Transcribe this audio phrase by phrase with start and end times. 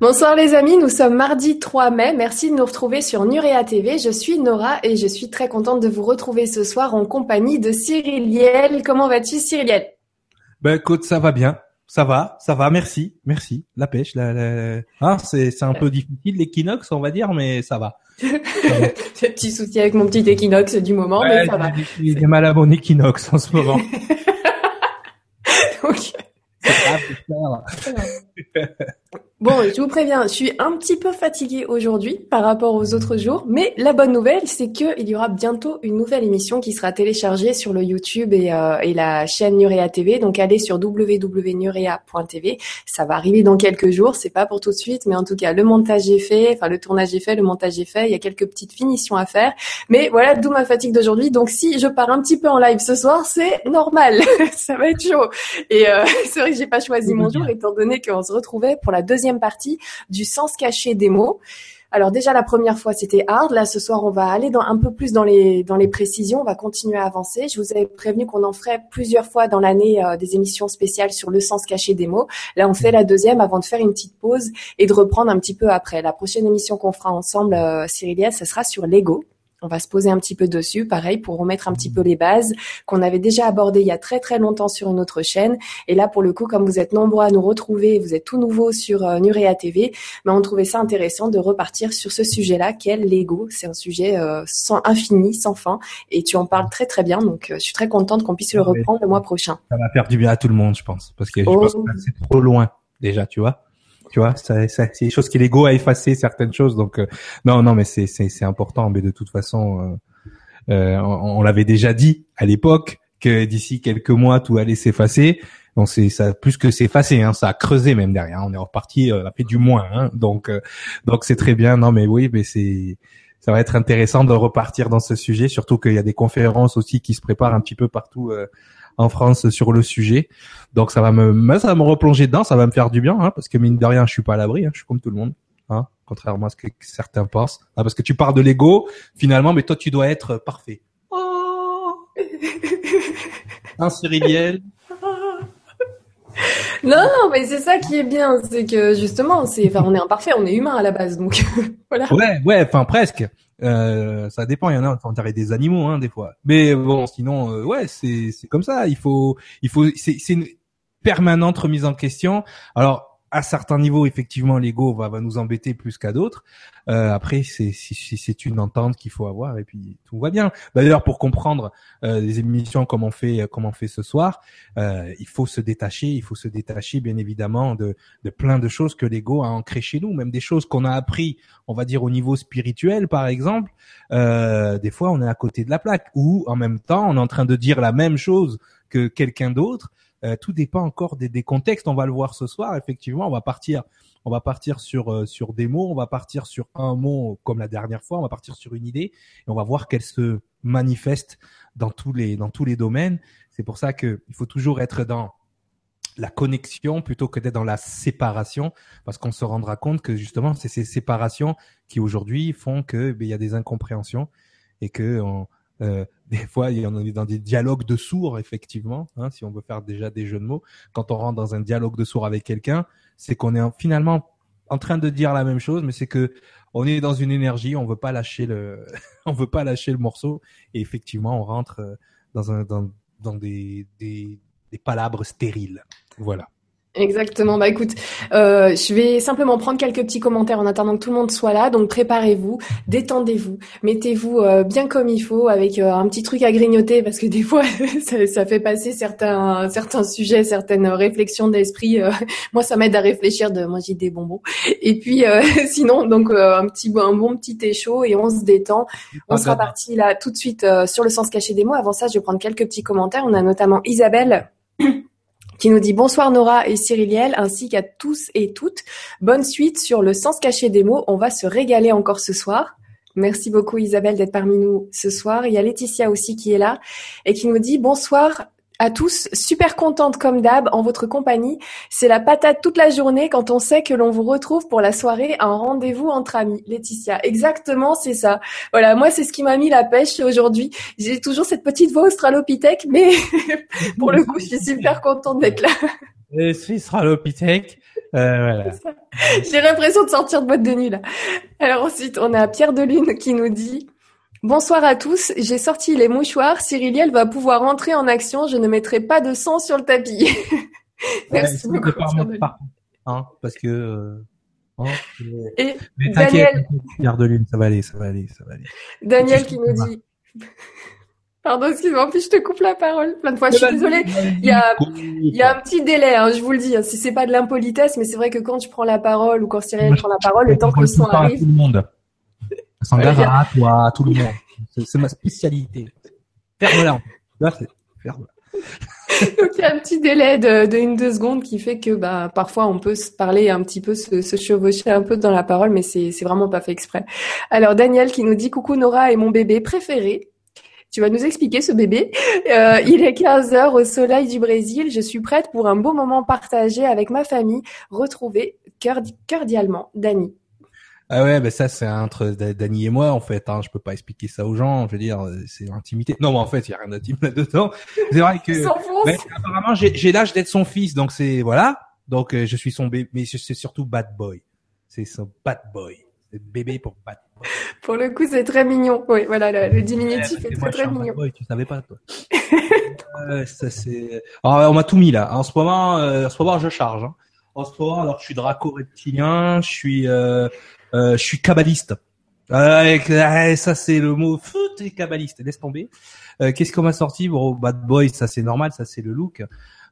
[0.00, 2.14] Bonsoir les amis, nous sommes mardi 3 mai.
[2.16, 3.98] Merci de nous retrouver sur Nurea TV.
[3.98, 7.58] Je suis Nora et je suis très contente de vous retrouver ce soir en compagnie
[7.58, 8.82] de Cyriliel.
[8.82, 9.88] Comment vas-tu Cyriliel
[10.62, 11.58] Ben écoute, ça va bien.
[11.86, 13.66] Ça va, ça va, merci, merci.
[13.76, 17.78] La pêche, la, Hein, c'est c'est un peu difficile l'équinoxe, on va dire, mais ça
[17.78, 17.98] va.
[18.22, 21.72] J'ai petit souci avec mon petit équinoxe du moment, mais ça va.
[22.02, 23.76] J'ai mal à mon équinoxe en ce moment.
[25.82, 26.12] Donc...
[29.40, 33.16] Bon, je vous préviens, je suis un petit peu fatiguée aujourd'hui par rapport aux autres
[33.16, 36.92] jours, mais la bonne nouvelle, c'est qu'il y aura bientôt une nouvelle émission qui sera
[36.92, 40.18] téléchargée sur le YouTube et, euh, et la chaîne Nurea TV.
[40.18, 42.58] Donc allez sur www.nurea.tv.
[42.84, 45.36] Ça va arriver dans quelques jours, c'est pas pour tout de suite, mais en tout
[45.36, 48.04] cas le montage est fait, enfin le tournage est fait, le montage est fait.
[48.04, 49.54] Il y a quelques petites finitions à faire,
[49.88, 51.30] mais voilà, d'où ma fatigue d'aujourd'hui.
[51.30, 54.20] Donc si je pars un petit peu en live ce soir, c'est normal,
[54.52, 55.30] ça va être chaud.
[55.70, 58.76] Et euh, c'est vrai que j'ai pas choisi mon jour étant donné qu'on se retrouvait
[58.82, 61.40] pour la deuxième partie du sens caché des mots.
[61.92, 63.50] Alors déjà la première fois c'était hard.
[63.52, 66.40] Là ce soir on va aller un peu plus dans les dans les précisions.
[66.40, 67.48] On va continuer à avancer.
[67.48, 71.12] Je vous avais prévenu qu'on en ferait plusieurs fois dans l'année euh, des émissions spéciales
[71.12, 72.28] sur le sens caché des mots.
[72.54, 75.38] Là on fait la deuxième avant de faire une petite pause et de reprendre un
[75.40, 76.00] petit peu après.
[76.00, 79.24] La prochaine émission qu'on fera ensemble, euh, Cyrilia, ce sera sur l'ego.
[79.62, 82.16] On va se poser un petit peu dessus, pareil, pour remettre un petit peu les
[82.16, 82.54] bases
[82.86, 85.58] qu'on avait déjà abordées il y a très très longtemps sur une autre chaîne.
[85.86, 88.38] Et là, pour le coup, comme vous êtes nombreux à nous retrouver, vous êtes tout
[88.38, 89.92] nouveau sur euh, Nurea TV,
[90.24, 93.48] mais on trouvait ça intéressant de repartir sur ce sujet-là, qui est l'ego.
[93.50, 95.78] C'est un sujet euh, sans infini, sans fin,
[96.10, 97.18] et tu en parles très très bien.
[97.18, 99.58] Donc, euh, je suis très contente qu'on puisse le reprendre le mois prochain.
[99.68, 101.74] Ça va faire du bien à tout le monde, je pense, parce que je pense
[101.74, 101.84] oh.
[101.84, 103.69] que c'est trop loin déjà, tu vois
[104.10, 107.06] tu vois ça, ça c'est des choses qui l'ego a effacé certaines choses donc euh,
[107.44, 109.98] non non mais c'est c'est important mais de toute façon
[110.68, 114.74] euh, euh on, on l'avait déjà dit à l'époque que d'ici quelques mois tout allait
[114.74, 115.40] s'effacer.
[115.76, 119.12] Donc c'est ça plus que s'effacer hein, ça a creusé même derrière on est reparti
[119.12, 120.60] euh, fait du moins hein, donc euh,
[121.04, 122.98] donc c'est très bien non mais oui mais c'est
[123.38, 126.76] ça va être intéressant de repartir dans ce sujet surtout qu'il y a des conférences
[126.76, 128.32] aussi qui se préparent un petit peu partout
[128.96, 130.28] en France sur le sujet.
[130.74, 133.16] Donc ça va me, ça va me replonger dedans, ça va me faire du bien,
[133.20, 135.00] hein, parce que mine de rien, je suis pas à l'abri, hein, je suis comme
[135.00, 135.32] tout le monde,
[135.68, 137.60] hein, contrairement à ce que certains pensent.
[137.76, 140.80] Ah, parce que tu parles de l'ego, finalement, mais toi tu dois être parfait.
[141.10, 141.94] Oh
[143.78, 144.60] un Cyriliel.
[146.82, 150.00] Non, non, mais c'est ça qui est bien, c'est que justement, c'est, enfin, on est
[150.00, 151.42] imparfait, on est humain à la base, donc
[151.90, 152.12] voilà.
[152.12, 153.28] Ouais, ouais, enfin presque.
[153.62, 156.34] Euh, ça dépend, il y en a, on dirait des animaux, hein, des fois.
[156.44, 158.86] Mais bon, sinon, euh, ouais, c'est c'est comme ça.
[158.86, 160.46] Il faut, il faut, c'est c'est une
[161.02, 162.44] permanente remise en question.
[162.74, 166.44] Alors à certains niveaux, effectivement, l'ego va, va nous embêter plus qu'à d'autres.
[166.88, 170.50] Euh, après, c'est une entente qu'il faut avoir et puis tout va bien.
[170.74, 171.70] D'ailleurs, pour comprendre
[172.04, 174.40] euh, les émissions comme on fait comme on fait ce soir,
[174.78, 176.08] euh, il faut se détacher.
[176.08, 179.80] Il faut se détacher, bien évidemment, de, de plein de choses que l'ego a ancrées
[179.80, 181.36] chez nous, même des choses qu'on a appris,
[181.68, 183.72] on va dire au niveau spirituel, par exemple.
[184.12, 187.16] Euh, des fois, on est à côté de la plaque ou en même temps, on
[187.16, 188.58] est en train de dire la même chose
[188.88, 189.90] que quelqu'un d'autre
[190.24, 191.88] euh, tout dépend encore des, des, contextes.
[191.88, 192.76] On va le voir ce soir.
[192.76, 193.82] Effectivement, on va partir,
[194.24, 195.90] on va partir sur euh, sur des mots.
[195.90, 198.18] On va partir sur un mot comme la dernière fois.
[198.18, 201.38] On va partir sur une idée et on va voir qu'elle se manifeste
[201.76, 203.18] dans tous les dans tous les domaines.
[203.50, 205.32] C'est pour ça que il faut toujours être dans
[206.16, 208.72] la connexion plutôt que d'être dans la séparation,
[209.04, 211.56] parce qu'on se rendra compte que justement c'est ces séparations
[211.88, 214.28] qui aujourd'hui font que ben, il y a des incompréhensions
[214.82, 215.46] et que on,
[215.80, 219.44] euh, des fois, il y en a dans des dialogues de sourds, effectivement, hein, si
[219.44, 220.62] on veut faire déjà des jeux de mots.
[220.92, 222.86] Quand on rentre dans un dialogue de sourds avec quelqu'un,
[223.16, 224.30] c'est qu'on est finalement
[224.68, 226.32] en train de dire la même chose, mais c'est que
[226.72, 228.86] on est dans une énergie, on veut pas lâcher le,
[229.26, 230.40] on veut pas lâcher le morceau,
[230.74, 231.96] et effectivement, on rentre euh,
[232.34, 234.38] dans un dans, dans des, des
[234.70, 235.84] des palabres stériles.
[236.18, 236.48] Voilà.
[236.96, 237.56] Exactement.
[237.56, 237.90] Bah écoute,
[238.32, 241.52] euh, je vais simplement prendre quelques petits commentaires en attendant que tout le monde soit
[241.52, 241.70] là.
[241.70, 242.58] Donc préparez-vous,
[242.88, 247.20] détendez-vous, mettez-vous euh, bien comme il faut avec euh, un petit truc à grignoter parce
[247.20, 247.62] que des fois
[248.04, 252.00] ça, ça, fait passer certains certains sujets, certaines réflexions d'esprit.
[252.00, 252.10] Euh,
[252.52, 253.52] moi, ça m'aide à réfléchir.
[253.52, 254.40] De moi, j'ai des bonbons.
[254.82, 255.22] Et puis
[255.70, 258.86] sinon, donc un petit un bon petit thé chaud et on se détend.
[259.28, 261.74] On sera parti là tout de suite sur le sens caché des mots.
[261.74, 263.22] Avant ça, je vais prendre quelques petits commentaires.
[263.24, 264.50] On a notamment Isabelle
[265.60, 268.78] qui nous dit bonsoir Nora et Cyriliel, ainsi qu'à tous et toutes.
[269.20, 271.04] Bonne suite sur le sens caché des mots.
[271.06, 272.78] On va se régaler encore ce soir.
[273.14, 275.46] Merci beaucoup Isabelle d'être parmi nous ce soir.
[275.46, 276.80] Il y a Laetitia aussi qui est là
[277.26, 278.46] et qui nous dit bonsoir
[278.80, 281.58] à tous, super contente comme d'hab en votre compagnie.
[281.90, 284.90] C'est la patate toute la journée quand on sait que l'on vous retrouve pour la
[284.90, 286.64] soirée, un rendez-vous entre amis.
[286.66, 288.40] Laetitia, exactement, c'est ça.
[288.72, 290.70] Voilà, moi c'est ce qui m'a mis la pêche aujourd'hui.
[290.98, 293.10] J'ai toujours cette petite voix australopithèque, mais
[293.98, 295.68] pour le coup, je suis super contente d'être là.
[296.32, 297.78] Je suis australopithèque.
[298.14, 298.64] Euh, voilà.
[299.50, 301.02] J'ai l'impression de sortir de boîte de nuit là.
[301.58, 303.89] Alors ensuite, on a Pierre Delune qui nous dit
[304.42, 308.68] Bonsoir à tous, j'ai sorti les mouchoirs, Cyriliel va pouvoir entrer en action, je ne
[308.68, 310.28] mettrai pas de sang sur le tapis.
[311.30, 311.90] Merci beaucoup.
[313.04, 314.24] hein, parce que euh,
[314.78, 314.84] hein,
[315.58, 315.76] Et
[316.14, 316.66] Daniel
[316.98, 318.64] Pierre Delune, ça va aller, ça va aller, ça va aller.
[319.02, 320.02] Daniel qui nous dit
[321.42, 323.50] Pardon, excuse-moi, en plus je te coupe la parole plein de fois.
[323.50, 324.04] Je suis désolée.
[324.38, 326.74] Il y a, il y a un petit délai, hein, je vous le dis.
[326.82, 329.48] Si c'est pas de l'impolitesse, mais c'est vrai que quand tu prends la parole ou
[329.48, 331.40] quand Cyril prend la parole, le temps que le son arrive.
[331.40, 331.84] Tout le monde.
[332.82, 334.32] S'engage à toi, à tout le monde.
[334.86, 335.88] C'est ma spécialité.
[336.58, 337.52] Ferme-la.
[338.02, 338.26] Ferme.
[339.38, 341.90] Donc il y a un petit délai de, de une deux secondes qui fait que
[341.90, 345.30] bah parfois on peut se parler un petit peu, se, se chevaucher un peu dans
[345.30, 347.04] la parole, mais c'est c'est vraiment pas fait exprès.
[347.50, 350.28] Alors Daniel qui nous dit coucou Nora et mon bébé préféré.
[350.90, 352.10] Tu vas nous expliquer ce bébé.
[352.50, 354.90] Euh, il est 15 heures au soleil du Brésil.
[354.90, 357.62] Je suis prête pour un beau moment partagé avec ma famille.
[357.90, 358.58] Retrouver
[359.28, 360.34] cordialement Dani.
[361.12, 363.48] Ah ouais, ben ça c'est entre Dani et moi en fait.
[363.48, 363.60] Hein.
[363.62, 364.86] Je peux pas expliquer ça aux gens.
[364.86, 366.14] Je veux dire, c'est l'intimité.
[366.20, 367.72] Non, mais en fait, il y a rien d'intime là-dedans.
[368.12, 368.52] C'est vrai que
[369.04, 371.80] ben, apparemment j'ai l'âge d'être son fils, donc c'est voilà.
[372.06, 374.42] Donc euh, je suis son bébé, mais c'est surtout bad boy.
[374.88, 375.96] C'est son bad boy.
[376.32, 377.48] C'est bébé pour bad boy.
[377.82, 379.04] Pour le coup, c'est très mignon.
[379.08, 381.14] Oui, voilà, le, diminutif est très très mignon.
[381.14, 381.96] Boy, tu savais pas toi.
[383.30, 384.22] euh, ça c'est.
[384.44, 385.34] Alors, on m'a tout mis là.
[385.34, 387.04] En ce moment, euh, en ce moment, je charge.
[387.04, 387.14] Hein.
[387.54, 390.48] En ce moment, alors je suis draco reptilien, je suis euh,
[390.92, 391.94] je suis kabbaliste.
[392.52, 395.42] Euh, ça c'est le mot foot et kabbaliste.
[395.44, 395.88] Laisse tomber.
[396.40, 397.28] Euh, qu'est-ce qu'on m'a sorti?
[397.28, 399.42] Bon, bad boy, ça c'est normal, ça c'est le look.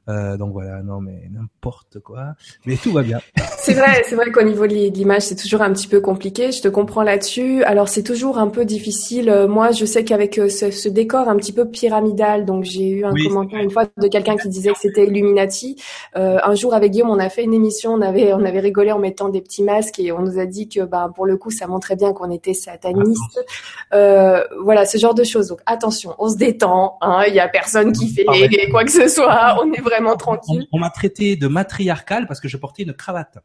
[0.07, 2.35] Euh, donc voilà, non mais n'importe quoi,
[2.65, 3.19] mais tout va bien.
[3.59, 6.51] c'est vrai, c'est vrai qu'au niveau de l'image, c'est toujours un petit peu compliqué.
[6.51, 7.63] Je te comprends là-dessus.
[7.63, 9.29] Alors c'est toujours un peu difficile.
[9.29, 12.89] Euh, moi, je sais qu'avec euh, ce, ce, décor un petit peu pyramidal, donc j'ai
[12.89, 15.75] eu un commentaire une fois de quelqu'un qui disait que c'était Illuminati.
[16.15, 18.91] Euh, un jour avec Guillaume, on a fait une émission, on avait on avait rigolé
[18.91, 21.51] en mettant des petits masques et on nous a dit que bah pour le coup,
[21.51, 23.45] ça montrait bien qu'on était sataniste.
[23.93, 25.47] Euh, voilà, ce genre de choses.
[25.47, 26.97] Donc attention, on se détend.
[27.01, 28.25] Hein, il y a personne qui fait
[28.71, 29.57] quoi que ce soit.
[29.61, 30.67] On est vraiment tranquille.
[30.71, 33.37] On, m'a traité de matriarcal parce que je portais une cravate.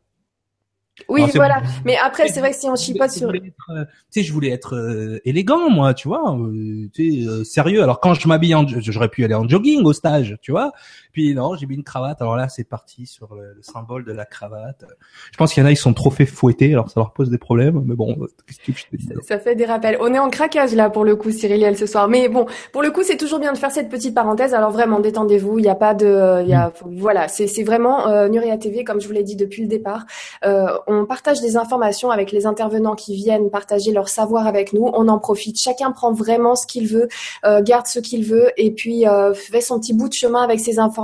[1.08, 1.60] Oui, voilà.
[1.84, 4.76] Mais après, c'est vrai que si on chipote sur, euh, tu sais, je voulais être
[4.76, 7.82] euh, élégant, moi, tu vois, euh, tu sais, sérieux.
[7.82, 10.72] Alors quand je m'habille, en, j'aurais pu aller en jogging au stage, tu vois.
[11.14, 12.20] Puis non, j'ai mis une cravate.
[12.20, 14.84] Alors là, c'est parti sur le, symbole de la cravate.
[15.30, 17.30] Je pense qu'il y en a, ils sont trop fait fouetter, alors ça leur pose
[17.30, 17.80] des problèmes.
[17.86, 18.16] Mais bon,
[18.46, 19.96] qu'est-ce que je te dis Ça fait des rappels.
[20.00, 22.08] On est en craquage là pour le coup, Cyriliel, ce soir.
[22.08, 24.54] Mais bon, pour le coup, c'est toujours bien de faire cette petite parenthèse.
[24.54, 25.60] Alors vraiment, détendez-vous.
[25.60, 26.98] Il n'y a pas de, il y a, mm.
[26.98, 30.06] voilà, c'est c'est vraiment euh, Nuria TV, comme je vous l'ai dit depuis le départ.
[30.44, 34.90] Euh, on partage des informations avec les intervenants qui viennent partager leur savoir avec nous.
[34.92, 35.60] On en profite.
[35.60, 37.06] Chacun prend vraiment ce qu'il veut,
[37.44, 40.58] euh, garde ce qu'il veut, et puis euh, fait son petit bout de chemin avec
[40.58, 41.03] ces informations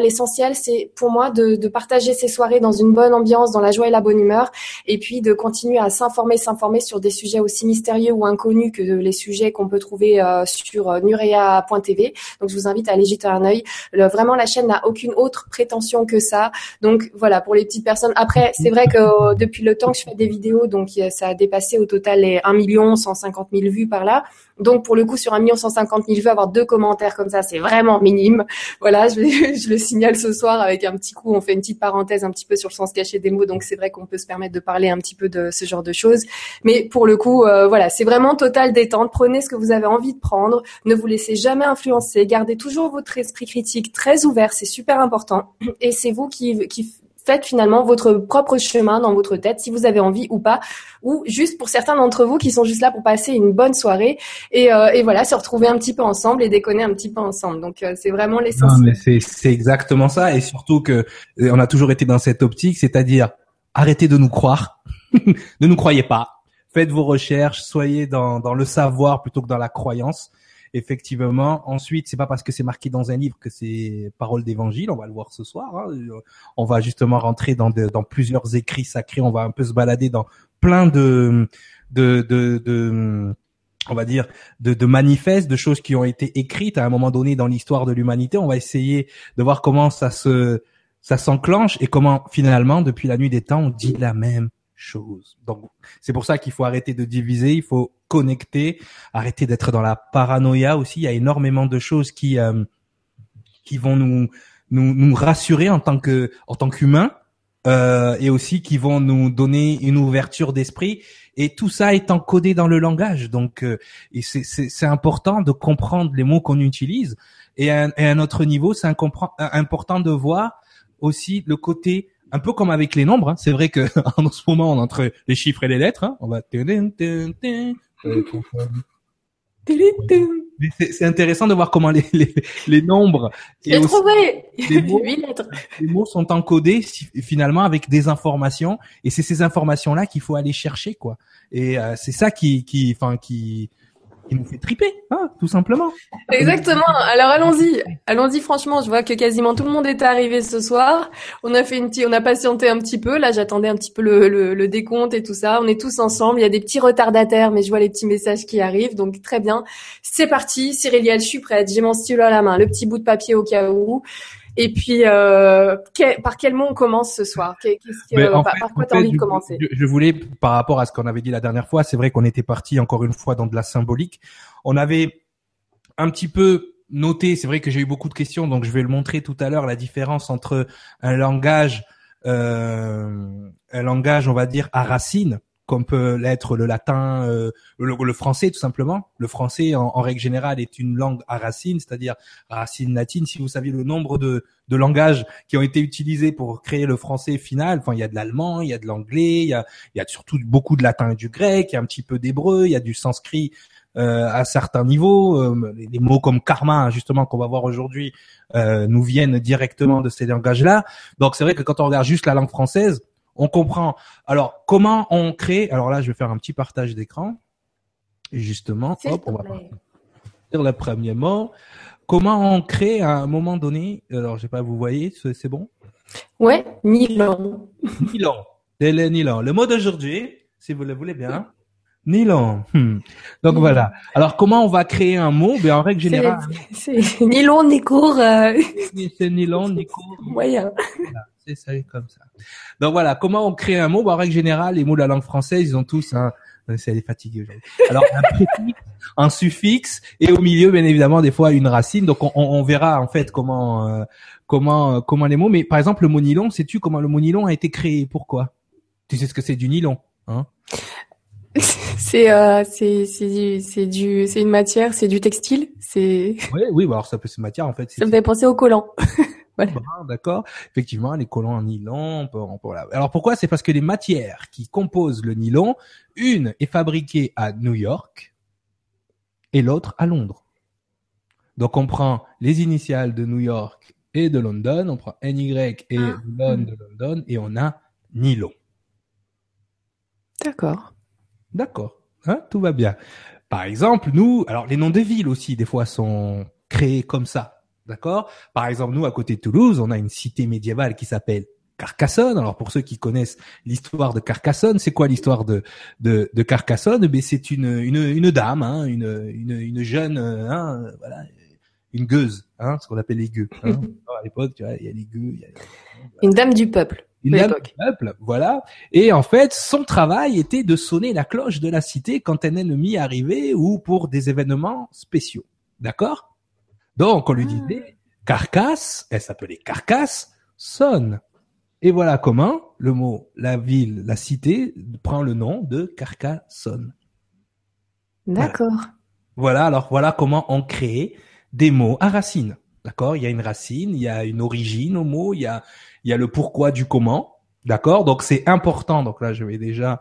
[0.00, 3.72] L'essentiel, c'est pour moi de, de, partager ces soirées dans une bonne ambiance, dans la
[3.72, 4.50] joie et la bonne humeur,
[4.86, 8.82] et puis de continuer à s'informer, s'informer sur des sujets aussi mystérieux ou inconnus que
[8.82, 12.14] les sujets qu'on peut trouver euh, sur euh, nurea.tv.
[12.40, 13.64] Donc, je vous invite à aller jeter un œil.
[13.92, 16.52] vraiment, la chaîne n'a aucune autre prétention que ça.
[16.80, 18.12] Donc, voilà, pour les petites personnes.
[18.16, 21.28] Après, c'est vrai que euh, depuis le temps que je fais des vidéos, donc ça
[21.28, 24.24] a dépassé au total les 1 million 150 000 vues par là.
[24.60, 27.28] Donc pour le coup, sur un million cent cinquante mille vues, avoir deux commentaires comme
[27.28, 28.44] ça, c'est vraiment minime.
[28.80, 31.34] Voilà, je, je, le signale ce soir avec un petit coup.
[31.34, 33.62] On fait une petite parenthèse un petit peu sur le sens caché des mots, donc
[33.62, 35.92] c'est vrai qu'on peut se permettre de parler un petit peu de ce genre de
[35.92, 36.24] choses.
[36.64, 39.10] Mais pour le coup, euh, voilà, c'est vraiment total détente.
[39.12, 40.62] Prenez ce que vous avez envie de prendre.
[40.84, 42.26] Ne vous laissez jamais influencer.
[42.26, 44.52] Gardez toujours votre esprit critique très ouvert.
[44.52, 45.52] C'est super important.
[45.80, 46.99] Et c'est vous qui, qui
[47.30, 50.58] faites finalement votre propre chemin dans votre tête, si vous avez envie ou pas,
[51.02, 54.18] ou juste pour certains d'entre vous qui sont juste là pour passer une bonne soirée
[54.50, 57.20] et, euh, et voilà, se retrouver un petit peu ensemble et déconner un petit peu
[57.20, 57.60] ensemble.
[57.60, 58.96] Donc euh, c'est vraiment l'essentiel.
[59.20, 61.04] C'est exactement ça, et surtout que
[61.40, 63.30] euh, on a toujours été dans cette optique, c'est-à-dire
[63.74, 64.80] arrêtez de nous croire,
[65.60, 66.30] ne nous croyez pas,
[66.74, 70.32] faites vos recherches, soyez dans, dans le savoir plutôt que dans la croyance
[70.74, 71.62] effectivement.
[71.68, 74.90] Ensuite, c'est pas parce que c'est marqué dans un livre que c'est parole d'évangile.
[74.90, 75.76] On va le voir ce soir.
[75.76, 75.92] Hein.
[76.56, 79.20] On va justement rentrer dans, dans plusieurs écrits sacrés.
[79.20, 80.26] On va un peu se balader dans
[80.60, 81.48] plein de,
[81.90, 83.34] de, de, de
[83.88, 84.26] on va dire,
[84.60, 87.86] de, de manifestes, de choses qui ont été écrites à un moment donné dans l'histoire
[87.86, 88.38] de l'humanité.
[88.38, 90.62] On va essayer de voir comment ça se,
[91.00, 94.50] ça s'enclenche et comment finalement, depuis la nuit des temps, on dit la même
[94.80, 95.36] chose.
[95.46, 95.70] Donc,
[96.00, 98.80] c'est pour ça qu'il faut arrêter de diviser, il faut connecter,
[99.12, 101.00] arrêter d'être dans la paranoïa aussi.
[101.00, 102.64] Il y a énormément de choses qui euh,
[103.64, 104.28] qui vont nous,
[104.70, 107.12] nous nous rassurer en tant que en tant qu'humain
[107.66, 111.02] euh, et aussi qui vont nous donner une ouverture d'esprit.
[111.36, 113.30] Et tout ça est encodé dans le langage.
[113.30, 113.78] Donc, euh,
[114.12, 117.16] et c'est important de comprendre les mots qu'on utilise.
[117.58, 118.88] Et à, un, autre niveau, c'est
[119.38, 120.62] important de voir
[121.00, 123.30] aussi le côté un peu comme avec les nombres.
[123.30, 123.36] Hein.
[123.36, 126.28] C'est vrai que en ce moment, on entre les chiffres et les lettres, hein, on
[126.28, 126.42] va.
[130.78, 132.34] C'est intéressant de voir comment les, les,
[132.66, 133.30] les nombres
[133.64, 133.94] et aussi
[134.68, 135.02] les, mots,
[135.80, 136.82] les mots sont encodés
[137.22, 141.16] finalement avec des informations et c'est ces informations là qu'il faut aller chercher quoi.
[141.52, 143.70] Et euh, c'est ça qui qui enfin qui
[144.34, 145.92] nous fait triper, hein, tout simplement.
[146.30, 146.86] Exactement.
[147.12, 148.40] Alors allons-y, allons-y.
[148.40, 151.10] Franchement, je vois que quasiment tout le monde est arrivé ce soir.
[151.42, 153.18] On a fait une petite, on a patienté un petit peu.
[153.18, 155.60] Là, j'attendais un petit peu le, le, le, décompte et tout ça.
[155.62, 156.40] On est tous ensemble.
[156.40, 158.94] Il y a des petits retardataires, mais je vois les petits messages qui arrivent.
[158.94, 159.64] Donc très bien.
[160.02, 160.74] C'est parti.
[160.74, 161.68] Cyrielle, je suis prête.
[161.72, 164.02] J'ai mon stylo à la main, le petit bout de papier au cas où.
[164.56, 165.76] Et puis, euh,
[166.22, 167.56] par quel mot on commence ce soir?
[167.62, 167.68] Que,
[168.42, 169.58] par, quoi tu as envie de commencer?
[169.70, 172.24] je, voulais, par rapport à ce qu'on avait dit la dernière fois, c'est vrai qu'on
[172.24, 174.20] était parti encore une fois dans de la symbolique.
[174.64, 175.22] On avait
[175.98, 178.82] un petit peu noté, c'est vrai que j'ai eu beaucoup de questions, donc je vais
[178.82, 180.66] le montrer tout à l'heure, la différence entre
[181.02, 181.84] un langage,
[182.26, 188.12] euh, un langage, on va dire, à racine, comme peut l'être le latin, euh, le,
[188.12, 189.08] français tout simplement.
[189.18, 192.16] Le français, en, règle générale, est une langue à racines, c'est-à-dire
[192.48, 193.24] racine latine.
[193.24, 196.96] Si vous saviez le nombre de, de langages qui ont été utilisés pour créer le
[196.96, 199.54] français final, enfin, il y a de l'allemand, il y a de l'anglais, il y
[199.54, 201.86] a, il y a surtout beaucoup de latin et du grec, il y a un
[201.86, 203.52] petit peu d'hébreu, il y a du sanskrit
[203.96, 205.40] euh, à certains niveaux.
[205.40, 208.12] Euh, les mots comme karma, justement, qu'on va voir aujourd'hui,
[208.54, 210.84] euh, nous viennent directement de ces langages-là.
[211.18, 213.02] Donc, c'est vrai que quand on regarde juste la langue française,
[213.40, 213.96] on comprend.
[214.26, 217.40] Alors, comment on crée Alors là, je vais faire un petit partage d'écran.
[218.32, 219.42] Justement, hop, on va
[220.52, 221.50] faire le premier mot.
[222.06, 225.70] Comment on crée à un moment donné Alors, je sais pas, vous voyez, c'est bon?
[226.38, 227.70] Ouais, nylon.
[228.12, 228.44] Nylon.
[228.78, 229.40] Le nylon.
[229.40, 231.46] Le mot d'aujourd'hui, si vous le voulez bien.
[232.04, 232.64] Nylon.
[232.74, 232.98] Hmm.
[233.42, 233.92] Donc voilà.
[234.14, 235.56] Alors comment on va créer un mot?
[235.62, 236.40] Ben en règle générale.
[236.72, 238.18] C'est nylon ni court.
[238.18, 238.54] Euh...
[239.18, 240.16] C'est nylon ni court.
[240.22, 240.72] Moyen
[241.54, 242.20] ça comme ça.
[242.80, 244.08] Donc voilà, comment on crée un mot?
[244.08, 246.32] En règle générale, les mots de la langue française, ils ont tous un...
[246.76, 247.62] C'est est fatigué aujourd'hui.
[247.88, 248.80] Alors un préfixe,
[249.16, 252.06] un suffixe et au milieu, bien évidemment, des fois une racine.
[252.06, 254.04] Donc on, on verra en fait comment euh,
[254.46, 255.48] comment euh, comment les mots.
[255.48, 258.06] Mais par exemple, le mot nylon, sais-tu comment le mot nylon a été créé?
[258.06, 258.54] Pourquoi?
[259.08, 260.46] Tu sais ce que c'est du nylon, hein?
[261.98, 266.36] C'est euh, c'est c'est du c'est du c'est une matière, c'est du textile, c'est.
[266.52, 267.90] Oui oui, bah alors ça peut c'est matière en fait.
[267.90, 268.86] Ça me fait penser au collant.
[270.08, 270.44] D'accord.
[270.70, 272.28] Effectivement, les collants en nylon.
[272.92, 273.36] Alors pourquoi?
[273.36, 275.76] C'est parce que les matières qui composent le nylon,
[276.16, 278.34] une est fabriquée à New York
[279.52, 280.44] et l'autre à Londres.
[281.56, 285.76] Donc on prend les initiales de New York et de London, on prend NY et
[285.98, 286.16] ah.
[286.24, 287.80] London de London et on a
[288.14, 288.52] nylon.
[290.44, 290.94] D'accord.
[291.52, 291.96] D'accord.
[292.26, 292.96] Hein, tout va bien.
[293.48, 297.59] Par exemple, nous, alors les noms de villes aussi, des fois, sont créés comme ça.
[297.86, 298.30] D'accord?
[298.54, 301.46] Par exemple, nous, à côté de Toulouse, on a une cité médiévale qui s'appelle
[301.80, 302.36] Carcassonne.
[302.38, 305.62] Alors pour ceux qui connaissent l'histoire de Carcassonne, c'est quoi l'histoire de,
[306.00, 307.06] de, de Carcassonne?
[307.06, 311.24] Ben c'est une, une, une dame, hein, une, une, une jeune, hein, voilà,
[311.92, 313.48] une gueuse, hein, ce qu'on appelle les gueux.
[313.62, 313.80] Hein.
[314.20, 315.32] à l'époque, tu vois, il y a les gueux.
[315.32, 315.48] Y a,
[316.22, 317.06] Une dame du peuple.
[317.24, 318.62] Une dame du peuple, voilà.
[318.92, 322.56] Et en fait, son travail était de sonner la cloche de la cité quand un
[322.56, 325.44] ennemi arrivait ou pour des événements spéciaux.
[325.80, 326.29] D'accord?
[327.00, 327.66] Donc on lui ah.
[327.66, 331.20] disait carcasse, elle s'appelait carcasse, sonne.
[331.80, 336.92] Et voilà comment le mot la ville, la cité prend le nom de Carcassonne.
[338.26, 338.88] D'accord.
[339.36, 339.64] Voilà.
[339.64, 341.14] alors voilà comment on crée
[341.54, 342.58] des mots à racines.
[342.84, 343.16] D'accord?
[343.16, 345.62] Il y a une racine, il y a une origine au mot, il y a,
[346.04, 347.36] il y a le pourquoi du comment.
[347.64, 348.04] D'accord?
[348.04, 349.02] Donc c'est important.
[349.02, 350.00] Donc là, je vais déjà.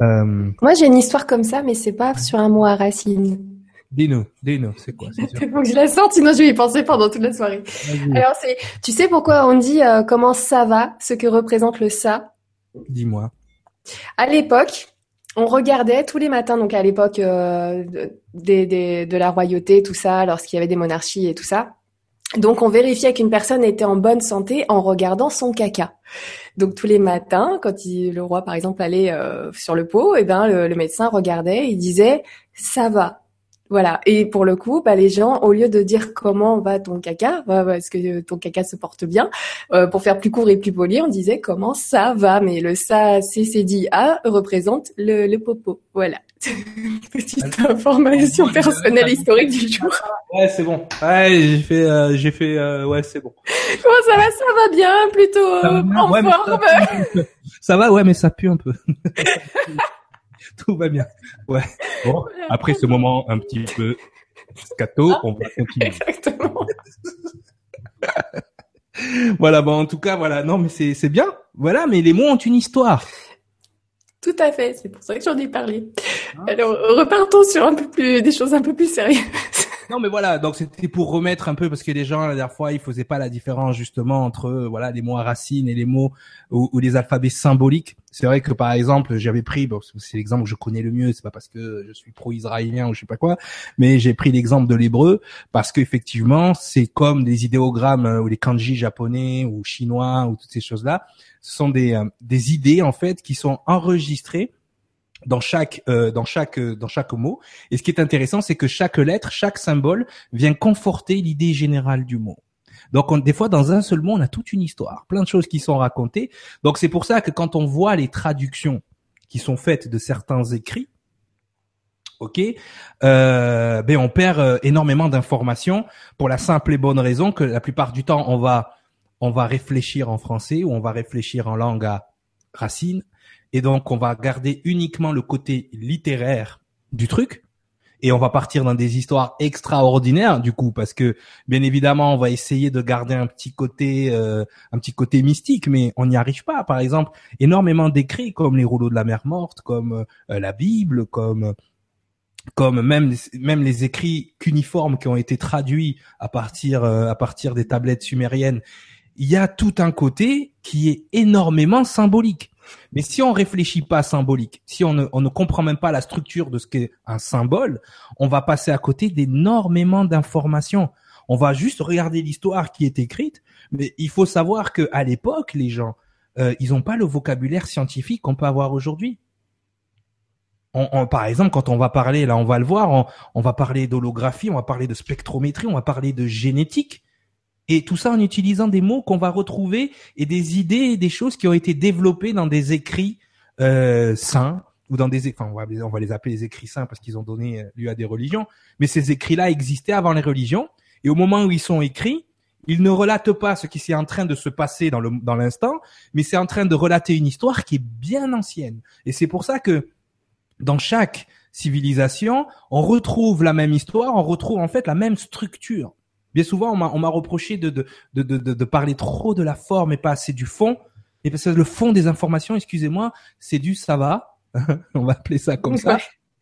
[0.00, 0.52] Euh...
[0.62, 3.55] Moi, j'ai une histoire comme ça, mais c'est pas sur un mot à racine.
[3.96, 6.82] Dis-nous, dis-nous, c'est quoi Il faut que je la sorte, sinon je vais y penser
[6.82, 7.62] pendant toute la soirée.
[8.14, 11.88] Alors c'est, tu sais pourquoi on dit euh, comment ça va, ce que représente le
[11.88, 12.34] ça?
[12.90, 13.32] Dis-moi.
[14.18, 14.88] À l'époque,
[15.34, 17.84] on regardait tous les matins, donc à l'époque euh,
[18.34, 21.76] de la royauté, tout ça, lorsqu'il y avait des monarchies et tout ça.
[22.36, 25.94] Donc on vérifiait qu'une personne était en bonne santé en regardant son caca.
[26.58, 30.20] Donc tous les matins, quand le roi par exemple allait euh, sur le pot, et
[30.20, 33.22] eh ben le, le médecin regardait, il disait ça va.
[33.68, 34.00] Voilà.
[34.06, 37.42] Et pour le coup, bah, les gens, au lieu de dire comment va ton caca,
[37.46, 39.30] bah, est-ce que ton caca se porte bien,
[39.72, 42.40] euh, pour faire plus court et plus poli, on disait comment ça va.
[42.40, 45.80] Mais le ça, c'est dit A représente le, le popo.
[45.94, 46.18] Voilà.
[47.12, 49.90] Petite information personnelle historique du jour.
[50.32, 50.86] Ouais, c'est bon.
[51.02, 53.32] Ouais, j'ai fait, euh, j'ai fait, euh, ouais, c'est bon.
[53.82, 54.24] Comment ça va?
[54.30, 55.56] Ça va bien, plutôt
[55.96, 57.24] en forme.
[57.60, 58.72] ça va, ouais, mais ça pue un peu.
[60.64, 61.06] tout va bien.
[61.48, 61.64] Ouais.
[62.04, 63.96] Bon, après ce moment un petit peu
[64.54, 65.86] scato, on va continuer.
[66.06, 66.66] Exactement.
[69.38, 70.42] voilà, bon, en tout cas, voilà.
[70.42, 71.26] Non, mais c'est c'est bien.
[71.54, 73.04] Voilà, mais les mots ont une histoire.
[74.20, 75.88] Tout à fait, c'est pour ça que j'en ai parlé.
[76.36, 76.44] Ah.
[76.48, 79.20] Alors, repartons sur un peu plus des choses un peu plus sérieuses.
[79.88, 82.52] Non, mais voilà, donc c'était pour remettre un peu parce que les gens la dernière
[82.52, 85.84] fois ils faisaient pas la différence justement entre voilà les mots à racines et les
[85.84, 86.12] mots
[86.50, 87.96] ou, les alphabets symboliques.
[88.10, 91.12] C'est vrai que par exemple j'avais pris, bon, c'est l'exemple que je connais le mieux,
[91.12, 93.36] c'est pas parce que je suis pro-israélien ou je sais pas quoi,
[93.78, 95.20] mais j'ai pris l'exemple de l'hébreu
[95.52, 100.50] parce qu'effectivement c'est comme des idéogrammes euh, ou les kanji japonais ou chinois ou toutes
[100.50, 101.06] ces choses là.
[101.40, 104.50] Ce sont des euh, des idées en fait qui sont enregistrées
[105.26, 107.40] dans chaque euh, dans chaque euh, dans chaque mot.
[107.70, 112.04] Et ce qui est intéressant, c'est que chaque lettre, chaque symbole vient conforter l'idée générale
[112.04, 112.38] du mot.
[112.92, 115.46] Donc des fois dans un seul mot, on a toute une histoire, plein de choses
[115.46, 116.30] qui sont racontées.
[116.62, 118.82] Donc c'est pour ça que quand on voit les traductions
[119.28, 120.88] qui sont faites de certains écrits,
[122.20, 122.40] ok,
[123.02, 125.84] euh, ben on perd euh, énormément d'informations
[126.16, 128.70] pour la simple et bonne raison que la plupart du temps on va
[129.20, 132.06] on va réfléchir en français ou on va réfléchir en langue à
[132.54, 133.02] racine
[133.56, 136.60] et donc, on va garder uniquement le côté littéraire
[136.92, 137.42] du truc.
[138.02, 141.16] Et on va partir dans des histoires extraordinaires du coup parce que
[141.48, 145.66] bien évidemment on va essayer de garder un petit côté euh, un petit côté mystique
[145.66, 149.22] mais on n'y arrive pas par exemple énormément d'écrits comme les rouleaux de la mer
[149.24, 151.54] morte comme euh, la Bible comme
[152.54, 157.54] comme même même les écrits cuniformes qui ont été traduits à partir euh, à partir
[157.54, 158.60] des tablettes sumériennes
[159.18, 162.50] il y a tout un côté qui est énormément symbolique
[162.92, 166.50] mais si on réfléchit pas symbolique, si on ne, ne comprend même pas la structure
[166.50, 167.80] de ce qu'est un symbole,
[168.18, 170.90] on va passer à côté d'énormément d'informations.
[171.28, 173.42] On va juste regarder l'histoire qui est écrite,
[173.72, 175.96] mais il faut savoir que à l'époque, les gens,
[176.38, 179.18] euh, ils n'ont pas le vocabulaire scientifique qu'on peut avoir aujourd'hui.
[181.10, 183.86] Par exemple, quand on va parler, là, on va le voir, on, on va parler
[183.86, 187.02] d'holographie, on va parler de spectrométrie, on va parler de génétique.
[187.68, 191.08] Et tout ça en utilisant des mots qu'on va retrouver et des idées et des
[191.08, 193.18] choses qui ont été développées dans des écrits
[193.60, 196.86] euh, saints ou dans des enfin on va, on va les appeler les écrits saints
[196.86, 198.46] parce qu'ils ont donné euh, lieu à des religions.
[198.78, 200.68] Mais ces écrits-là existaient avant les religions.
[201.02, 202.24] Et au moment où ils sont écrits
[202.68, 205.36] ils ne relatent pas ce qui s'est en train de se passer dans le dans
[205.36, 205.74] l'instant
[206.14, 208.80] mais c'est en train de relater une histoire qui est bien ancienne.
[209.06, 209.88] Et c'est pour ça que
[210.60, 215.94] dans chaque civilisation on retrouve la même histoire on retrouve en fait la même structure
[216.36, 219.94] Bien souvent, on m'a reproché de de, de, de, de, parler trop de la forme
[219.94, 220.76] et pas assez du fond.
[221.24, 224.36] Et parce que le fond des informations, excusez-moi, c'est du ça va.
[224.94, 225.96] on va appeler ça comme ça.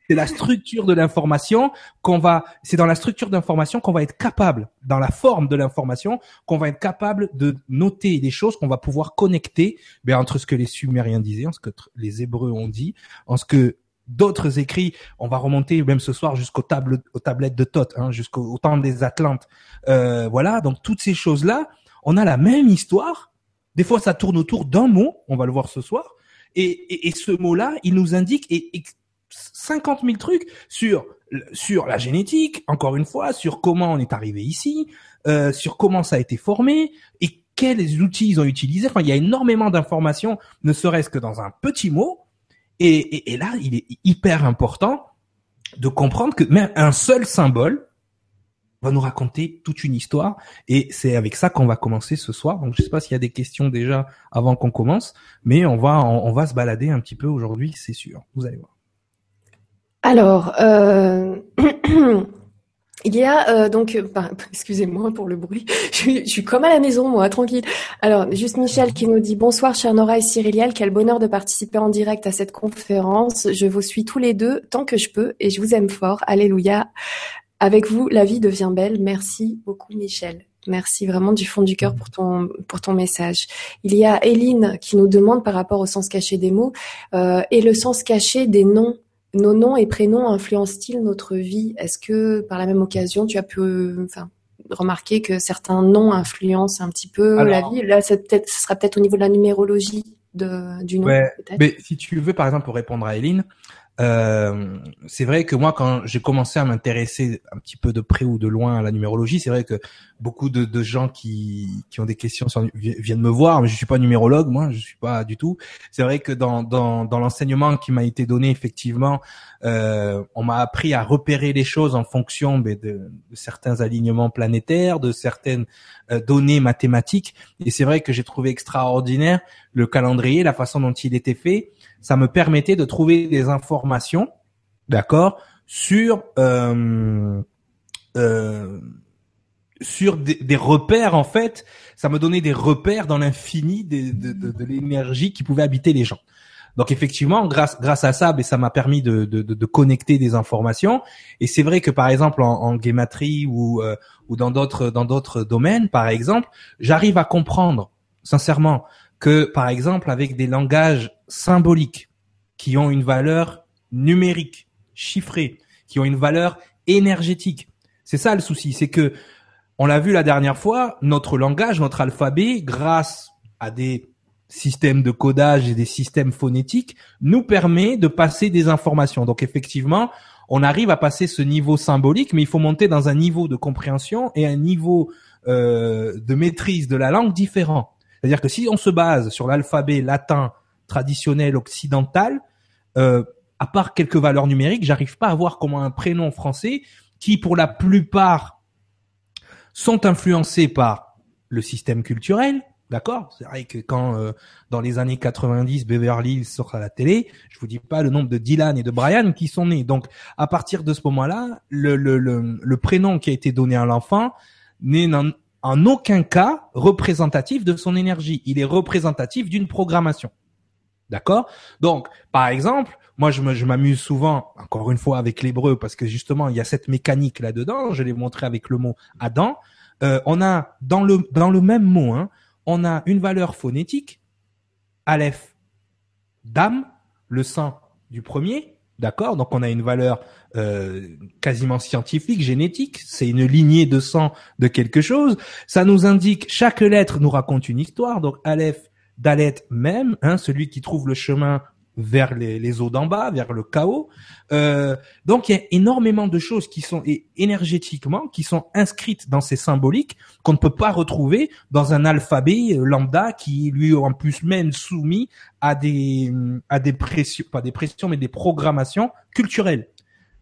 [0.09, 1.71] C'est la structure de l'information
[2.03, 5.55] qu'on va, c'est dans la structure d'information qu'on va être capable, dans la forme de
[5.55, 10.39] l'information, qu'on va être capable de noter des choses qu'on va pouvoir connecter, ben, entre
[10.39, 12.97] ce que les Sumériens disaient, en ce que les Hébreux ont dit,
[13.29, 13.77] en ce que
[14.07, 14.95] d'autres écrits.
[15.19, 18.79] On va remonter même ce soir jusqu'aux tables, aux tablettes de Thoth, hein, jusqu'au temps
[18.79, 19.49] des Atlantes.
[19.89, 21.69] Euh, voilà, donc toutes ces choses-là,
[22.03, 23.33] on a la même histoire.
[23.75, 25.17] Des fois, ça tourne autour d'un mot.
[25.29, 26.15] On va le voir ce soir.
[26.55, 28.71] Et, et, ce mot-là, il nous indique et,
[29.31, 31.05] 50 000 trucs sur
[31.53, 34.87] sur la génétique, encore une fois, sur comment on est arrivé ici,
[35.27, 38.89] euh, sur comment ça a été formé et quels outils ils ont utilisés.
[38.89, 42.21] Enfin, il y a énormément d'informations, ne serait-ce que dans un petit mot.
[42.81, 45.07] Et, là, il est hyper important
[45.77, 47.87] de comprendre que même un seul symbole
[48.83, 50.37] va nous raconter toute une histoire.
[50.69, 52.59] Et c'est avec ça qu'on va commencer ce soir.
[52.59, 55.77] Donc je sais pas s'il y a des questions déjà avant qu'on commence, mais on
[55.77, 58.23] va on, va se balader un petit peu aujourd'hui, c'est sûr.
[58.35, 58.77] Vous allez voir.
[60.03, 61.37] Alors, euh...
[63.07, 64.09] Il y a euh, donc, euh,
[64.51, 67.65] excusez-moi pour le bruit, je, suis comme à la maison, moi, tranquille.
[68.01, 71.79] Alors, juste Michel qui nous dit bonsoir, chère Nora et Cyriliel, quel bonheur de participer
[71.79, 73.49] en direct à cette conférence.
[73.53, 76.21] Je vous suis tous les deux tant que je peux et je vous aime fort.
[76.27, 76.89] Alléluia.
[77.61, 78.99] Avec vous, la vie devient belle.
[79.01, 80.47] Merci beaucoup, Michel.
[80.67, 83.49] Merci vraiment du fond du cœur pour ton pour ton message.
[83.85, 86.73] Il y a Eline qui nous demande par rapport au sens caché des mots
[87.15, 88.97] euh, et le sens caché des noms
[89.35, 91.75] nos noms et prénoms influencent-ils notre vie?
[91.77, 93.61] Est-ce que par la même occasion, tu as pu
[94.05, 94.31] enfin,
[94.71, 97.83] remarquer que certains noms influencent un petit peu la vie?
[97.83, 98.15] Là, ce
[98.47, 101.07] sera peut-être au niveau de la numérologie de, du nom.
[101.07, 103.45] Ouais, mais si tu veux, par exemple, pour répondre à Eline,
[104.01, 108.25] euh, c'est vrai que moi, quand j'ai commencé à m'intéresser un petit peu de près
[108.25, 109.79] ou de loin à la numérologie, c'est vrai que
[110.21, 113.99] beaucoup de, gens qui, qui ont des questions viennent me voir, mais je suis pas
[113.99, 115.59] numérologue, moi, je suis pas du tout.
[115.93, 119.21] C'est vrai que dans, dans, l'enseignement qui m'a été donné, effectivement,
[119.65, 124.99] euh, on m'a appris à repérer les choses en fonction de, de, certains alignements planétaires,
[124.99, 125.67] de certaines
[126.11, 127.35] euh, données mathématiques.
[127.65, 129.41] Et c'est vrai que j'ai trouvé extraordinaire
[129.73, 131.71] le calendrier, la façon dont il était fait
[132.05, 134.29] ça me permettait de trouver des informations,
[134.91, 137.41] d'accord, sur euh,
[138.19, 138.79] euh,
[139.81, 141.65] sur des, repères en fait.
[141.97, 146.19] Ça me donnait des repères dans l'infini de l'énergie qui pouvait habiter les gens.
[146.77, 150.35] Donc effectivement, grâce grâce à ça, ben, ça m'a permis de, de, de, connecter des
[150.35, 151.01] informations.
[151.41, 153.97] Et c'est vrai que par exemple en, en guématrie ou euh,
[154.29, 157.91] ou dans d'autres dans d'autres domaines, par exemple, j'arrive à comprendre
[158.25, 158.85] sincèrement
[159.21, 162.09] que par exemple avec des langages symboliques
[162.57, 167.69] qui ont une valeur numérique, chiffrée, qui ont une valeur énergétique.
[168.05, 169.13] C'est ça le souci, c'est que
[169.79, 174.09] on l'a vu la dernière fois, notre langage, notre alphabet, grâce à des
[174.49, 179.25] systèmes de codage et des systèmes phonétiques, nous permet de passer des informations.
[179.25, 180.11] Donc effectivement,
[180.49, 183.57] on arrive à passer ce niveau symbolique, mais il faut monter dans un niveau de
[183.57, 185.11] compréhension et un niveau
[185.49, 187.97] euh, de maîtrise de la langue différent.
[188.21, 190.53] C'est-à-dire que si on se base sur l'alphabet latin
[190.87, 192.41] traditionnel occidental,
[192.97, 193.25] euh,
[193.59, 196.83] à part quelques valeurs numériques, j'arrive pas à voir comment un prénom français,
[197.21, 198.63] qui pour la plupart
[199.73, 201.17] sont influencés par
[201.49, 203.35] le système culturel, d'accord?
[203.37, 204.33] C'est vrai que quand euh,
[204.71, 208.11] dans les années 90 Beverly Hills sort à la télé, je vous dis pas le
[208.11, 209.85] nombre de Dylan et de Brian qui sont nés.
[209.85, 213.85] Donc à partir de ce moment-là, le, le, le prénom qui a été donné à
[213.85, 214.35] l'enfant
[214.81, 215.11] n'est
[215.63, 218.43] en aucun cas représentatif de son énergie.
[218.45, 220.31] Il est représentatif d'une programmation.
[221.11, 221.49] D'accord?
[221.81, 226.49] Donc, par exemple, moi, je m'amuse souvent, encore une fois, avec l'hébreu, parce que justement,
[226.49, 227.93] il y a cette mécanique là-dedans.
[227.93, 229.57] Je l'ai montré avec le mot Adam.
[230.03, 232.29] Euh, on a dans le dans le même mot, hein,
[232.67, 234.21] on a une valeur phonétique,
[235.07, 235.57] Aleph,
[236.45, 236.85] Dam,
[237.29, 239.37] le sang du premier, d'accord?
[239.37, 240.21] Donc on a une valeur
[240.57, 241.09] euh,
[241.41, 242.99] quasiment scientifique, génétique.
[243.07, 245.37] C'est une lignée de sang de quelque chose.
[245.67, 248.21] Ça nous indique chaque lettre nous raconte une histoire.
[248.21, 251.63] Donc Aleph, Dalet même, hein, celui qui trouve le chemin
[251.97, 254.09] vers les, eaux d'en bas, vers le chaos.
[254.53, 254.97] Euh,
[255.27, 257.03] donc il y a énormément de choses qui sont
[257.37, 262.77] énergétiquement qui sont inscrites dans ces symboliques qu'on ne peut pas retrouver dans un alphabet
[262.77, 265.29] euh, lambda qui lui en plus même soumis
[265.61, 266.33] à des
[266.69, 269.89] à des pressions pas des pressions mais des programmations culturelles.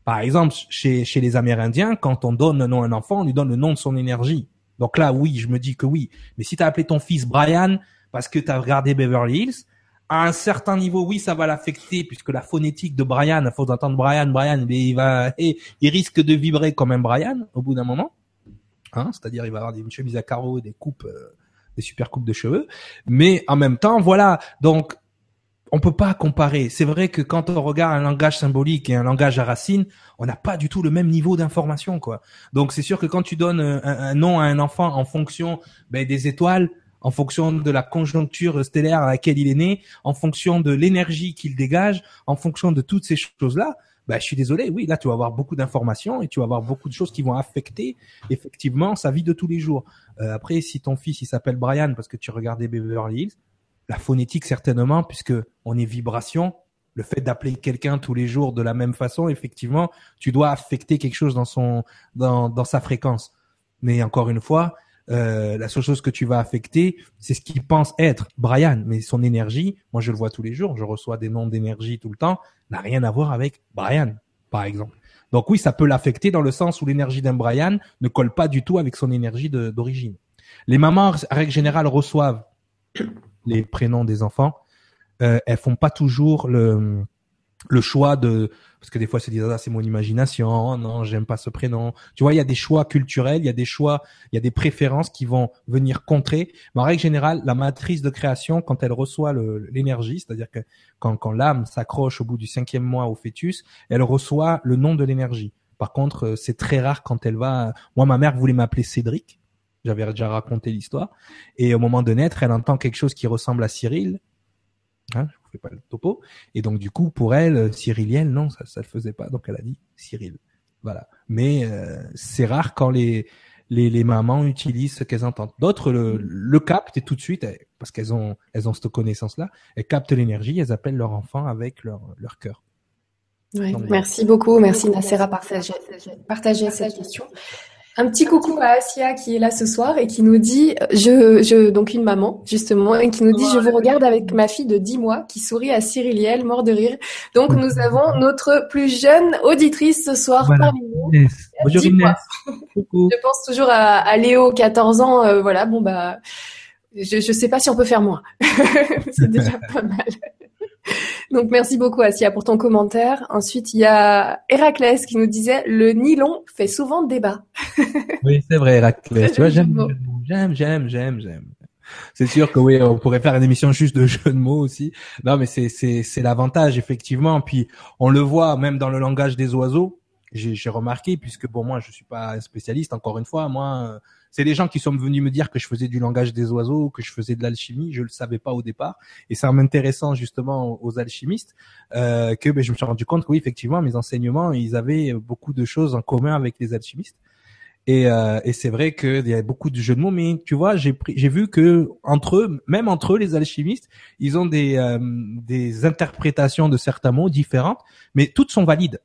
[0.05, 3.25] Par exemple, chez chez les Amérindiens, quand on donne un nom à un enfant, on
[3.25, 4.49] lui donne le nom de son énergie.
[4.81, 6.11] Donc là, oui, je me dis que oui.
[6.37, 7.79] Mais si tu as appelé ton fils Brian
[8.13, 9.65] parce que tu as regardé Beverly Hills,
[10.09, 13.69] à un certain niveau, oui, ça va l'affecter puisque la phonétique de Brian, à force
[13.69, 17.75] d'entendre Brian, Brian, mais il va, il risque de vibrer comme un Brian au bout
[17.75, 18.13] d'un moment.
[18.93, 21.35] Hein, c'est-à-dire, il va avoir des chemises à carreaux, des coupes, euh,
[21.77, 22.67] des super coupes de cheveux.
[23.07, 24.39] Mais en même temps, voilà.
[24.61, 24.95] Donc,
[25.75, 26.69] on peut pas comparer.
[26.69, 29.87] C'est vrai que quand on regarde un langage symbolique et un langage à racines,
[30.19, 32.21] on n'a pas du tout le même niveau d'information, quoi.
[32.53, 35.59] Donc, c'est sûr que quand tu donnes un, un, nom à un enfant en fonction
[35.91, 36.69] ben, des étoiles,
[37.03, 41.35] en fonction de la conjoncture stellaire à laquelle il est né, en fonction de l'énergie
[41.35, 43.77] qu'il dégage, en fonction de toutes ces choses-là,
[44.09, 46.63] bah, je suis désolé, oui, là, tu vas avoir beaucoup d'informations et tu vas avoir
[46.63, 47.97] beaucoup de choses qui vont affecter
[48.31, 49.85] effectivement sa vie de tous les jours.
[50.21, 53.33] Euh, après, si ton fils, il s'appelle Brian parce que tu regardais Beverly Hills,
[53.89, 55.35] la phonétique, certainement, puisque
[55.65, 56.55] on est vibration,
[56.95, 60.99] le fait d'appeler quelqu'un tous les jours de la même façon, effectivement, tu dois affecter
[60.99, 61.85] quelque chose dans son,
[62.15, 63.33] dans, dans sa fréquence.
[63.83, 64.75] Mais encore une fois,
[65.11, 68.83] euh, la seule chose que tu vas affecter, c'est ce qu'il pense être Brian.
[68.87, 71.99] Mais son énergie, moi je le vois tous les jours, je reçois des noms d'énergie
[71.99, 72.39] tout le temps,
[72.71, 74.15] n'a rien à voir avec Brian,
[74.51, 74.97] par exemple.
[75.33, 78.49] Donc oui, ça peut l'affecter dans le sens où l'énergie d'un Brian ne colle pas
[78.49, 80.15] du tout avec son énergie d'origine.
[80.67, 82.45] Les mamans, en règle générale, reçoivent
[83.47, 84.55] les prénoms des enfants.
[85.23, 87.05] Euh, elles font pas toujours le,
[87.69, 91.27] le choix de parce que des fois c'est disent ah, c'est mon imagination non j'aime
[91.27, 91.93] pas ce prénom.
[92.15, 94.39] Tu vois il y a des choix culturels il y a des choix il y
[94.39, 96.53] a des préférences qui vont venir contrer.
[96.75, 99.33] Mais en règle générale la matrice de création quand elle reçoit
[99.71, 100.61] l'énergie c'est-à-dire que
[100.99, 104.95] quand, quand l'âme s'accroche au bout du cinquième mois au fœtus elle reçoit le nom
[104.95, 105.53] de l'énergie.
[105.79, 109.39] Par contre euh, c'est très rare quand elle va moi ma mère voulait m'appeler Cédric.
[109.85, 111.11] J'avais déjà raconté l'histoire.
[111.57, 114.21] Et au moment de naître elle entend quelque chose qui ressemble à Cyril.
[115.15, 116.21] Hein, fais pas le topo.
[116.55, 119.29] Et donc du coup, pour elle, euh, cyrilienne, non, ça, ça le faisait pas.
[119.29, 120.39] Donc elle a dit Cyril.
[120.83, 121.09] Voilà.
[121.29, 123.29] Mais euh, c'est rare quand les,
[123.71, 125.53] les, les mamans utilisent ce qu'elles entendent.
[125.59, 127.47] D'autres le, le captent et tout de suite,
[127.79, 131.85] parce qu'elles ont elles ont cette connaissance-là, elles captent l'énergie, elles appellent leur enfant avec
[131.85, 132.63] leur leur cœur.
[133.55, 135.75] Ouais, merci beaucoup, merci Nasser à partager,
[136.27, 137.27] partager cette question.
[137.99, 141.43] Un petit coucou à Asia qui est là ce soir et qui nous dit, je,
[141.43, 144.65] je, donc une maman justement, et qui nous dit, je vous regarde avec ma fille
[144.65, 146.97] de 10 mois qui sourit à Cyriliel, mort de rire.
[147.35, 151.29] Donc nous avons notre plus jeune auditrice ce soir parmi nous.
[151.65, 152.17] Bonjour Inès.
[152.77, 155.25] je pense toujours à, à, Léo, 14 ans.
[155.25, 156.19] Euh, voilà, bon bah,
[156.97, 158.23] je, je sais pas si on peut faire moins.
[159.13, 160.07] C'est déjà pas mal.
[161.31, 163.27] Donc merci beaucoup Asia pour ton commentaire.
[163.31, 167.45] Ensuite, il y a Héraclès qui nous disait le nylon fait souvent débat.
[168.25, 169.33] oui, c'est vrai Héraclès.
[169.33, 169.89] Tu vois, j'aime,
[170.25, 171.47] j'aime, j'aime, j'aime, j'aime.
[172.15, 174.93] C'est sûr que oui, on pourrait faire une émission juste de jeux de mots aussi.
[175.25, 177.41] Non, mais c'est c'est c'est l'avantage effectivement.
[177.41, 177.69] Puis
[178.01, 179.99] on le voit même dans le langage des oiseaux.
[180.33, 183.49] J'ai remarqué puisque bon moi je suis pas un spécialiste encore une fois.
[183.49, 184.01] Moi
[184.33, 186.91] c'est les gens qui sont venus me dire que je faisais du langage des oiseaux,
[186.91, 187.93] que je faisais de l'alchimie.
[187.93, 188.97] Je le savais pas au départ,
[189.31, 191.55] et c'est en m'intéressant justement aux alchimistes
[191.95, 195.13] euh, que ben, je me suis rendu compte que oui, effectivement, mes enseignements, ils avaient
[195.13, 197.19] beaucoup de choses en commun avec les alchimistes.
[197.87, 200.55] Et, euh, et c'est vrai qu'il y a beaucoup de jeux de mots, mais tu
[200.55, 200.95] vois, j'ai
[201.29, 206.69] vu que entre eux, même entre eux, les alchimistes, ils ont des euh, des interprétations
[206.69, 207.81] de certains mots différentes,
[208.15, 209.01] mais toutes sont valides.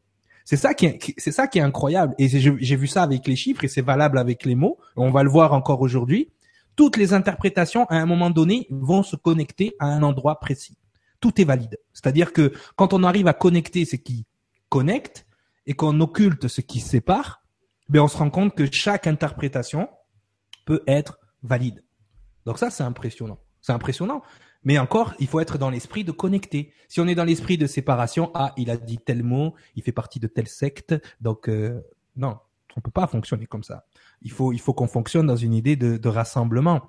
[0.48, 2.16] C'est ça qui est, incroyable.
[2.18, 4.78] Et j'ai vu ça avec les chiffres et c'est valable avec les mots.
[4.96, 6.32] On va le voir encore aujourd'hui.
[6.78, 10.78] Toutes les interprétations, à un moment donné, vont se connecter à un endroit précis.
[11.20, 11.78] Tout est valide.
[11.92, 14.26] C'est-à-dire que quand on arrive à connecter ce qui
[14.70, 15.26] connecte
[15.66, 17.44] et qu'on occulte ce qui sépare,
[17.90, 19.90] ben on se rend compte que chaque interprétation
[20.64, 21.84] peut être valide.
[22.46, 23.40] Donc ça, c'est impressionnant.
[23.60, 24.22] C'est impressionnant.
[24.64, 26.72] Mais encore, il faut être dans l'esprit de connecter.
[26.88, 29.92] Si on est dans l'esprit de séparation, ah, il a dit tel mot, il fait
[29.92, 31.82] partie de telle secte, donc euh,
[32.16, 32.38] non,
[32.76, 33.86] on peut pas fonctionner comme ça.
[34.22, 36.82] Il faut, il faut qu'on fonctionne dans une idée de, de rassemblement.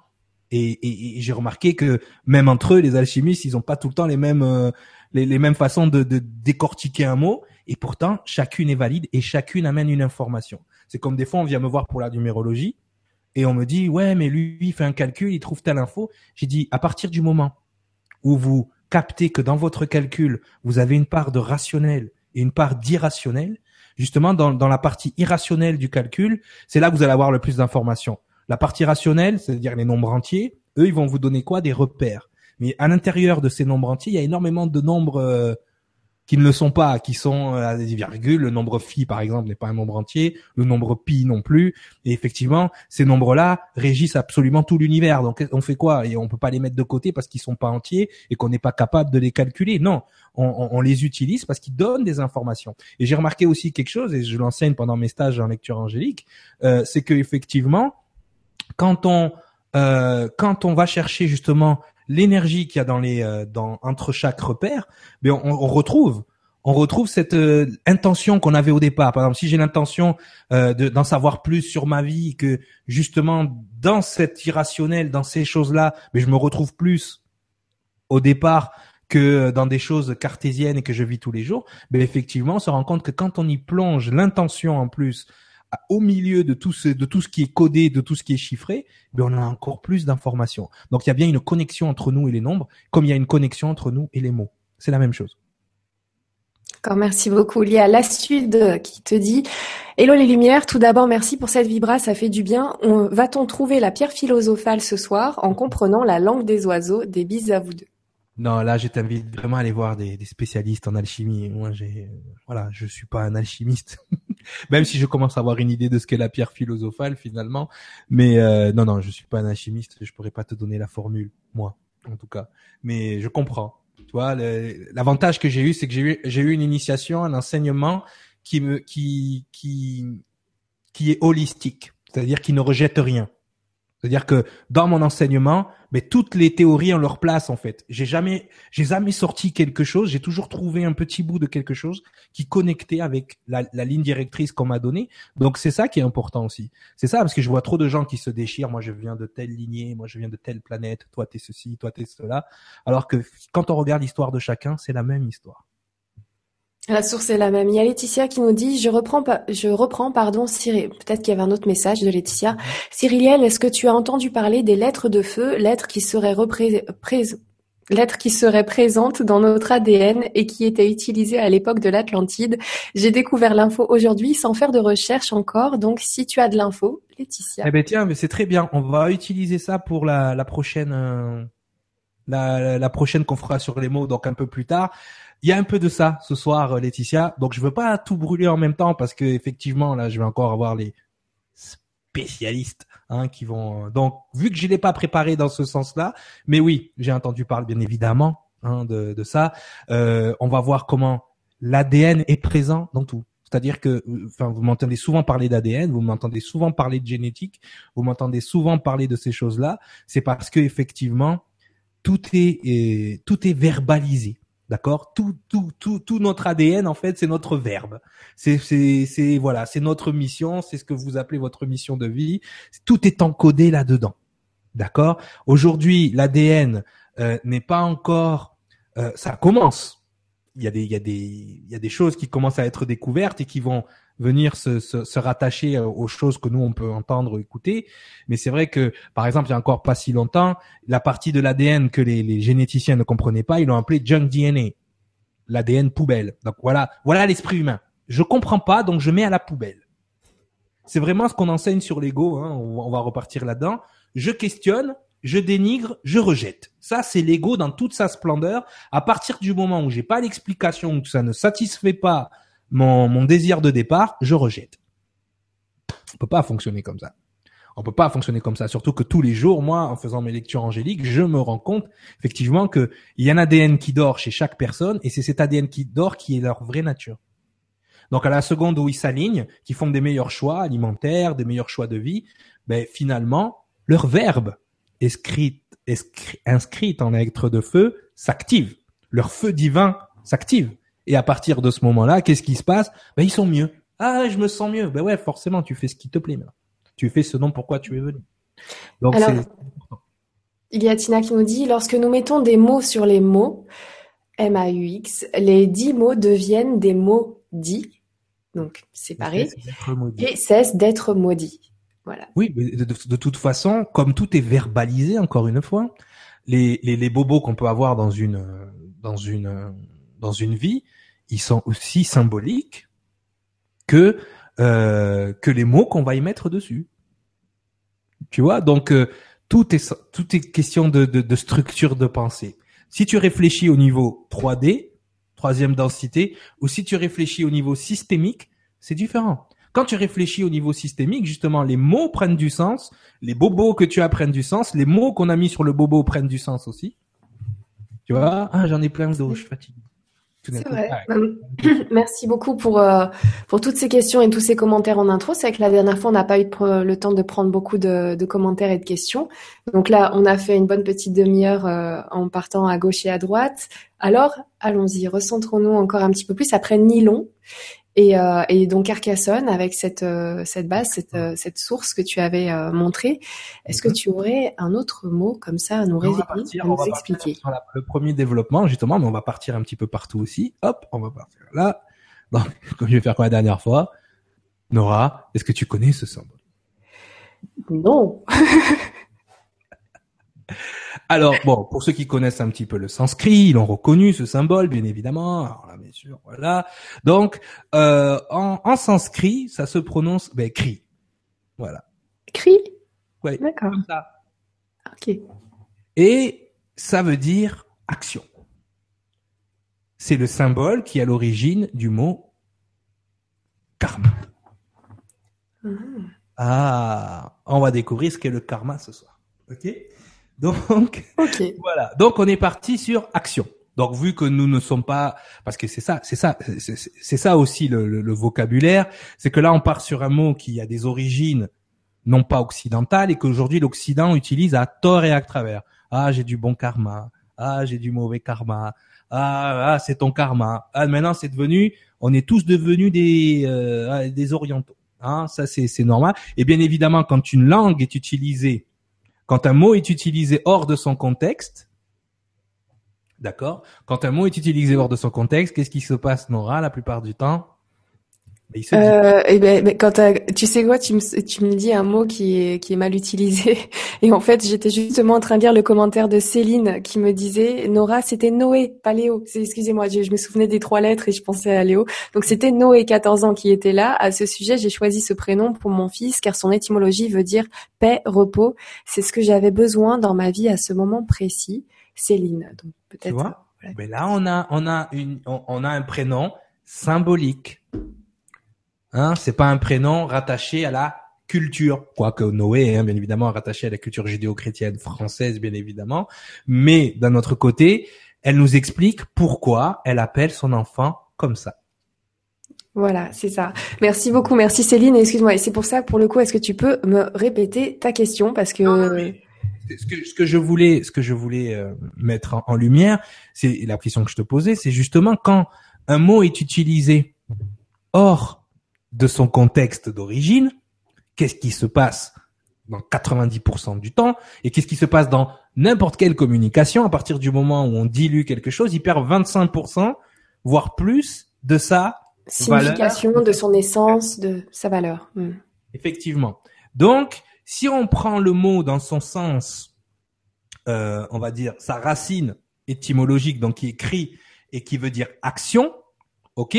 [0.51, 3.95] Et, et, j'ai remarqué que même entre eux, les alchimistes, ils ont pas tout le
[3.95, 4.71] temps les mêmes, euh,
[5.13, 7.45] les, les, mêmes façons de, de décortiquer un mot.
[7.67, 10.61] Et pourtant, chacune est valide et chacune amène une information.
[10.89, 12.77] C'est comme des fois, on vient me voir pour la numérologie
[13.35, 16.11] et on me dit ouais, mais lui, il fait un calcul, il trouve telle info.
[16.35, 17.57] J'ai dit à partir du moment
[18.23, 22.53] où vous captez que dans votre calcul, vous avez une part de rationnel et une
[22.53, 23.59] part d'irrationnel,
[23.97, 27.39] justement dans, dans la partie irrationnelle du calcul, c'est là que vous allez avoir le
[27.39, 28.19] plus d'informations.
[28.49, 31.61] La partie rationnelle, c'est-à-dire les nombres entiers, eux, ils vont vous donner quoi?
[31.61, 32.31] Des repères.
[32.61, 35.55] Mais à l'intérieur de ces nombres entiers, il y a énormément de nombres euh,
[36.29, 38.43] qui ne le sont pas, qui sont euh, à des virgules.
[38.43, 40.39] Le nombre phi, par exemple, n'est pas un nombre entier.
[40.57, 41.75] Le nombre pi non plus.
[42.05, 45.23] Et effectivement, ces nombres-là régissent absolument tout l'univers.
[45.23, 46.07] Donc, on fait quoi?
[46.07, 48.51] Et on peut pas les mettre de côté parce qu'ils sont pas entiers et qu'on
[48.51, 49.79] n'est pas capable de les calculer.
[49.79, 50.03] Non,
[50.35, 52.77] on, on, les utilise parce qu'ils donnent des informations.
[53.01, 56.27] Et j'ai remarqué aussi quelque chose, et je l'enseigne pendant mes stages en lecture angélique,
[56.63, 57.95] euh, c'est que effectivement,
[58.77, 59.33] quand on
[59.77, 64.13] euh, quand on va chercher justement l'énergie qu'il y a dans les euh, dans entre
[64.13, 64.89] chaque repère,
[65.23, 66.25] mais on, retrouve
[66.65, 69.13] on retrouve cette euh, intention qu'on avait au départ.
[69.13, 70.17] Par exemple, si j'ai l'intention
[70.53, 73.47] euh, d'en savoir plus sur ma vie, que justement
[73.81, 77.23] dans cet irrationnel, dans ces choses-là, mais je me retrouve plus
[78.09, 78.73] au départ
[79.09, 82.59] que dans des choses cartésiennes et que je vis tous les jours, mais effectivement, on
[82.59, 85.27] se rend compte que quand on y plonge l'intention en plus
[85.89, 88.35] au milieu de tout ce, de tout ce qui est codé, de tout ce qui
[88.35, 90.69] est chiffré, ben on a encore plus d'informations.
[90.91, 93.13] Donc il y a bien une connexion entre nous et les nombres, comme il y
[93.13, 94.51] a une connexion entre nous et les mots.
[94.79, 95.37] C'est la même chose.
[96.79, 97.65] Encore merci beaucoup.
[97.65, 99.43] Il y a la Sud qui te dit
[99.97, 102.77] Hello les lumières, tout d'abord merci pour cette vibra, ça fait du bien.
[102.83, 107.51] Va-t-on trouver la pierre philosophale ce soir en comprenant la langue des oiseaux Des bises
[107.51, 107.87] à vous deux.
[108.39, 111.49] Non, là, je t'invite vraiment à aller voir des, des spécialistes en alchimie.
[111.49, 112.09] Moi, j'ai,
[112.47, 113.99] voilà, je suis pas un alchimiste,
[114.71, 117.69] même si je commence à avoir une idée de ce qu'est la pierre philosophale finalement.
[118.09, 119.97] Mais euh, non, non, je suis pas un alchimiste.
[120.01, 121.77] Je pourrais pas te donner la formule, moi,
[122.09, 122.49] en tout cas.
[122.85, 123.75] Mais je comprends.
[123.97, 124.05] Tu
[124.93, 128.05] l'avantage que j'ai eu, c'est que j'ai eu, j'ai eu une initiation, un enseignement
[128.45, 130.07] qui me, qui, qui,
[130.93, 133.29] qui est holistique, c'est-à-dire qui ne rejette rien.
[134.01, 137.85] C'est-à-dire que dans mon enseignement, mais toutes les théories ont leur place en fait.
[137.89, 140.11] J'ai jamais, j'ai jamais sorti quelque chose.
[140.11, 144.03] J'ai toujours trouvé un petit bout de quelque chose qui connectait avec la, la ligne
[144.03, 145.09] directrice qu'on m'a donnée.
[145.37, 146.71] Donc c'est ça qui est important aussi.
[146.97, 148.71] C'est ça parce que je vois trop de gens qui se déchirent.
[148.71, 151.07] Moi je viens de telle lignée, moi je viens de telle planète.
[151.13, 152.47] Toi t'es ceci, toi t'es cela.
[152.87, 155.68] Alors que quand on regarde l'histoire de chacun, c'est la même histoire.
[156.89, 157.69] La source est la même.
[157.69, 160.89] Il y a Laetitia qui nous dit, je reprends, je reprends, pardon, Cyril.
[160.89, 162.57] Peut-être qu'il y avait un autre message de Laetitia.
[162.91, 166.33] Cyriliel, est-ce que tu as entendu parler des lettres de feu, lettres qui seraient
[168.19, 172.59] qui seraient présentes dans notre ADN et qui étaient utilisées à l'époque de l'Atlantide?
[172.95, 175.77] J'ai découvert l'info aujourd'hui sans faire de recherche encore.
[175.77, 177.65] Donc, si tu as de l'info, Laetitia.
[177.67, 178.71] Eh ben tiens, mais c'est très bien.
[178.73, 181.45] On va utiliser ça pour la, la prochaine, euh,
[182.27, 184.91] la, la prochaine qu'on fera sur les mots, donc un peu plus tard.
[185.43, 187.35] Il y a un peu de ça ce soir, euh, Laetitia.
[187.39, 190.25] Donc je veux pas tout brûler en même temps parce que effectivement là, je vais
[190.25, 190.95] encore avoir les
[191.55, 193.87] spécialistes hein, qui vont.
[193.87, 196.15] Euh, donc vu que je l'ai pas préparé dans ce sens-là,
[196.47, 199.53] mais oui, j'ai entendu parler bien évidemment hein, de, de, ça.
[199.91, 201.25] Euh, on va voir comment
[201.61, 203.25] l'ADN est présent dans tout.
[203.45, 207.63] C'est-à-dire que, enfin, vous m'entendez souvent parler d'ADN, vous m'entendez souvent parler de génétique,
[207.97, 209.79] vous m'entendez souvent parler de ces choses-là.
[210.07, 211.45] C'est parce que effectivement,
[212.03, 215.13] tout est, tout est verbalisé D'accord?
[215.15, 218.01] Tout, tout, tout, tout notre ADN en fait, c'est notre verbe.
[218.37, 220.61] C'est, c'est, c'est voilà, c'est notre mission.
[220.61, 222.41] C'est ce que vous appelez votre mission de vie.
[222.85, 224.15] Tout est encodé là-dedans.
[224.75, 225.21] D'accord?
[225.47, 226.85] Aujourd'hui, l'ADN
[227.19, 228.57] euh, n'est pas encore.
[228.99, 230.05] Euh, ça commence.
[230.57, 232.59] Il y a des, il y a des, il y a des choses qui commencent
[232.59, 233.85] à être découvertes et qui vont
[234.19, 237.87] venir se, se, se, rattacher euh, aux choses que nous on peut entendre, écouter.
[238.29, 241.33] Mais c'est vrai que, par exemple, il y a encore pas si longtemps, la partie
[241.33, 244.71] de l'ADN que les, les, généticiens ne comprenaient pas, ils l'ont appelé junk DNA,
[245.47, 246.37] l'ADN poubelle.
[246.45, 247.81] Donc voilà, voilà l'esprit humain.
[248.09, 249.89] Je comprends pas, donc je mets à la poubelle.
[250.89, 252.39] C'est vraiment ce qu'on enseigne sur l'ego.
[252.39, 253.81] Hein, on, va repartir là-dedans.
[254.15, 256.73] Je questionne, je dénigre, je rejette.
[256.81, 258.65] Ça, c'est l'ego dans toute sa splendeur.
[258.91, 262.31] À partir du moment où j'ai pas l'explication, où ça ne satisfait pas
[262.71, 264.79] mon, désir de départ, je rejette.
[266.15, 267.15] On peut pas fonctionner comme ça.
[267.77, 268.67] On peut pas fonctionner comme ça.
[268.67, 271.87] Surtout que tous les jours, moi, en faisant mes lectures angéliques, je me rends compte
[272.19, 275.41] effectivement que il y a un ADN qui dort chez chaque personne et c'est cet
[275.41, 277.19] ADN qui dort qui est leur vraie nature.
[278.11, 281.69] Donc à la seconde où ils s'alignent, qui font des meilleurs choix alimentaires, des meilleurs
[281.69, 282.25] choix de vie,
[282.67, 284.57] ben finalement leur verbe
[285.03, 285.63] inscrit,
[286.47, 288.75] inscrit en lettres de feu s'active.
[289.11, 290.71] Leur feu divin s'active.
[291.09, 292.91] Et à partir de ce moment-là, qu'est-ce qui se passe?
[293.17, 293.71] Ben ils sont mieux.
[293.99, 294.91] Ah, je me sens mieux.
[294.91, 296.39] Ben ouais, forcément, tu fais ce qui te plaît.
[296.97, 298.19] Tu fais ce dont pourquoi tu es venu.
[299.01, 299.17] Donc
[300.71, 303.67] il y a Tina qui nous dit lorsque nous mettons des mots sur les mots
[304.37, 308.03] M-A-U-X, les dix mots deviennent des mots dits,
[308.55, 309.49] donc séparés,
[310.19, 311.73] et cessent d'être maudits.
[312.05, 312.29] Voilà.
[312.37, 315.95] Oui, mais de, toute façon, comme tout est verbalisé, encore une fois,
[316.47, 318.45] les, les, les bobos qu'on peut avoir dans une
[319.01, 319.75] dans une
[320.19, 320.85] dans une vie,
[321.31, 322.89] ils sont aussi symboliques
[323.87, 324.19] que
[324.61, 326.89] euh, que les mots qu'on va y mettre dessus.
[328.31, 329.07] Tu vois, donc euh,
[329.49, 332.59] tout est tout est question de, de, de, structure de pensée.
[332.91, 334.91] Si tu réfléchis au niveau 3D,
[335.37, 338.51] troisième densité, ou si tu réfléchis au niveau systémique,
[338.81, 339.49] c'est différent.
[339.73, 342.91] Quand tu réfléchis au niveau systémique, justement, les mots prennent du sens,
[343.23, 345.73] les bobos que tu as prennent du sens, les mots qu'on a mis sur le
[345.73, 346.97] bobo prennent du sens aussi.
[348.05, 349.45] Tu vois, ah, j'en ai plein d'eau, je.
[349.45, 349.73] C'est
[350.51, 350.91] vrai.
[351.91, 353.07] Merci beaucoup pour euh,
[353.47, 355.35] pour toutes ces questions et tous ces commentaires en intro.
[355.35, 357.79] C'est vrai que la dernière fois, on n'a pas eu le temps de prendre beaucoup
[357.79, 359.29] de, de, commentaires et de questions.
[359.73, 363.11] Donc là, on a fait une bonne petite demi-heure euh, en partant à gauche et
[363.11, 363.69] à droite.
[364.01, 367.29] Alors, allons-y, recentrons-nous encore un petit peu plus après Nylon.
[368.01, 372.03] Et, euh, et, donc Carcassonne, avec cette, euh, cette base, cette, euh, cette source que
[372.03, 373.19] tu avais montrée,
[373.67, 373.95] est-ce que mhm.
[373.95, 376.23] tu aurais un autre mot comme ça à nous révéler,
[376.63, 377.35] à nous expliquer?
[377.35, 380.55] sur Le premier développement, justement, mais on va partir un petit peu partout aussi.
[380.63, 381.83] Hop, on va partir là.
[382.31, 382.45] Donc,
[382.79, 383.91] comme je vais faire comme la dernière fois?
[384.71, 386.39] Nora, est-ce que tu connais ce symbole?
[387.69, 388.23] Non.
[391.11, 394.27] Alors bon, pour ceux qui connaissent un petit peu le sanskrit, ils ont reconnu ce
[394.27, 395.45] symbole, bien évidemment.
[395.45, 396.67] Alors là, bien sûr, voilà.
[397.05, 397.41] Donc
[397.75, 400.85] euh, en, en, sanskrit, ça se prononce ben, cri.
[401.57, 401.85] Voilà.
[402.33, 402.59] Cri.
[403.25, 403.39] Oui.
[403.39, 403.73] D'accord.
[404.93, 405.17] Ok.
[405.97, 408.23] Et ça veut dire action.
[409.97, 412.33] C'est le symbole qui est à l'origine du mot
[413.79, 414.11] karma.
[415.65, 415.71] Ah.
[416.37, 419.21] ah, on va découvrir ce qu'est le karma ce soir.
[419.51, 419.67] Ok?
[420.39, 421.05] Donc,
[421.59, 421.91] voilà.
[421.99, 423.47] Donc, on est parti sur action.
[423.77, 427.39] Donc, vu que nous ne sommes pas, parce que c'est ça, c'est ça, c'est ça
[427.39, 428.87] aussi le, le, vocabulaire,
[429.19, 431.49] c'est que là, on part sur un mot qui a des origines
[432.05, 435.63] non pas occidentales et qu'aujourd'hui l'Occident utilise à tort et à travers.
[435.91, 437.11] Ah, j'ai du bon karma.
[437.37, 438.75] Ah, j'ai du mauvais karma.
[439.11, 440.69] Ah, ah c'est ton karma.
[440.75, 444.77] Ah, maintenant, c'est devenu, on est tous devenus des euh, des orientaux.
[445.01, 446.15] Hein, ça, c'est c'est normal.
[446.37, 448.67] Et bien évidemment, quand une langue est utilisée
[449.29, 451.71] quand un mot est utilisé hors de son contexte,
[453.19, 456.63] d'accord Quand un mot est utilisé hors de son contexte, qu'est-ce qui se passe, Nora,
[456.63, 457.58] la plupart du temps?
[458.73, 460.01] Euh, et eh ben, quand
[460.35, 462.95] tu sais quoi, tu me, tu me dis un mot qui est, qui est mal
[462.95, 463.59] utilisé.
[464.03, 467.13] Et en fait, j'étais justement en train de lire le commentaire de Céline qui me
[467.13, 469.23] disait, Nora, c'était Noé, pas Léo.
[469.35, 471.85] Excusez-moi, je, me souvenais des trois lettres et je pensais à Léo.
[472.15, 473.95] Donc c'était Noé, 14 ans, qui était là.
[474.01, 477.45] À ce sujet, j'ai choisi ce prénom pour mon fils car son étymologie veut dire
[477.81, 478.55] paix, repos.
[478.87, 481.67] C'est ce que j'avais besoin dans ma vie à ce moment précis.
[481.95, 482.51] Céline.
[482.63, 483.09] Donc peut-être.
[483.09, 483.45] Tu vois?
[483.77, 486.33] Mais là, on a, on a une, on a un prénom
[486.65, 487.61] symbolique.
[488.93, 493.67] Hein, c'est pas un prénom rattaché à la culture, quoique Noé hein, bien évidemment rattaché
[493.67, 496.09] à la culture judéo-chrétienne française, bien évidemment.
[496.47, 497.89] Mais d'un autre côté,
[498.23, 501.57] elle nous explique pourquoi elle appelle son enfant comme ça.
[502.75, 503.53] Voilà, c'est ça.
[503.83, 504.97] Merci beaucoup, merci Céline.
[504.97, 507.93] Excuse-moi, et c'est pour ça, pour le coup, est-ce que tu peux me répéter ta
[507.93, 508.33] question?
[508.33, 512.45] Parce que ce que, ce que je voulais, ce que je voulais euh, mettre en,
[512.47, 513.01] en lumière,
[513.35, 515.47] c'est la question que je te posais, c'est justement quand
[515.89, 517.15] un mot est utilisé
[517.93, 518.38] hors
[518.93, 520.51] de son contexte d'origine,
[521.17, 522.15] qu'est-ce qui se passe
[522.69, 527.19] dans 90% du temps et qu'est-ce qui se passe dans n'importe quelle communication à partir
[527.19, 529.95] du moment où on dilue quelque chose, il perd 25%
[530.45, 533.25] voire plus de sa signification, valeur.
[533.25, 535.11] de son essence, de sa valeur.
[535.15, 535.33] Hmm.
[535.75, 536.41] Effectivement.
[536.75, 539.77] Donc, si on prend le mot dans son sens,
[540.69, 542.37] euh, on va dire sa racine
[542.67, 544.19] étymologique, donc qui écrit
[544.53, 545.73] et qui veut dire action,
[546.37, 546.59] ok,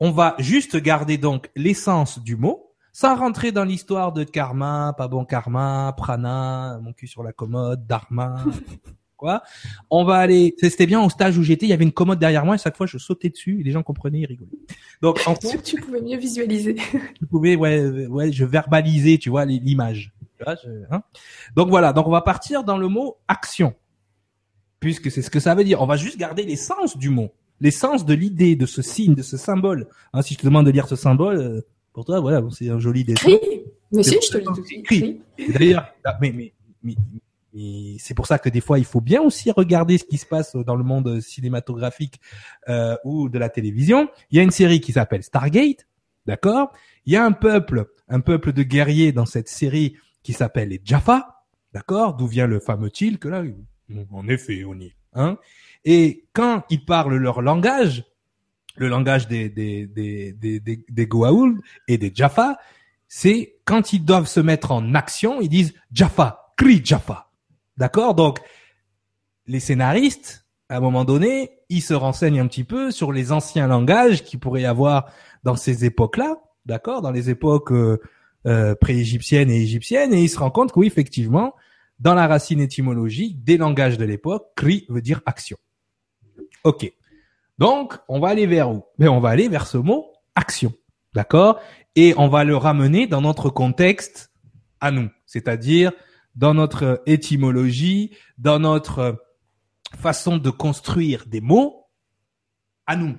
[0.00, 5.08] on va juste garder donc l'essence du mot, sans rentrer dans l'histoire de karma, pas
[5.08, 8.42] bon karma, prana, mon cul sur la commode, dharma,
[9.16, 9.42] quoi.
[9.90, 12.44] On va aller, c'était bien au stage où j'étais, il y avait une commode derrière
[12.44, 14.50] moi et chaque fois je sautais dessus et les gens comprenaient, ils rigolaient.
[15.02, 16.74] Donc en fait, Tu pouvais mieux visualiser.
[17.18, 20.12] tu pouvais, ouais, ouais, je verbalisais, tu vois, l'image.
[20.90, 21.02] Hein.
[21.54, 23.74] Donc voilà, donc on va partir dans le mot action,
[24.80, 25.82] puisque c'est ce que ça veut dire.
[25.82, 29.36] On va juste garder l'essence du mot, l'essence de l'idée, de ce signe, de ce
[29.36, 29.86] symbole.
[30.12, 31.60] Hein, si je te demande de lire ce symbole, euh,
[31.92, 33.36] pour toi, voilà, bon, c'est un joli dessin.
[33.36, 33.62] Cri.
[33.92, 36.52] Mais si, je te le dis D'ailleurs, ah, mais, mais,
[36.82, 36.94] mais,
[37.52, 40.26] mais c'est pour ça que des fois, il faut bien aussi regarder ce qui se
[40.26, 42.20] passe dans le monde cinématographique
[42.68, 44.08] euh, ou de la télévision.
[44.30, 45.86] Il y a une série qui s'appelle Stargate,
[46.26, 46.72] d'accord?
[47.06, 50.80] Il y a un peuple, un peuple de guerriers dans cette série qui s'appelle les
[50.84, 52.14] Jaffa, d'accord?
[52.16, 53.42] D'où vient le fameux tilk là
[54.12, 54.99] En effet, on y est.
[55.14, 55.38] Hein.
[55.84, 58.04] Et quand ils parlent leur langage,
[58.76, 61.58] le langage des des des des des, Goa'uld
[61.88, 62.58] et des Jaffa,
[63.08, 67.30] c'est quand ils doivent se mettre en action, ils disent Jaffa, crie Jaffa.
[67.76, 68.14] D'accord?
[68.14, 68.40] Donc,
[69.46, 73.66] les scénaristes, à un moment donné, ils se renseignent un petit peu sur les anciens
[73.66, 75.10] langages qu'il pourrait y avoir
[75.44, 76.36] dans ces époques-là,
[76.66, 77.02] d'accord?
[77.02, 78.00] Dans les époques euh,
[78.46, 81.54] euh, pré-égyptiennes et égyptiennes, et ils se rendent compte que oui, effectivement,
[82.00, 85.58] dans la racine étymologique des langages de l'époque, cri veut dire action.
[86.64, 86.90] Ok.
[87.58, 88.84] Donc, on va aller vers où?
[88.98, 90.72] Ben, on va aller vers ce mot action,
[91.14, 91.60] d'accord?
[91.94, 94.32] Et on va le ramener dans notre contexte
[94.80, 95.92] à nous, c'est-à-dire
[96.34, 99.22] dans notre étymologie, dans notre
[99.96, 101.86] façon de construire des mots
[102.86, 103.16] à nous.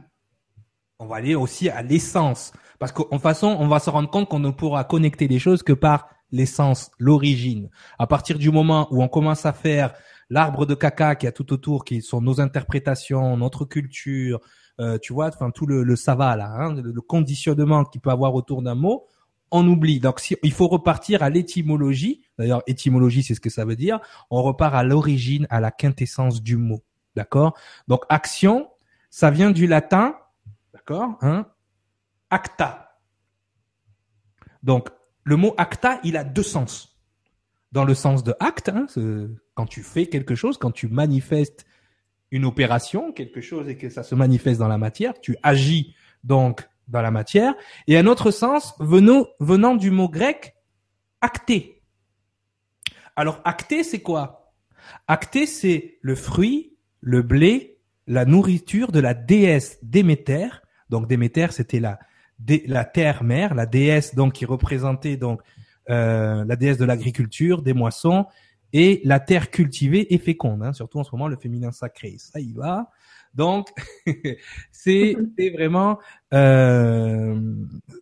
[0.97, 4.39] On va aller aussi à l'essence, parce qu'en façon, on va se rendre compte qu'on
[4.39, 7.69] ne pourra connecter les choses que par l'essence, l'origine.
[7.99, 9.93] À partir du moment où on commence à faire
[10.29, 14.39] l'arbre de caca qui a tout autour, qui sont nos interprétations, notre culture,
[14.79, 18.33] euh, tu vois, enfin tout le, le là, hein, le, le conditionnement qu'il peut avoir
[18.33, 19.05] autour d'un mot,
[19.51, 19.99] on oublie.
[19.99, 22.21] Donc si, il faut repartir à l'étymologie.
[22.39, 23.99] D'ailleurs, étymologie, c'est ce que ça veut dire.
[24.29, 26.81] On repart à l'origine, à la quintessence du mot.
[27.15, 27.57] D'accord?
[27.89, 28.69] Donc action,
[29.09, 30.15] ça vient du latin,
[30.73, 31.45] d'accord hein,
[32.29, 32.97] Acta.
[34.63, 34.89] Donc
[35.23, 36.99] le mot acta, il a deux sens.
[37.71, 38.87] Dans le sens de acte, hein,
[39.53, 41.65] quand tu fais quelque chose, quand tu manifestes
[42.31, 46.67] une opération, quelque chose et que ça se manifeste dans la matière, tu agis donc
[46.87, 47.53] dans la matière.
[47.87, 50.55] Et un autre sens venant, du mot grec
[51.21, 51.81] acté.
[53.15, 54.53] Alors acté, c'est quoi?
[55.07, 60.49] Acté, c'est le fruit, le blé, la nourriture de la déesse Déméter.
[60.89, 61.99] Donc Déméter, c'était la,
[62.67, 65.41] la terre-mère, la déesse donc qui représentait donc
[65.89, 68.25] euh, la déesse de l'agriculture, des moissons
[68.73, 70.63] et la terre cultivée et féconde.
[70.63, 72.89] Hein, surtout en ce moment, le féminin sacré, ça y va.
[73.33, 73.69] Donc
[74.71, 75.15] c'est
[75.53, 75.99] vraiment
[76.33, 77.39] euh,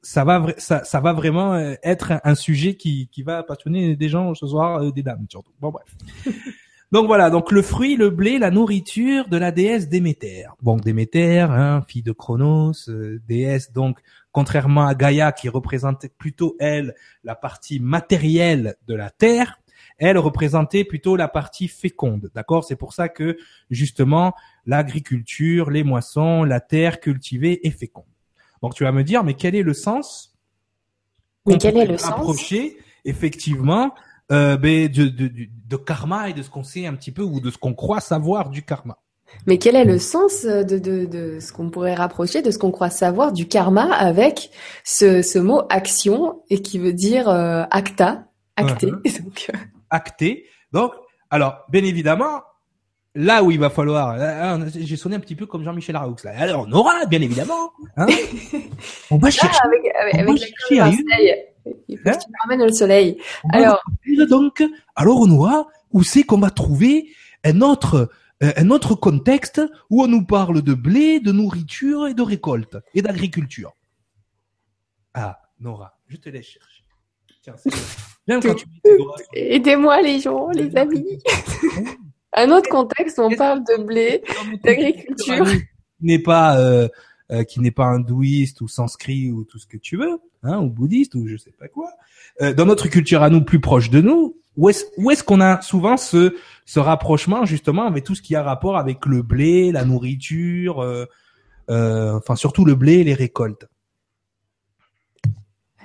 [0.02, 3.96] ça va ça, ça va vraiment euh, être un, un sujet qui qui va passionner
[3.96, 5.54] des gens ce soir, euh, des dames surtout.
[5.60, 5.88] Bon bref.
[6.92, 10.48] Donc voilà, donc le fruit, le blé, la nourriture de la déesse Déméter.
[10.62, 14.00] Bon, Déméter, hein, fille de Chronos, euh, déesse donc,
[14.32, 19.60] contrairement à Gaïa qui représentait plutôt elle la partie matérielle de la terre,
[20.00, 22.32] elle représentait plutôt la partie féconde.
[22.34, 22.64] D'accord?
[22.64, 23.38] C'est pour ça que
[23.70, 24.34] justement
[24.66, 28.06] l'agriculture, les moissons, la terre cultivée est féconde.
[28.64, 30.36] Donc tu vas me dire, mais quel est le sens?
[31.46, 32.54] Mais quel est le sens?
[33.06, 33.94] effectivement
[34.32, 37.24] euh, ben, de, de, de, de karma et de ce qu'on sait un petit peu
[37.24, 38.98] ou de ce qu'on croit savoir du karma.
[39.48, 42.58] Mais quel est le sens euh, de, de, de ce qu'on pourrait rapprocher, de ce
[42.58, 44.52] qu'on croit savoir du karma avec
[44.84, 48.26] ce, ce mot action et qui veut dire euh, acta,
[48.56, 48.88] acté.
[48.88, 49.24] Uh-huh.
[49.24, 49.58] Donc, euh,
[49.90, 50.46] acté.
[50.72, 50.92] Donc,
[51.30, 52.42] alors, bien évidemment,
[53.16, 54.18] là où il va falloir,
[54.76, 56.32] j'ai sonné un petit peu comme Jean-Michel Araux là.
[56.38, 58.08] Alors, on aura, bien évidemment, hein,
[59.12, 61.46] on va chercher, avec, avec, On avec va chercher
[61.88, 63.18] il faut Hein que tu ramènes le soleil.
[63.44, 63.84] on Alors,
[64.30, 64.64] donc,
[64.96, 67.10] alors aura, où c'est qu'on va trouver
[67.44, 68.10] un autre,
[68.44, 72.78] euh, un autre contexte où on nous parle de blé, de nourriture et de récolte
[72.94, 73.74] et d'agriculture.
[75.14, 76.84] Ah, Nora, je te laisse chercher.
[77.42, 77.56] Tiens,
[78.28, 78.68] Bien quand tu
[79.34, 81.20] Aidez-moi les gens, les amis.
[82.34, 84.22] Un autre contexte où on parle de blé,
[84.64, 85.46] d'agriculture.
[86.00, 86.88] N'est pas euh,
[87.32, 90.70] euh, qui n'est pas hindouiste ou sanskrit ou tout ce que tu veux, hein, ou
[90.70, 91.92] bouddhiste ou je sais pas quoi.
[92.42, 95.42] Euh, dans notre culture à nous, plus proche de nous, où est-ce où est-ce qu'on
[95.42, 96.36] a souvent ce
[96.66, 101.06] ce rapprochement justement avec tout ce qui a rapport avec le blé, la nourriture, euh,
[101.70, 103.68] euh, enfin surtout le blé et les récoltes?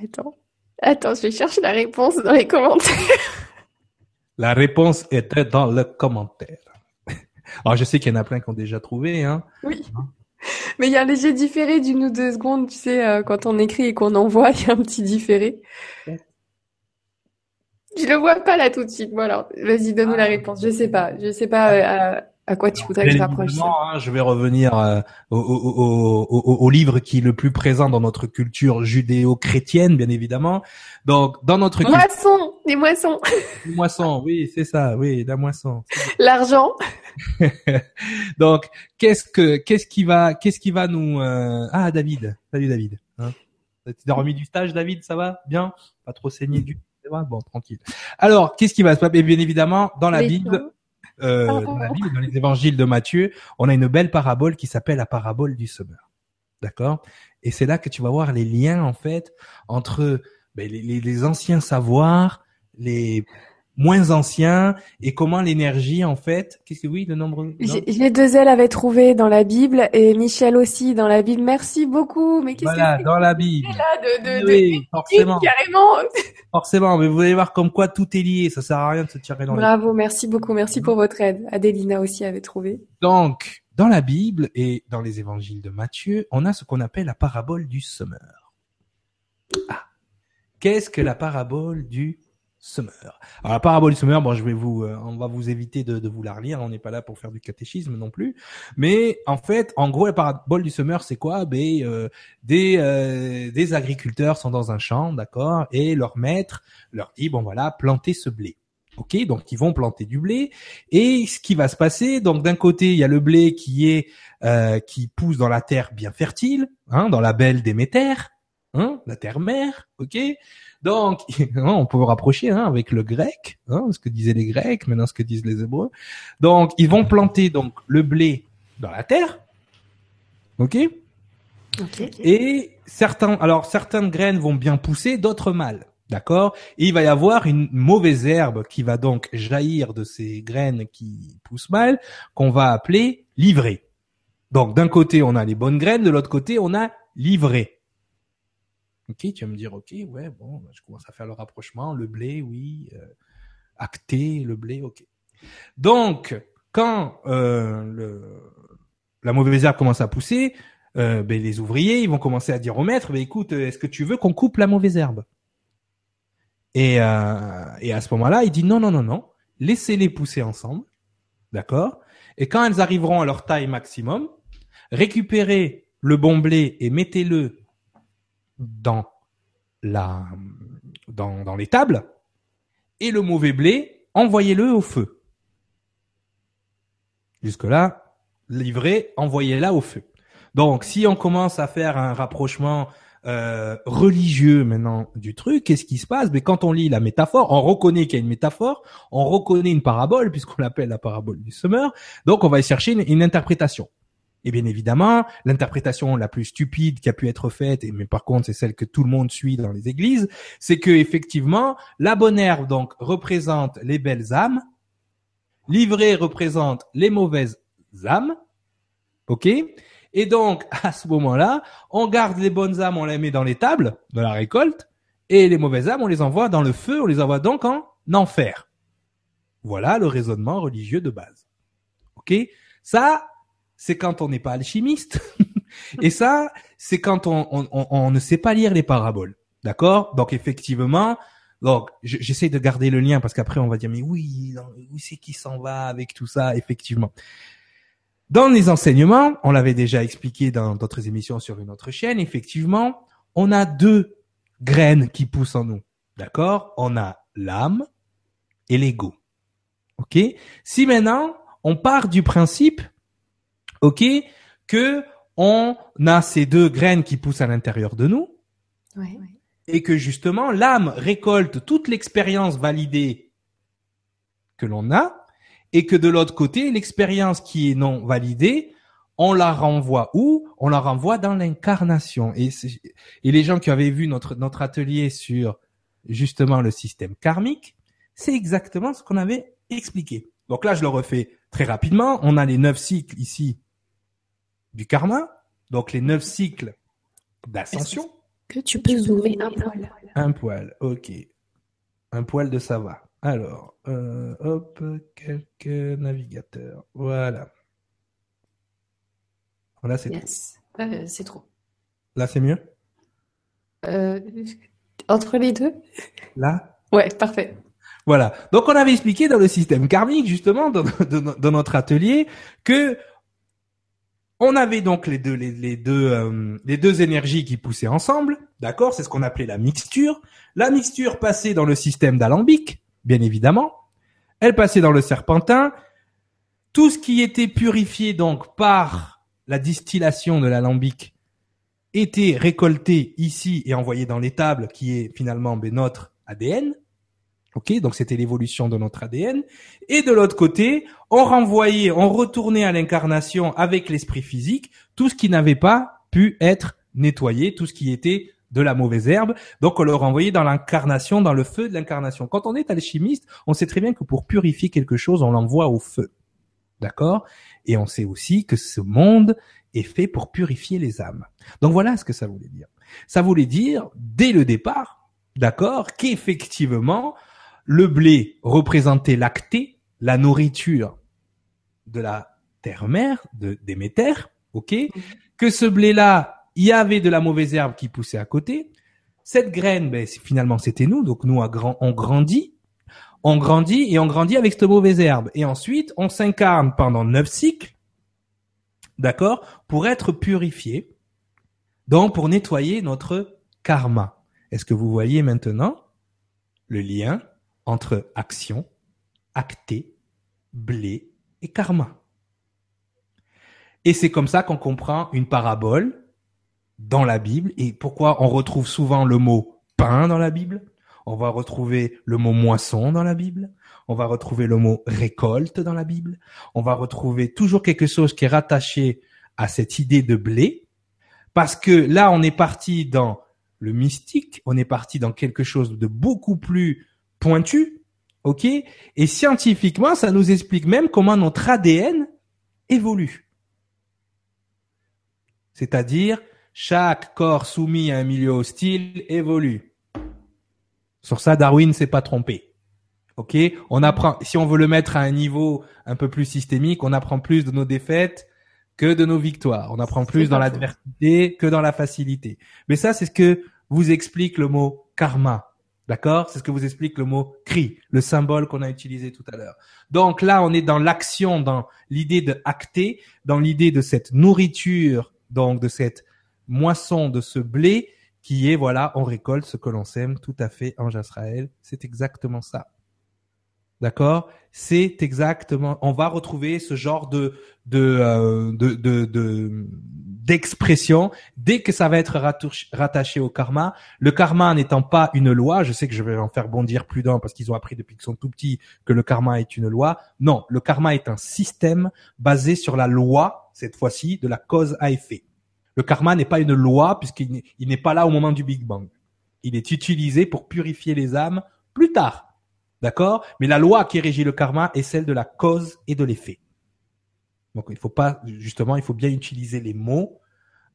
[0.02, 0.36] Attends,
[0.82, 2.94] attends, je cherche la réponse dans les commentaires.
[4.36, 6.58] La réponse était dans le commentaire.
[7.64, 9.44] Alors je sais qu'il y en a plein qui ont déjà trouvé, hein.
[9.62, 9.80] Oui.
[10.78, 13.46] Mais il y a un léger différé d'une ou deux secondes, tu sais, euh, quand
[13.46, 15.60] on écrit et qu'on envoie, il y a un petit différé.
[17.96, 19.12] Je le vois pas là tout de suite.
[19.12, 20.26] Bon alors, vas-y, donne-nous la ah.
[20.26, 20.62] réponse.
[20.62, 21.12] Je sais pas.
[21.18, 24.76] Je sais pas euh, à, quoi tu voudrais que je rapproche hein, je vais revenir
[24.76, 29.96] euh, au, au, au, au, livre qui est le plus présent dans notre culture judéo-chrétienne,
[29.96, 30.62] bien évidemment.
[31.04, 31.96] Donc, dans notre culture...
[31.96, 33.20] Moisson, des moissons.
[33.66, 35.84] Les moissons, oui, c'est ça, oui, la moisson.
[36.18, 36.72] L'argent.
[38.38, 38.68] Donc,
[38.98, 41.66] qu'est-ce que, qu'est-ce qui va, qu'est-ce qui va nous, euh...
[41.72, 42.36] ah, David.
[42.52, 42.98] Salut, David.
[43.18, 43.32] Hein
[43.84, 45.40] T'es remis du stage, David, ça va?
[45.48, 45.72] Bien?
[46.04, 46.78] Pas trop saigné du
[47.10, 47.78] Bon, tranquille.
[48.18, 49.22] Alors, qu'est-ce qui va se passer?
[49.22, 50.72] Bien évidemment, dans la Bible,
[51.22, 54.66] euh, dans la Bible, dans les évangiles de Matthieu, on a une belle parabole qui
[54.66, 56.10] s'appelle la parabole du semeur.
[56.62, 57.02] D'accord?
[57.42, 59.32] Et c'est là que tu vas voir les liens, en fait,
[59.68, 60.22] entre
[60.54, 62.44] ben, les, les anciens savoirs,
[62.78, 63.24] les
[63.76, 68.48] moins anciens et comment l'énergie en fait qu'est-ce que oui le nombre les deux ailes
[68.48, 71.42] avaient trouvé dans la Bible et Michel aussi dans la Bible.
[71.42, 72.42] Merci beaucoup.
[72.42, 73.68] Mais qu'est-ce voilà, que dans la Bible.
[73.68, 75.38] Là de, de, oui, forcément.
[75.38, 76.08] carrément.
[76.52, 78.48] Forcément mais vous allez voir comme quoi tout est lié.
[78.48, 80.52] Ça sert à rien de se tirer dans bravo merci beaucoup.
[80.52, 81.44] Merci pour votre aide.
[81.50, 82.80] Adélina aussi avait trouvé.
[83.00, 87.06] Donc dans la Bible et dans les évangiles de Matthieu on a ce qu'on appelle
[87.06, 88.52] la parabole du semeur.
[89.68, 89.82] Ah.
[90.60, 92.20] Qu'est-ce que la parabole du
[92.66, 93.20] Summer.
[93.42, 95.98] Alors la parabole du Summer, bon, je vais vous, euh, on va vous éviter de,
[95.98, 96.62] de vous la relire.
[96.62, 98.36] On n'est pas là pour faire du catéchisme non plus.
[98.78, 101.44] Mais en fait, en gros, la parabole du Summer, c'est quoi?
[101.44, 102.08] Ben euh,
[102.42, 107.42] des euh, des agriculteurs sont dans un champ, d'accord, et leur maître leur dit bon
[107.42, 108.56] voilà, plantez ce blé.
[108.96, 110.50] Ok, donc ils vont planter du blé.
[110.90, 113.90] Et ce qui va se passer, donc d'un côté il y a le blé qui
[113.90, 114.08] est
[114.86, 118.14] qui pousse dans la terre bien fertile, hein, dans la belle Déméter,
[118.74, 120.18] hein, la terre mère, ok?
[120.82, 121.20] Donc,
[121.56, 125.14] on peut rapprocher hein, avec le grec, hein, ce que disaient les Grecs, maintenant ce
[125.14, 125.90] que disent les Hébreux.
[126.40, 128.44] Donc, ils vont planter donc le blé
[128.78, 129.40] dans la terre,
[130.58, 130.76] ok?
[132.20, 135.86] Et certains, alors certaines graines vont bien pousser, d'autres mal.
[136.10, 136.54] D'accord?
[136.76, 140.86] Et il va y avoir une mauvaise herbe qui va donc jaillir de ces graines
[140.92, 141.98] qui poussent mal,
[142.34, 143.84] qu'on va appeler livrée.
[144.52, 147.80] Donc d'un côté on a les bonnes graines, de l'autre côté on a livré.
[149.10, 151.92] Ok, tu vas me dire, ok, ouais, bon, bah, je commence à faire le rapprochement,
[151.92, 153.06] le blé, oui, euh,
[153.76, 155.04] acté, le blé, ok.
[155.76, 156.40] Donc,
[156.72, 158.42] quand euh, le,
[159.22, 160.54] la mauvaise herbe commence à pousser,
[160.96, 163.86] euh, ben, les ouvriers, ils vont commencer à dire au maître, ben, écoute, est-ce que
[163.86, 165.24] tu veux qu'on coupe la mauvaise herbe?
[166.74, 169.24] Et, euh, et à ce moment-là, il dit non, non, non, non,
[169.60, 170.84] laissez-les pousser ensemble,
[171.52, 172.00] d'accord?
[172.36, 174.28] Et quand elles arriveront à leur taille maximum,
[174.90, 177.63] récupérez le bon blé et mettez-le
[178.58, 179.06] dans
[179.82, 180.26] la
[181.08, 182.04] dans, dans les tables
[183.00, 185.20] et le mauvais blé, envoyez-le au feu.
[187.42, 188.14] Jusque là,
[188.48, 190.02] livré, envoyez-la au feu.
[190.54, 192.88] Donc, si on commence à faire un rapprochement
[193.26, 196.30] euh, religieux maintenant du truc, qu'est-ce qui se passe?
[196.32, 199.72] Mais quand on lit la métaphore, on reconnaît qu'il y a une métaphore, on reconnaît
[199.72, 201.92] une parabole puisqu'on l'appelle la parabole du semeur.
[202.24, 203.88] Donc, on va chercher une interprétation.
[204.44, 208.24] Et bien évidemment, l'interprétation la plus stupide qui a pu être faite, et mais par
[208.24, 210.28] contre c'est celle que tout le monde suit dans les églises,
[210.60, 214.60] c'est que effectivement la bonne herbe donc représente les belles âmes,
[215.68, 217.58] l'ivrée représente les mauvaises
[218.04, 218.36] âmes,
[219.28, 219.48] ok?
[220.12, 223.54] Et donc à ce moment-là, on garde les bonnes âmes, on les met dans les
[223.54, 224.88] tables de la récolte,
[225.30, 227.86] et les mauvaises âmes on les envoie dans le feu, on les envoie donc en
[228.12, 228.68] enfer.
[229.62, 231.48] Voilà le raisonnement religieux de base.
[232.16, 232.34] Ok?
[232.82, 233.26] Ça,
[233.76, 235.20] c'est quand on n'est pas alchimiste.
[236.00, 239.36] et ça, c'est quand on, on, on, ne sait pas lire les paraboles.
[239.62, 240.14] D'accord?
[240.14, 241.18] Donc effectivement,
[241.62, 244.54] donc j'essaie de garder le lien parce qu'après on va dire mais oui,
[244.92, 246.54] où c'est qui s'en va avec tout ça?
[246.56, 247.12] Effectivement.
[248.30, 253.06] Dans les enseignements, on l'avait déjà expliqué dans d'autres émissions sur une autre chaîne, effectivement,
[253.34, 254.16] on a deux
[254.62, 255.80] graines qui poussent en nous.
[256.16, 256.72] D'accord?
[256.76, 257.86] On a l'âme
[258.68, 259.14] et l'ego.
[259.98, 260.18] OK?
[260.64, 262.82] Si maintenant on part du principe
[263.84, 264.04] ok,
[264.66, 265.04] que
[265.36, 265.76] on
[266.06, 268.28] a ces deux graines qui poussent à l'intérieur de nous.
[269.66, 273.30] et que justement l'âme récolte toute l'expérience validée
[274.56, 275.26] que l'on a
[275.72, 278.74] et que de l'autre côté, l'expérience qui est non validée,
[279.18, 280.48] on la renvoie où?
[280.58, 282.32] On la renvoie dans l'incarnation.
[282.36, 282.50] Et,
[283.24, 285.58] et les gens qui avaient vu notre, notre atelier sur
[286.08, 287.76] justement le système karmique,
[288.14, 290.30] c'est exactement ce qu'on avait expliqué.
[290.48, 292.20] Donc là, je le refais très rapidement.
[292.22, 293.58] On a les neuf cycles ici
[294.74, 295.30] du karma,
[295.70, 296.74] donc les neuf cycles
[297.46, 298.10] d'ascension.
[298.48, 299.90] Que tu peux zoomer un poil?
[300.14, 301.10] Un poil, ok.
[302.12, 303.02] Un poil de ça va.
[303.22, 304.82] Alors, euh, hop,
[305.14, 306.84] quelques navigateurs.
[306.94, 307.50] Voilà.
[309.82, 310.20] Là, c'est trop.
[310.80, 311.44] Euh, c'est trop.
[312.16, 312.58] Là, c'est mieux?
[313.86, 314.20] Euh,
[315.08, 315.74] Entre les deux?
[316.36, 316.78] Là?
[316.92, 317.56] Ouais, parfait.
[318.06, 318.34] Voilà.
[318.52, 322.28] Donc, on avait expliqué dans le système karmique, justement, dans, dans notre atelier,
[322.62, 322.98] que
[324.44, 328.94] on avait donc les deux, les, deux, euh, les deux énergies qui poussaient ensemble, d'accord?
[328.94, 330.20] C'est ce qu'on appelait la mixture.
[330.56, 333.72] La mixture passait dans le système d'alambic, bien évidemment.
[334.40, 335.72] Elle passait dans le serpentin.
[336.72, 341.14] Tout ce qui était purifié donc par la distillation de l'alambic
[341.92, 346.74] était récolté ici et envoyé dans l'étable qui est finalement ben, notre ADN.
[347.54, 349.44] Ok, donc c'était l'évolution de notre ADN.
[349.88, 355.14] Et de l'autre côté, on renvoyait, on retournait à l'incarnation avec l'esprit physique tout ce
[355.14, 359.34] qui n'avait pas pu être nettoyé, tout ce qui était de la mauvaise herbe.
[359.60, 362.26] Donc on le renvoyait dans l'incarnation, dans le feu de l'incarnation.
[362.26, 365.68] Quand on est alchimiste, on sait très bien que pour purifier quelque chose, on l'envoie
[365.68, 366.12] au feu.
[366.80, 367.24] D'accord?
[367.66, 369.36] Et on sait aussi que ce monde
[369.74, 371.24] est fait pour purifier les âmes.
[371.60, 372.66] Donc voilà ce que ça voulait dire.
[373.06, 377.14] Ça voulait dire, dès le départ, d'accord, qu'effectivement,
[377.64, 380.98] le blé représentait l'acté, la nourriture
[381.86, 384.14] de la terre-mère, de Déméter,
[384.52, 384.72] ok?
[384.72, 385.02] Mhm.
[385.36, 388.70] Que ce blé-là, il y avait de la mauvaise herbe qui poussait à côté.
[389.22, 391.02] Cette graine, ben, finalement, c'était nous.
[391.02, 392.54] Donc nous, on grandit,
[393.22, 395.30] on grandit et on grandit avec cette mauvaise herbe.
[395.34, 397.74] Et ensuite, on s'incarne pendant neuf cycles,
[398.98, 400.90] d'accord, pour être purifié.
[401.88, 404.22] Donc pour nettoyer notre karma.
[404.50, 405.76] Est-ce que vous voyez maintenant
[406.68, 407.22] le lien?
[407.66, 408.66] Entre action,
[409.34, 409.94] acté,
[410.52, 411.10] blé
[411.42, 412.00] et karma.
[413.84, 416.04] Et c'est comme ça qu'on comprend une parabole
[416.78, 420.62] dans la Bible et pourquoi on retrouve souvent le mot pain dans la Bible?
[421.06, 423.52] On va retrouver le mot moisson dans la Bible.
[423.88, 426.18] On va retrouver le mot récolte dans la Bible.
[426.54, 429.02] On va retrouver toujours quelque chose qui est rattaché
[429.36, 430.66] à cette idée de blé.
[431.34, 433.20] Parce que là, on est parti dans
[433.58, 436.86] le mystique, on est parti dans quelque chose de beaucoup plus
[437.24, 437.80] pointu,
[438.22, 438.44] ok?
[438.44, 442.06] Et scientifiquement, ça nous explique même comment notre ADN
[442.68, 443.30] évolue.
[445.54, 446.20] C'est-à-dire,
[446.52, 449.74] chaque corps soumis à un milieu hostile évolue.
[451.00, 452.52] Sur ça, Darwin s'est pas trompé.
[453.16, 453.38] Ok,
[453.70, 454.18] on apprend.
[454.20, 457.42] Si on veut le mettre à un niveau un peu plus systémique, on apprend plus
[457.42, 458.28] de nos défaites
[458.76, 459.72] que de nos victoires.
[459.72, 462.36] On apprend plus dans l'adversité que dans la facilité.
[462.68, 465.53] Mais ça, c'est ce que vous explique le mot karma.
[465.86, 466.30] D'accord?
[466.30, 469.36] C'est ce que vous explique le mot cri, le symbole qu'on a utilisé tout à
[469.36, 469.56] l'heure.
[469.90, 475.12] Donc là, on est dans l'action, dans l'idée de acter, dans l'idée de cette nourriture,
[475.30, 476.04] donc de cette
[476.48, 477.90] moisson, de ce blé
[478.22, 481.50] qui est, voilà, on récolte ce que l'on sème tout à fait en Israël.
[481.60, 482.68] C'est exactement ça.
[483.82, 484.30] D'accord?
[484.50, 485.78] C'est exactement.
[485.82, 487.34] On va retrouver ce genre de
[487.66, 489.66] de euh, de, de
[490.24, 492.18] d'expression dès que ça va être
[492.72, 493.74] rattaché au karma.
[493.98, 497.02] Le karma n'étant pas une loi, je sais que je vais en faire bondir plus
[497.02, 499.68] d'un parce qu'ils ont appris depuis qu'ils sont tout petits que le karma est une
[499.68, 499.98] loi.
[500.20, 504.76] Non, le karma est un système basé sur la loi, cette fois-ci, de la cause
[504.80, 505.24] à effet.
[505.76, 508.88] Le karma n'est pas une loi puisqu'il n'est pas là au moment du Big Bang.
[509.42, 511.42] Il est utilisé pour purifier les âmes
[511.74, 512.28] plus tard.
[512.80, 513.24] D'accord?
[513.40, 516.38] Mais la loi qui régit le karma est celle de la cause et de l'effet.
[517.54, 520.20] Donc il faut pas justement, il faut bien utiliser les mots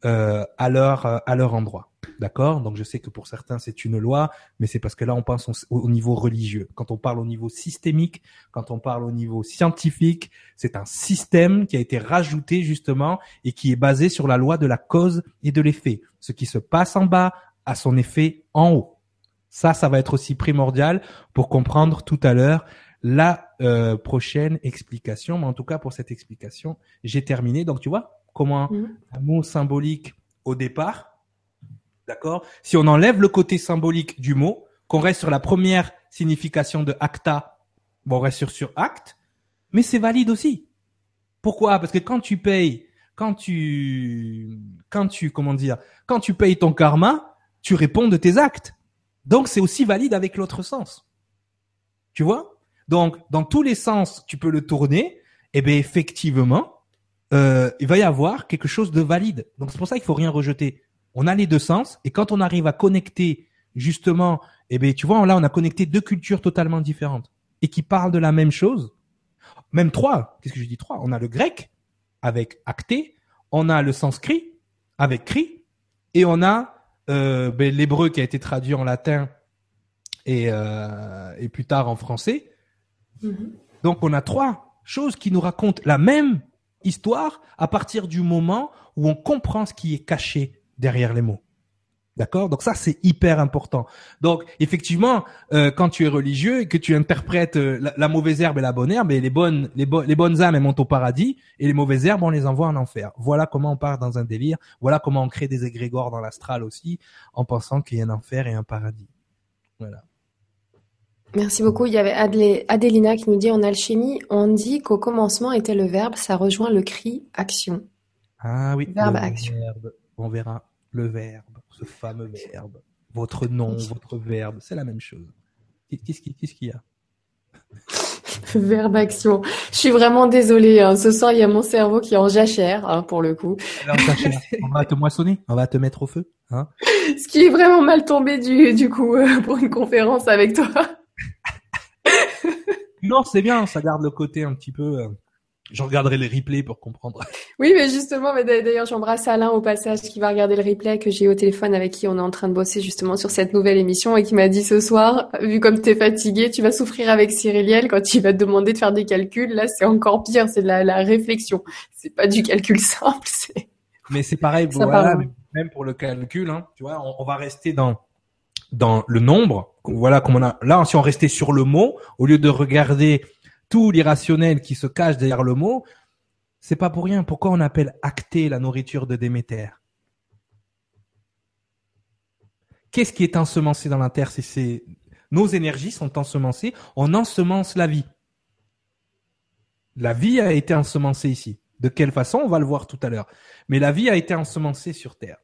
[0.06, 1.90] euh, à leur à leur endroit.
[2.20, 2.62] D'accord?
[2.62, 5.22] Donc je sais que pour certains c'est une loi, mais c'est parce que là on
[5.22, 6.70] pense au, niveau religieux.
[6.76, 8.22] Quand on parle au niveau systémique,
[8.52, 13.52] quand on parle au niveau scientifique, c'est un système qui a été rajouté justement et
[13.52, 16.02] qui est basé sur la loi de la cause et de l'effet.
[16.20, 17.34] Ce qui se passe en bas
[17.66, 18.96] a son effet en haut.
[19.50, 21.02] Ça, ça va être aussi primordial
[21.34, 22.66] pour comprendre tout à l'heure
[23.02, 25.38] la euh, prochaine explication.
[25.38, 27.66] Mais en tout cas, pour cette explication, j'ai terminé.
[27.66, 28.96] Donc, tu vois comment mhm.
[29.12, 30.14] un mot symbolique
[30.46, 31.18] au départ,
[32.08, 32.46] d'accord?
[32.64, 36.96] Si on enlève le côté symbolique du mot, qu'on reste sur la première signification de
[37.00, 37.60] acta,
[38.06, 39.18] bon, on reste sur, sur acte,
[39.72, 40.68] mais c'est valide aussi.
[41.42, 41.80] Pourquoi?
[41.80, 46.74] Parce que quand tu payes, quand tu, quand tu, comment dire, quand tu payes ton
[46.74, 48.74] karma, tu réponds de tes actes.
[49.26, 51.06] Donc c'est aussi valide avec l'autre sens.
[52.14, 52.59] Tu vois?
[52.90, 55.22] Donc dans tous les sens, tu peux le tourner.
[55.54, 56.74] Et eh bien effectivement,
[57.34, 59.48] euh, il va y avoir quelque chose de valide.
[59.58, 60.84] Donc c'est pour ça qu'il faut rien rejeter.
[61.16, 65.08] On a les deux sens et quand on arrive à connecter justement, eh bien tu
[65.08, 67.32] vois là on a connecté deux cultures totalement différentes
[67.62, 68.94] et qui parlent de la même chose.
[69.72, 70.40] Même trois.
[70.42, 71.00] Qu'est-ce que je dis trois?
[71.02, 71.72] On a le grec
[72.22, 73.16] avec acté,
[73.52, 74.52] on a le sanskrit
[74.98, 75.64] avec cri
[76.14, 76.76] et on a
[77.10, 79.30] euh, ben, l'hébreu qui a été traduit en latin
[80.26, 82.50] et, euh, et plus tard en français.
[83.24, 83.52] Mm-hmm.
[83.84, 86.42] Donc on a trois choses qui nous racontent la même
[86.84, 91.42] histoire à partir du moment où on comprend ce qui est caché derrière les mots.
[92.18, 92.50] D'accord?
[92.50, 93.86] Donc ça, c'est hyper important.
[94.20, 98.58] Donc effectivement, euh, quand tu es religieux et que tu interprètes euh, la, mauvaise herbe
[98.58, 101.38] et la bonne herbe, et les bonnes, les, les bonnes âmes elles montent au paradis
[101.60, 103.12] et les mauvaises herbes on les envoie en enfer.
[103.18, 104.58] Voilà comment on part dans un délire.
[104.82, 107.00] Voilà comment on crée des égrégores dans l'astral aussi,
[107.34, 109.08] en pensant qu'il y a un enfer et un paradis.
[109.80, 110.04] Voilà.
[111.36, 111.86] Merci beaucoup.
[111.86, 112.14] Il y avait
[112.68, 116.72] Adélina qui nous dit en alchimie, on dit qu'au commencement était le verbe, ça rejoint
[116.72, 117.84] le cri action.
[118.40, 118.88] Ah oui.
[118.96, 119.54] Verbe action.
[120.18, 122.82] on verra le verbe, ce fameux verbe.
[123.14, 125.28] Votre nom, votre verbe, c'est la même chose.
[125.90, 126.82] Qu'est-ce qu'il y a?
[128.56, 129.42] Verbe action.
[129.72, 130.80] Je suis vraiment désolée.
[130.80, 130.96] Hein.
[130.96, 133.58] Ce soir, il y a mon cerveau qui est en jachère, hein, pour le coup.
[134.64, 136.32] on va te moissonner, on va te mettre au feu.
[136.52, 136.68] Hein.
[136.82, 140.70] Ce qui est vraiment mal tombé du, du coup euh, pour une conférence avec toi.
[143.04, 145.00] Non, c'est bien, ça garde le côté un petit peu.
[145.00, 145.08] Euh,
[145.72, 147.24] je regarderai les replays pour comprendre.
[147.60, 151.12] Oui, mais justement, mais d'ailleurs, j'embrasse Alain au passage qui va regarder le replay que
[151.12, 153.78] j'ai au téléphone avec qui on est en train de bosser justement sur cette nouvelle
[153.78, 157.10] émission et qui m'a dit ce soir, vu comme tu es fatigué, tu vas souffrir
[157.10, 159.54] avec Cyriliel quand il va te demander de faire des calculs.
[159.54, 161.62] Là, c'est encore pire, c'est de la, réflexion.
[161.92, 163.28] C'est pas du calcul simple.
[164.10, 165.18] Mais c'est pareil, voilà,
[165.54, 168.00] même pour le calcul, hein, tu vois, on va rester dans
[168.72, 169.76] dans le nombre.
[169.84, 173.26] Voilà, comme on a là, si on restait sur le mot, au lieu de regarder
[173.70, 175.86] tout l'irrationnel qui se cache derrière le mot,
[176.60, 177.24] c'est pas pour rien.
[177.24, 179.70] Pourquoi on appelle acté la nourriture de Déméter?
[182.92, 184.32] Qu'est-ce qui est ensemencé dans la terre?
[184.32, 184.84] C'est
[185.32, 186.74] nos énergies sont ensemencées.
[186.96, 188.06] On ensemence la vie.
[189.96, 191.60] La vie a été ensemencée ici.
[191.80, 192.40] De quelle façon?
[192.40, 193.28] On va le voir tout à l'heure.
[193.68, 195.38] Mais la vie a été ensemencée sur terre.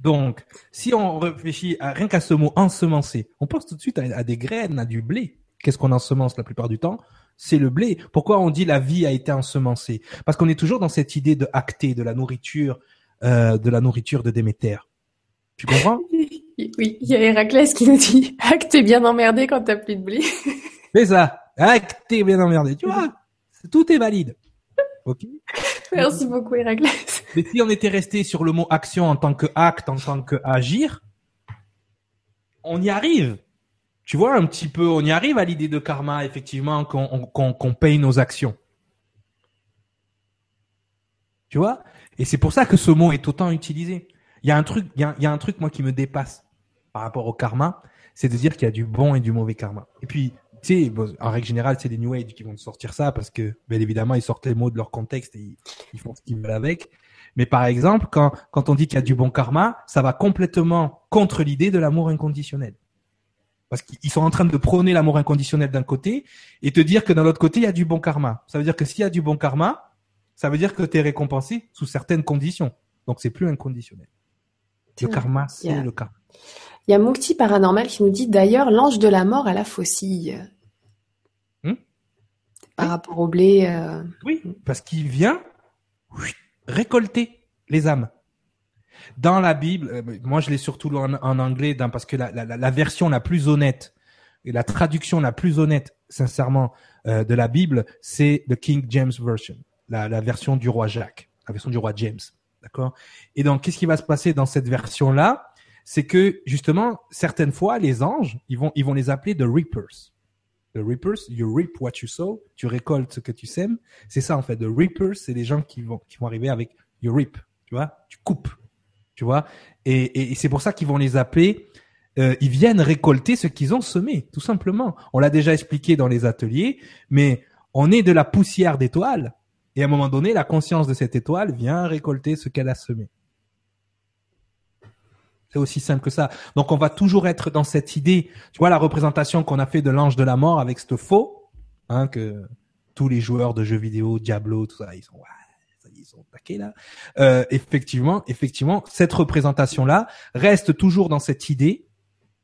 [0.00, 3.98] Donc, si on réfléchit à, rien qu'à ce mot ensemencer, on pense tout de suite
[3.98, 5.38] à, des graines, à du blé.
[5.62, 6.98] Qu'est-ce qu'on ensemence la plupart du temps?
[7.36, 7.98] C'est le blé.
[8.12, 10.02] Pourquoi on dit la vie a été ensemencée?
[10.24, 12.78] Parce qu'on est toujours dans cette idée de acter, de la nourriture,
[13.22, 14.78] euh, de la nourriture de Déméter.
[15.56, 16.00] Tu comprends?
[16.76, 20.02] Oui, il y a Héraclès qui nous dit Acte bien emmerdé quand t'as plus de
[20.02, 20.20] blé.
[20.92, 21.38] C'est ça.
[21.56, 22.74] Acte bien emmerdé.
[22.74, 23.12] Tu vois,
[23.70, 24.34] tout est valide.
[25.08, 25.24] Ok.
[25.94, 27.24] Merci beaucoup, Héraclès.
[27.34, 30.22] Mais si on était resté sur le mot action en tant que acte, en tant
[30.22, 31.02] que agir,
[32.62, 33.38] on y arrive.
[34.04, 37.98] Tu vois, un petit peu, on y arrive à l'idée de karma, effectivement, qu'on paye
[37.98, 38.54] nos actions.
[41.48, 41.82] Tu vois?
[42.18, 44.08] Et c'est pour ça que ce mot est autant utilisé.
[44.42, 46.44] Il y a un truc, il y a, un truc moi qui me dépasse
[46.92, 47.82] par rapport au karma,
[48.14, 49.86] c'est de dire qu'il y a du bon et du mauvais karma.
[50.02, 53.12] Et puis tu sais, en règle générale, c'est les New Age qui vont sortir ça
[53.12, 55.56] parce que, bien évidemment, ils sortent les mots de leur contexte et
[55.92, 56.90] ils, font ce qu'ils veulent avec.
[57.36, 60.12] Mais par exemple, quand, quand on dit qu'il y a du bon karma, ça va
[60.12, 62.74] complètement contre l'idée de l'amour inconditionnel.
[63.68, 66.24] Parce qu'ils sont en train de prôner l'amour inconditionnel d'un côté
[66.62, 68.44] et te dire que dans l'autre côté, il y a du bon karma.
[68.46, 69.92] Ça veut dire que s'il y a du bon karma,
[70.34, 72.72] ça veut dire que tu es récompensé sous certaines conditions.
[73.06, 74.08] Donc c'est plus inconditionnel.
[75.00, 76.14] Le karma, c'est le karma.
[76.88, 79.64] Il y a Mukti Paranormal qui nous dit d'ailleurs l'ange de la mort à la
[79.64, 80.42] faucille.
[81.62, 81.74] Hmm
[82.76, 83.66] Par rapport au blé.
[83.66, 85.42] Euh, oui, parce qu'il vient
[86.66, 88.08] récolter les âmes.
[89.18, 93.20] Dans la Bible, euh, moi je l'ai surtout en, anglais parce que la, version la
[93.20, 93.94] plus honnête
[94.46, 96.72] et la traduction la plus honnête, sincèrement,
[97.06, 99.56] euh, de la Bible, c'est the King James Version,
[99.90, 102.20] la, la version du roi Jacques, la version du roi James.
[102.62, 102.94] D'accord?
[103.36, 105.47] Et donc, qu'est-ce qui va se passer dans cette version-là?
[105.90, 110.12] C'est que justement certaines fois les anges, ils vont ils vont les appeler the reapers.
[110.74, 113.78] The reapers, you reap what you sow, tu récoltes ce que tu sèmes.
[114.06, 114.58] C'est ça en fait.
[114.58, 118.04] The reapers, c'est les gens qui vont qui vont arriver avec you reap, tu vois,
[118.10, 118.50] tu coupes,
[119.14, 119.46] tu vois.
[119.86, 121.70] Et, et, c'est pour ça qu'ils vont les appeler.
[122.18, 124.94] Euh, ils viennent récolter ce qu'ils ont semé, tout simplement.
[125.14, 129.32] On l'a déjà expliqué dans les ateliers, mais on est de la poussière d'étoiles,
[129.74, 132.74] et à un moment donné, la conscience de cette étoile vient récolter ce qu'elle a
[132.74, 133.08] semé.
[135.50, 136.30] C'est aussi simple que ça.
[136.56, 138.30] Donc on va toujours être dans cette idée.
[138.52, 141.48] Tu vois la représentation qu'on a fait de l'ange de la mort avec ce faux,
[141.88, 142.46] hein, que
[142.94, 146.24] tous les joueurs de jeux vidéo, Diablo, tout ça, ils sont, ouais, ils sont
[146.58, 146.72] là.
[147.18, 151.86] Euh, effectivement, effectivement, cette représentation là reste toujours dans cette idée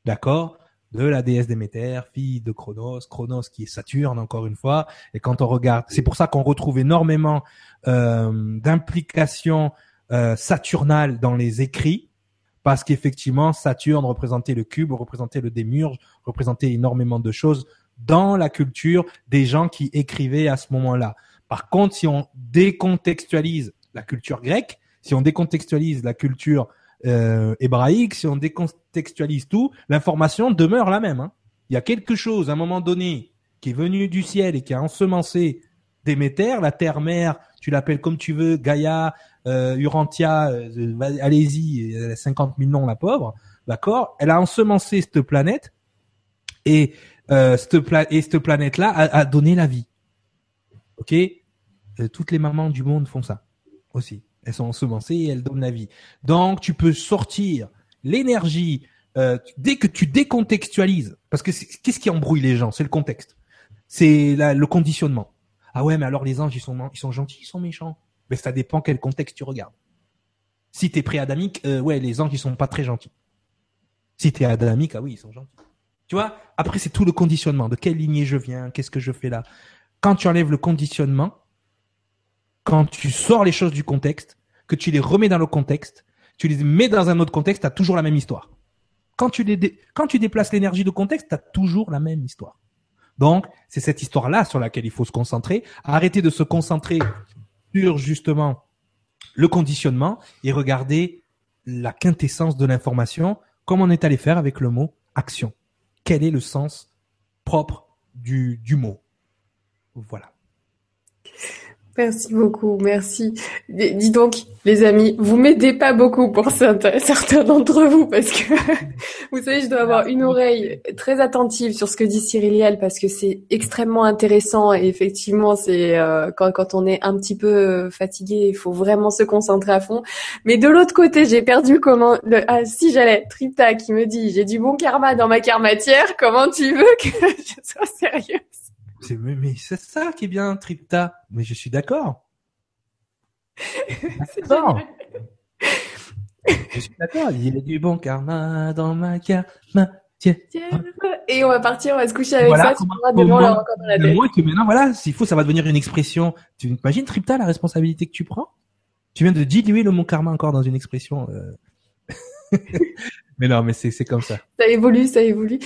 [0.05, 0.59] d'accord
[0.93, 4.87] de la déesse Déméter, fille de Chronos, Chronos qui est Saturne encore une fois.
[5.13, 7.43] Et quand on regarde, c'est pour ça qu'on retrouve énormément
[7.89, 9.73] euh, d'implications
[10.13, 12.11] euh, saturnales dans les écrits,
[12.65, 17.67] parce qu'effectivement Saturne représentait le cube, représentait le démurge, représentait énormément de choses
[17.99, 21.15] dans la culture des gens qui écrivaient à ce moment-là.
[21.47, 26.69] Par contre, si on décontextualise la culture grecque, si on décontextualise la culture
[27.07, 31.21] euh, hébraïque, si on décontextualise tout, l'information demeure la même.
[31.21, 31.33] Hein.
[31.69, 34.63] Il y a quelque chose, à un moment donné, qui est venu du ciel et
[34.63, 35.61] qui a ensemencé
[36.05, 39.15] Déméter, la terre-mère, tu l'appelles comme tu veux, Gaïa,
[39.47, 43.35] euh, Urantia, euh, allez-y, elle a 50 000 noms, la pauvre,
[43.67, 44.17] d'accord?
[44.19, 45.73] Elle a ensemencé cette planète
[46.65, 46.95] et
[47.31, 47.75] euh, cette,
[48.11, 49.87] et cette planète-là a, donné la vie.
[50.99, 51.13] Ok?
[51.13, 53.45] Euh, Toutes les mamans du monde font ça
[53.93, 54.23] aussi.
[54.45, 55.89] Elles sont ensemencées et elles donnent la vie.
[56.23, 57.69] Donc, tu peux sortir
[58.03, 58.87] l'énergie
[59.17, 61.17] euh, dès que tu décontextualises.
[61.31, 62.71] Parce que qu'est-ce qui embrouille les gens?
[62.71, 63.37] C'est le contexte.
[63.89, 65.34] C'est le conditionnement.
[65.75, 67.99] Ah ouais, mais alors les anges, ils sont, ils sont gentils, ils sont méchants.
[68.31, 69.75] Mais ça dépend quel contexte tu regardes.
[70.73, 73.11] Si t'es pré-adamique, euh, ouais, les anges, ils sont pas très gentils.
[74.17, 75.51] Si t'es adamique, ah oui, ils sont gentils.
[76.07, 77.69] Tu vois Après, c'est tout le conditionnement.
[77.69, 79.43] De quelle lignée je viens Qu'est-ce que je fais là?
[80.01, 81.35] Quand tu enlèves le conditionnement,
[82.63, 86.05] quand tu sors les choses du contexte, que tu les remets dans le contexte,
[86.39, 88.51] tu les mets dans un autre contexte, tu as toujours la même histoire.
[89.17, 92.59] Quand tu, les quand tu déplaces l'énergie de contexte, tu as toujours la même histoire.
[93.19, 95.65] Donc, c'est cette histoire-là sur laquelle il faut se concentrer.
[95.85, 96.99] Arrêter de se concentrer
[97.75, 98.65] sur justement
[99.35, 101.23] le conditionnement et regarder
[101.67, 105.53] la quintessence de l'information, comme on est allé faire avec le mot action.
[106.05, 106.91] Quel est le sens
[107.45, 109.03] propre du, du mot?
[109.95, 110.33] Voilà.
[111.97, 113.35] Merci beaucoup, merci.
[113.69, 114.35] Dis donc,
[114.65, 116.91] les amis, vous m'aidez pas beaucoup pour certains,
[117.45, 118.55] d'entre vous parce que
[119.31, 122.99] vous savez, je dois avoir une oreille très attentive sur ce que dit Cyriliel parce
[122.99, 127.91] que c'est extrêmement intéressant et effectivement, c'est euh, quand, quand on est un petit peu
[127.91, 130.03] fatigué, il faut vraiment se concentrer à fond.
[130.45, 134.31] Mais de l'autre côté, j'ai perdu comment le, ah si j'allais Tripta qui me dit
[134.31, 138.64] j'ai du bon karma dans ma karmatière, comment tu veux que je sois sérieuse?
[139.11, 141.15] Mais c'est ça qui est bien, Tripta.
[141.31, 142.25] Mais je suis d'accord.
[143.89, 143.95] je
[146.81, 147.31] suis d'accord.
[147.31, 149.91] Il y a du bon karma dans ma karma.
[151.29, 152.75] Et on va partir, on va se coucher avec ça.
[152.79, 154.17] Tu pourras demain encore dans la tête.
[154.35, 156.35] que maintenant, voilà, s'il faut, ça va devenir une expression.
[156.59, 158.49] Tu imagines, Tripta, la responsabilité que tu prends?
[159.15, 161.29] Tu viens de diluer le mot karma encore dans une expression.
[161.31, 161.53] Euh.
[163.39, 164.39] mais non, mais c'est comme ça.
[164.59, 165.59] Ça évolue, ça évolue.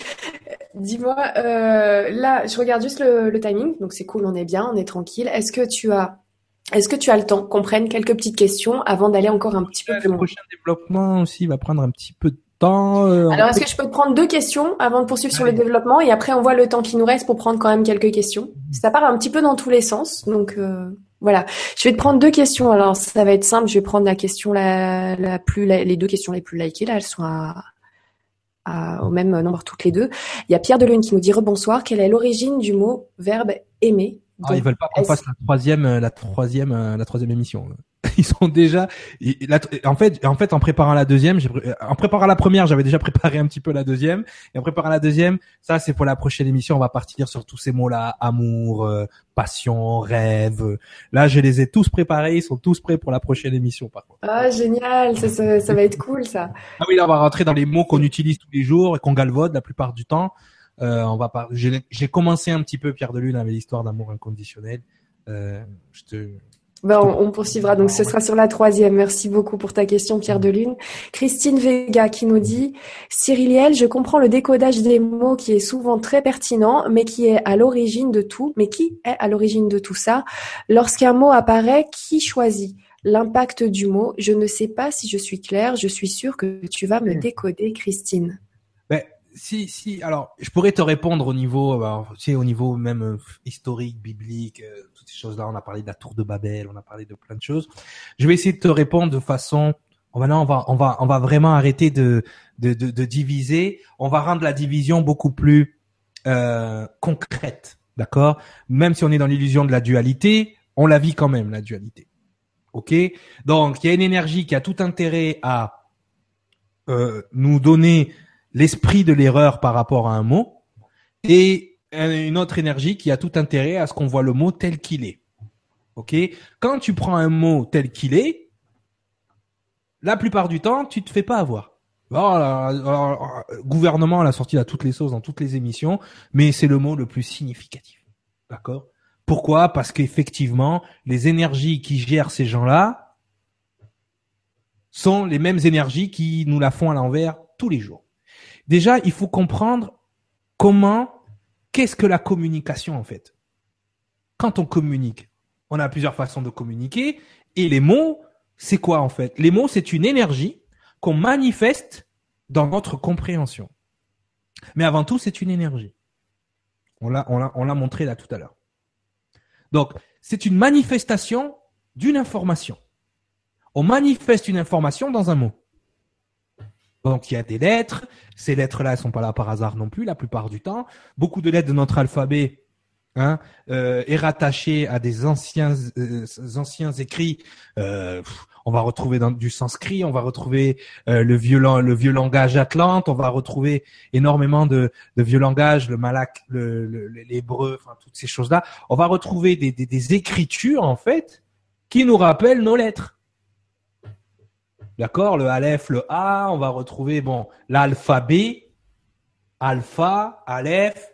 [0.78, 4.76] Dis-moi, euh, là, je regarde juste le, timing, donc c'est cool, on est bien, on
[4.76, 5.28] est tranquille.
[5.32, 6.18] Est-ce que tu as,
[6.72, 9.64] est-ce que tu as le temps qu'on prenne quelques petites questions avant d'aller encore un
[9.64, 10.14] petit peu plus loin?
[10.14, 13.06] Le prochain développement aussi va prendre un petit peu de temps.
[13.06, 15.52] Euh, Alors, est-ce que je peux te prendre deux questions avant de poursuivre sur le
[15.52, 18.12] développement et après on voit le temps qui nous reste pour prendre quand même quelques
[18.12, 18.42] questions?
[18.42, 18.72] Mhm.
[18.72, 21.44] Ça part un petit peu dans tous les sens, donc euh, voilà.
[21.76, 22.70] Je vais te prendre deux questions.
[22.70, 23.66] Alors, ça va être simple.
[23.66, 26.94] Je vais prendre la question la, la plus, les deux questions les plus likées là.
[26.96, 27.64] Elles sont à
[29.02, 30.10] au même nombre toutes les deux.
[30.48, 31.84] Il y a Pierre Delune qui nous dit rebonsoir.
[31.84, 34.20] Quelle est l'origine du mot verbe aimer?
[34.44, 37.68] Ah, Ils veulent pas qu'on fasse la troisième, euh, la troisième, euh, la troisième émission.
[38.22, 38.88] ils sont déjà.
[39.84, 41.38] En fait, en fait, en préparant la deuxième,
[41.80, 44.88] en préparant la première, j'avais déjà préparé un petit peu la deuxième, et en préparant
[44.88, 46.76] la deuxième, ça c'est pour la prochaine émission.
[46.76, 50.78] On va partir sur tous ces mots-là amour, euh, passion, rêve.
[51.12, 52.36] Là, je les ai tous préparés.
[52.36, 54.20] Ils sont tous prêts pour la prochaine émission, par contre.
[54.22, 56.50] Ah génial, ça, ça, ça va être cool ça.
[56.80, 58.98] Ah oui, là, on va rentrer dans les mots qu'on utilise tous les jours et
[58.98, 60.32] qu'on galvaude la plupart du temps.
[60.80, 61.48] Euh, on va pas.
[61.52, 64.82] J'ai commencé un petit peu Pierre de Lune avec l'histoire d'amour inconditionnel.
[65.28, 65.62] Euh,
[65.92, 66.28] je te
[66.84, 67.74] ben, on, poursuivra.
[67.74, 68.94] Donc, ce sera sur la troisième.
[68.94, 70.76] Merci beaucoup pour ta question, Pierre Delune.
[71.12, 72.72] Christine Vega qui nous dit
[73.08, 77.42] Cyriliel, je comprends le décodage des mots qui est souvent très pertinent, mais qui est
[77.44, 78.52] à l'origine de tout.
[78.56, 80.24] Mais qui est à l'origine de tout ça
[80.68, 84.14] Lorsqu'un mot apparaît, qui choisit l'impact du mot?
[84.16, 85.74] Je ne sais pas si je suis claire.
[85.74, 88.38] Je suis sûre que tu vas me décoder, Christine.
[88.88, 89.02] Ben,
[89.34, 90.00] si, si.
[90.02, 94.00] Alors, je pourrais te répondre au niveau, alors, tu sais, au niveau même euh, historique,
[94.00, 94.62] biblique.
[94.62, 95.48] Euh, ces choses-là.
[95.48, 97.68] On a parlé de la tour de Babel, on a parlé de plein de choses.
[98.18, 99.74] Je vais essayer de te répondre de façon
[100.12, 102.24] on va, on va, on va, on va vraiment arrêter de,
[102.58, 103.80] de, de, diviser.
[103.98, 105.78] On va rendre la division beaucoup plus
[106.26, 108.40] euh, concrète, d'accord?
[108.68, 111.60] Même si on est dans l'illusion de la dualité, on la vit quand même la
[111.60, 112.08] dualité.
[112.72, 112.94] Ok?
[113.44, 115.84] Donc il y a une énergie qui a tout intérêt à
[116.88, 118.12] euh, nous donner
[118.52, 120.54] l'esprit de l'erreur par rapport à un mot,
[121.22, 124.78] et une autre énergie qui a tout intérêt à ce qu'on voit le mot tel
[124.78, 125.20] qu'il est.
[125.96, 126.14] Ok?
[126.60, 128.50] Quand tu prends un mot tel qu'il est,
[130.02, 131.72] la plupart du temps, tu te fais pas avoir.
[132.10, 132.72] Voilà,
[133.64, 136.00] gouvernement l'a sorti à toutes les sauces dans toutes les émissions,
[136.32, 138.02] mais c'est le mot le plus significatif.
[138.48, 138.86] D'accord?
[139.26, 139.74] Pourquoi?
[139.74, 143.16] Parce qu'effectivement, les énergies qui gèrent ces gens-là
[144.90, 148.04] sont les mêmes énergies qui nous la font à l'envers tous les jours.
[148.68, 149.92] Déjà, il faut comprendre
[150.56, 151.17] comment,
[151.72, 153.34] qu'est-ce que la communication en fait?
[154.36, 155.28] Quand on communique,
[155.70, 157.20] on a plusieurs façons de communiquer,
[157.56, 158.20] et les mots,
[158.56, 159.38] c'est quoi en fait?
[159.38, 160.62] Les mots, c'est une énergie
[161.00, 162.08] qu'on manifeste
[162.48, 163.70] dans notre compréhension.
[164.74, 165.94] Mais avant tout, c'est une énergie.
[167.00, 168.56] On l'a, on l'a, on l'a montré là tout à l'heure.
[169.70, 171.56] Donc, c'est une manifestation
[171.94, 172.78] d'une information.
[173.74, 175.52] On manifeste une information dans un mot.
[177.04, 178.06] Donc, il y a des lettres.
[178.36, 180.86] Ces lettres-là, elles sont pas là par hasard non plus, la plupart du temps.
[181.16, 182.62] Beaucoup de lettres de notre alphabet
[183.16, 183.38] hein,
[183.70, 186.26] euh, est rattaché à des anciens euh,
[186.56, 187.38] anciens écrits.
[187.78, 188.22] Euh,
[188.68, 190.76] on va retrouver dans du sanskrit, on va retrouver
[191.08, 193.82] euh, le vieux le vieux langage atlante, on va retrouver
[194.12, 198.62] énormément de, vieux langages, le malak, le, l'hébreu, enfin toutes ces choses-là.
[198.90, 201.42] On va retrouver des, des, des écritures en fait
[201.88, 203.17] qui nous rappellent nos lettres.
[204.98, 208.72] D'accord, le aleph, le a, on va retrouver bon l'alphabet,
[209.60, 211.12] alpha, aleph.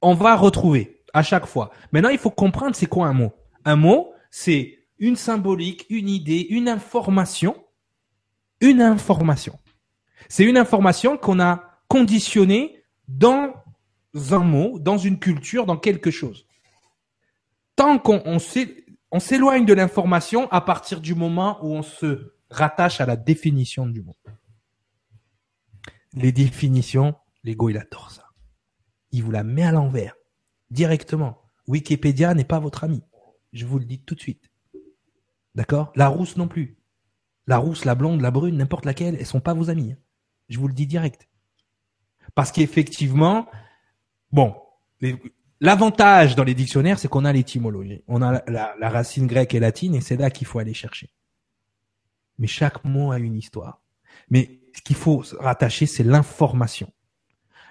[0.00, 1.70] On va retrouver à chaque fois.
[1.92, 3.32] Maintenant, il faut comprendre c'est quoi un mot.
[3.66, 7.54] Un mot, c'est une symbolique, une idée, une information,
[8.62, 9.58] une information.
[10.28, 13.52] C'est une information qu'on a conditionnée dans
[14.14, 16.46] un mot, dans une culture, dans quelque chose.
[17.76, 18.38] Tant qu'on
[19.20, 24.02] s'éloigne de l'information à partir du moment où on se rattache à la définition du
[24.02, 24.16] mot.
[26.14, 28.30] Les définitions, l'ego il adore ça.
[29.10, 30.14] Il vous la met à l'envers,
[30.70, 31.42] directement.
[31.66, 33.02] Wikipédia n'est pas votre ami.
[33.52, 34.50] Je vous le dis tout de suite.
[35.54, 35.92] D'accord?
[35.94, 36.76] La rousse non plus.
[37.46, 39.70] La rousse, la blonde, la brune, n'importe laquelle, elles sont pas vos.
[39.70, 39.96] Hein.
[40.48, 41.28] Je vous le dis direct.
[42.34, 43.46] Parce qu'effectivement,
[44.32, 44.56] bon,
[45.60, 48.02] l'avantage dans les dictionnaires, c'est qu'on a l'étymologie.
[48.08, 51.10] On a la, racine grecque et latine, et c'est là qu'il faut aller chercher.
[52.38, 53.82] Mais chaque mot a une histoire.
[54.30, 56.92] Mais ce qu'il faut rattacher, c'est l'information.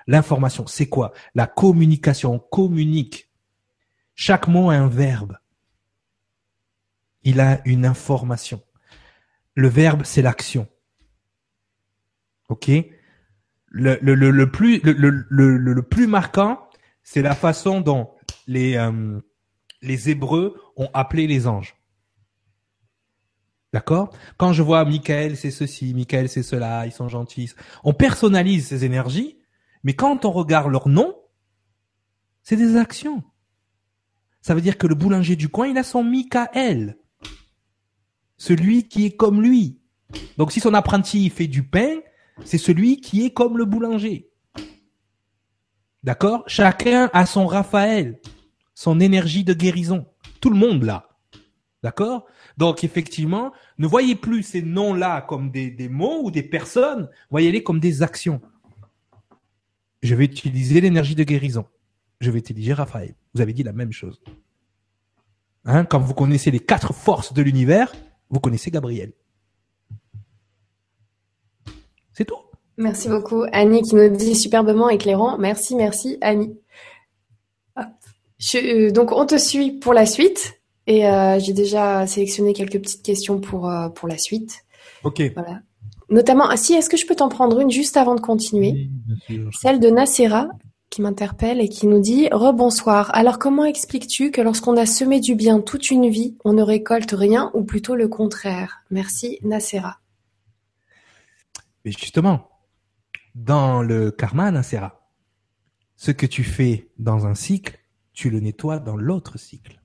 [0.07, 1.13] L'information, c'est quoi?
[1.36, 2.34] La communication.
[2.34, 3.29] On communique.
[4.15, 5.38] Chaque mot a un verbe
[7.23, 8.61] il a une information.
[9.55, 10.67] Le verbe, c'est l'action.
[12.49, 12.69] Ok?
[13.69, 16.62] Le, le, plus, le, plus marquant,
[17.04, 18.12] c'est la façon dont
[18.47, 19.20] les, euh,
[19.82, 21.76] les Hébreux ont appelé les anges.
[23.74, 24.16] D'accord?
[24.38, 27.51] Quand je vois Michael, c'est ceci, Michael, c'est cela, ils sont gentils.
[27.84, 29.39] On personnalise ces énergies,
[29.84, 31.16] mais quand on regarde leur nom,
[32.43, 33.24] c'est des actions.
[34.41, 36.97] Ça veut dire que le boulanger du coin, il a son Michael
[38.43, 39.80] celui qui est comme lui.
[40.38, 41.99] Donc si son apprenti fait du pain,
[42.43, 44.32] c'est celui qui est comme le boulanger.
[46.04, 46.43] D'accord?
[46.47, 48.20] Chacun a son Raphaël,
[48.74, 50.06] son énergie de guérison.
[50.41, 51.10] Tout le monde là.
[51.82, 52.26] D'accord?
[52.58, 57.64] Donc effectivement, ne voyez plus ces noms-là comme des, des mots ou des personnes, voyez-les
[57.64, 58.41] comme des actions.
[60.01, 61.66] Je vais utiliser l'énergie de guérison.
[62.20, 63.16] Je vais utiliser Raphaël.
[63.34, 64.22] Vous avez dit la même chose.
[65.66, 67.93] Hein, quand vous connaissez les quatre forces de l'univers,
[68.30, 69.14] vous connaissez Gabriel.
[72.12, 72.36] C'est tout.
[72.78, 73.43] Merci beaucoup.
[73.51, 75.38] Annie qui nous dit superbement éclairant.
[75.38, 76.57] Merci, merci Annie.
[78.55, 83.03] Euh, donc on te suit pour la suite et euh, j'ai déjà sélectionné quelques petites
[83.03, 84.65] questions pour, euh, pour la suite.
[85.03, 85.21] Ok.
[85.34, 85.61] Voilà.
[86.09, 88.89] Notamment, ah, si, est-ce que je peux t'en prendre une juste avant de continuer?
[89.53, 90.47] Celle de Nacera
[90.89, 93.09] qui m'interpelle et qui nous dit Rebonsoir.
[93.15, 97.11] Alors comment expliques-tu que lorsqu'on a semé du bien toute une vie, on ne récolte
[97.11, 98.84] rien ou plutôt le contraire?
[98.91, 99.97] Merci Nacera.
[101.84, 102.47] Mais justement,
[103.36, 105.09] dans le karma, Nacera,
[105.95, 107.79] ce que tu fais dans un cycle,
[108.13, 109.81] tu le nettoies dans l'autre cycle.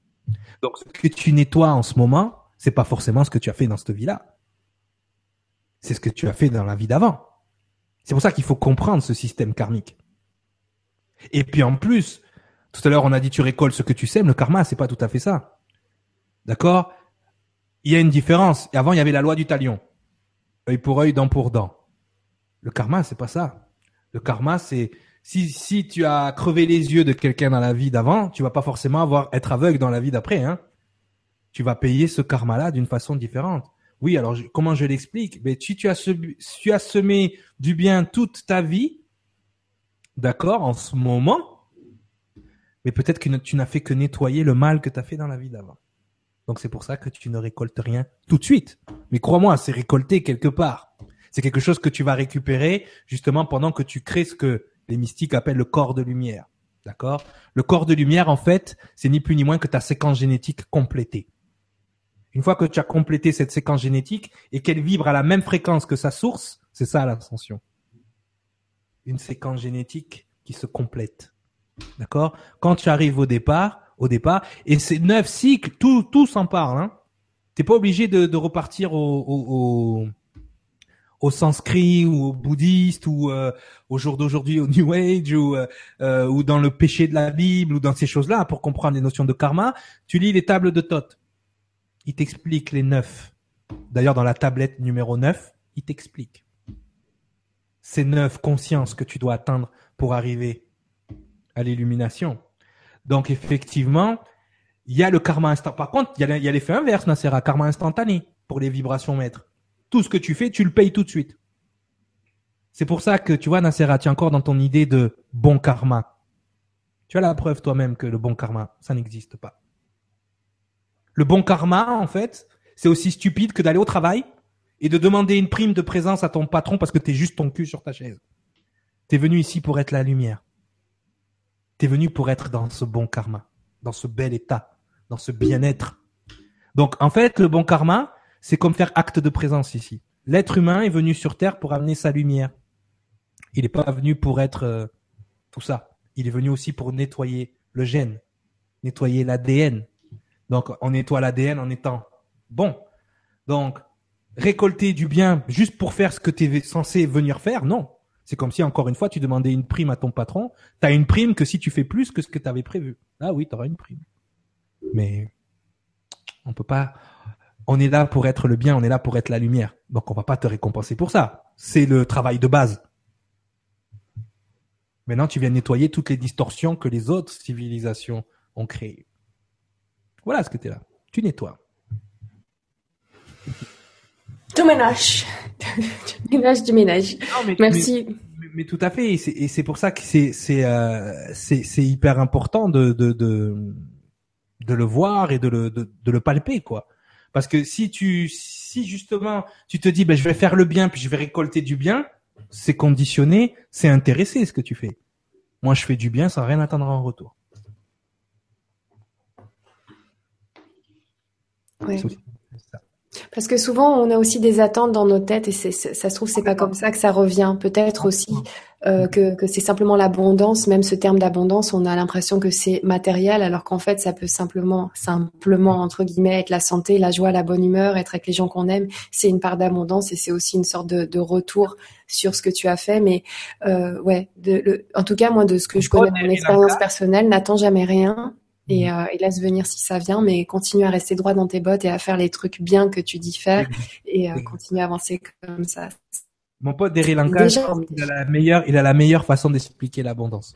[0.62, 3.55] Donc ce que tu nettoies en ce moment, c'est pas forcément ce que tu as
[3.55, 4.36] fait dans cette vie-là.
[5.80, 7.24] C'est ce que tu as fait dans la vie d'avant.
[8.05, 9.96] C'est pour ça qu'il faut comprendre ce système karmique.
[11.32, 12.20] Et puis en plus,
[12.72, 14.76] tout à l'heure on a dit tu récoltes ce que tu sèmes, le karma c'est
[14.76, 15.61] pas tout à fait ça.
[16.46, 16.92] D'accord?
[17.84, 18.68] Il y a une différence.
[18.72, 19.80] Et avant il y avait la loi du talion.
[20.68, 21.78] Œil pour œil, dent pour dent.
[22.62, 23.68] Le karma c'est pas ça.
[24.12, 24.90] Le karma c'est
[25.22, 28.50] si si tu as crevé les yeux de quelqu'un dans la vie d'avant, tu vas
[28.50, 30.59] pas forcément avoir être aveugle dans la vie d'après hein.
[31.52, 33.64] Tu vas payer ce karma là d'une façon différente.
[34.00, 35.42] Oui, alors comment je l'explique?
[35.44, 36.16] Mais si tu as, si
[36.61, 39.00] tu as semé du bien toute ta vie,
[40.16, 41.70] d'accord, en ce moment,
[42.84, 45.26] mais peut-être que tu n'as fait que nettoyer le mal que tu as fait dans
[45.26, 45.78] la vie d'avant.
[46.46, 48.78] Donc c'est pour ça que tu ne récoltes rien tout de suite.
[49.11, 50.96] Mais crois-moi, c'est récolté quelque part.
[51.39, 54.97] C'est quelque chose que tu vas récupérer justement pendant que tu crées ce que les
[54.97, 56.47] mystiques appellent le corps de lumière.
[56.84, 57.22] D'accord?
[57.55, 60.68] Le corps de lumière, en fait, c'est ni plus ni moins que ta séquence génétique
[60.68, 61.28] complétée.
[62.32, 65.43] Une fois que tu as complété cette séquence génétique et qu'elle vibre à la même
[65.43, 67.61] fréquence que sa source, c'est ça l'ascension.
[69.07, 71.32] Une séquence génétique qui se complète.
[72.01, 72.36] D'accord?
[72.59, 76.78] Quand tu arrives au départ, au départ, et ces neuf cycles, tout, tout s'en parle.
[76.78, 76.99] Hein
[77.59, 80.07] T'es pas obligé de, repartir au,
[81.21, 83.53] au, sanskrit ou au bouddhiste ou euh,
[83.89, 85.66] au jour d'aujourd'hui au New Age ou, euh,
[86.01, 89.01] euh, ou dans le péché de la Bible ou dans ces choses-là pour comprendre les
[89.01, 89.75] notions de karma.
[90.07, 91.19] Tu lis les tables de Thoth.
[92.07, 93.33] Il t'explique les neuf.
[93.91, 96.45] D'ailleurs, dans la tablette numéro 9, il t'explique
[97.83, 100.66] ces neuf consciences que tu dois atteindre pour arriver
[101.55, 102.39] à l'illumination.
[103.07, 104.19] Donc effectivement,
[104.85, 105.77] il y a le karma instantané.
[105.77, 107.07] Par contre, il y a l'effet inverse,
[107.45, 109.47] karma instantané pour les vibrations maîtres.
[109.91, 111.39] Tout ce que tu fais, tu le payes tout de suite.
[112.72, 115.59] C'est pour ça que tu vois, Nasera, tu es encore dans ton idée de bon
[115.59, 116.18] karma.
[117.09, 119.61] Tu as la preuve toi-même que le bon karma, ça n'existe pas.
[121.14, 124.24] Le bon karma, en fait, c'est aussi stupide que d'aller au travail
[124.80, 127.36] et de demander une prime de présence à ton patron parce que tu es juste
[127.36, 128.20] ton cul sur ta chaise.
[129.09, 130.45] Tu es venu ici pour être la lumière.
[131.78, 133.49] Tu es venu pour être dans ce bon karma,
[133.82, 134.78] dans ce bel état,
[135.09, 135.99] dans ce bien-être.
[136.74, 140.01] Donc en fait, le bon karma, c'est comme faire acte de présence ici.
[140.26, 142.51] L'être humain est venu sur Terre pour amener sa lumière.
[143.55, 144.86] Il n'est pas venu pour être euh,
[145.51, 145.91] tout ça.
[146.16, 148.20] Il est venu aussi pour nettoyer le gène,
[148.82, 149.86] nettoyer l'ADN.
[150.51, 152.05] Donc on nettoie l'ADN en étant
[152.51, 152.76] bon.
[153.47, 153.78] Donc
[154.36, 157.89] récolter du bien juste pour faire ce que tu es censé venir faire, non.
[158.28, 160.53] C'est comme si, encore une fois, tu demandais une prime à ton patron.
[160.82, 162.99] Tu as une prime que si tu fais plus que ce que tu avais prévu.
[163.20, 164.03] Ah oui, tu auras une prime.
[164.93, 165.32] Mais
[166.45, 166.93] on peut pas.
[167.71, 169.77] On est là pour être le bien, on est là pour être la lumière.
[169.91, 171.45] Donc on va pas te récompenser pour ça.
[171.55, 172.83] C'est le travail de base.
[175.07, 178.25] Maintenant, tu viens nettoyer toutes les distorsions que les autres civilisations
[178.57, 179.07] ont créées.
[180.25, 180.81] Voilà ce que tu es là.
[181.12, 181.59] Tu nettoies.
[184.57, 185.27] Tout ménage.
[186.31, 187.19] ménage du ménage.
[187.61, 188.07] Merci.
[188.55, 189.12] Mais, tout à fait.
[189.12, 193.75] Et c'est pour ça que c'est c'est euh, c'est hyper important de, de de
[194.62, 196.89] de le voir et de le de, de, le palper quoi.
[197.33, 200.89] Parce que si tu si justement tu te dis ben je vais faire le bien
[200.89, 202.07] puis je vais récolter du bien,
[202.51, 204.99] c'est conditionné, c'est intéressé ce que tu fais.
[205.62, 207.35] Moi je fais du bien sans rien attendre en retour.
[211.81, 212.01] Ouais.
[213.34, 216.14] Parce que souvent, on a aussi des attentes dans nos têtes et c'est, ça se
[216.14, 217.56] trouve, c'est pas comme ça que ça revient.
[217.59, 218.34] Peut-être aussi
[218.86, 220.66] euh, que, que c'est simplement l'abondance.
[220.66, 224.26] Même ce terme d'abondance, on a l'impression que c'est matériel, alors qu'en fait, ça peut
[224.26, 228.34] simplement, simplement entre guillemets, être la santé, la joie, la bonne humeur, être avec les
[228.34, 228.88] gens qu'on aime.
[229.11, 232.50] C'est une part d'abondance et c'est aussi une sorte de, de, retour sur ce que
[232.50, 233.00] tu as fait.
[233.00, 233.24] Mais
[233.66, 236.76] euh, ouais, de, le, en tout cas, moi, de ce que je connais, mon expérience
[236.76, 238.34] personnelle, n'attends jamais rien
[238.69, 238.99] et, mhm.
[238.99, 241.85] euh, et, laisse venir si ça vient, mais continue à rester droit dans tes bottes
[241.85, 243.69] et à faire les trucs bien que tu dis faire
[244.05, 245.89] et euh, continue à avancer comme ça.
[246.61, 250.55] Mon pote Derry Lanka, il a la meilleure, il a la meilleure façon d'expliquer l'abondance.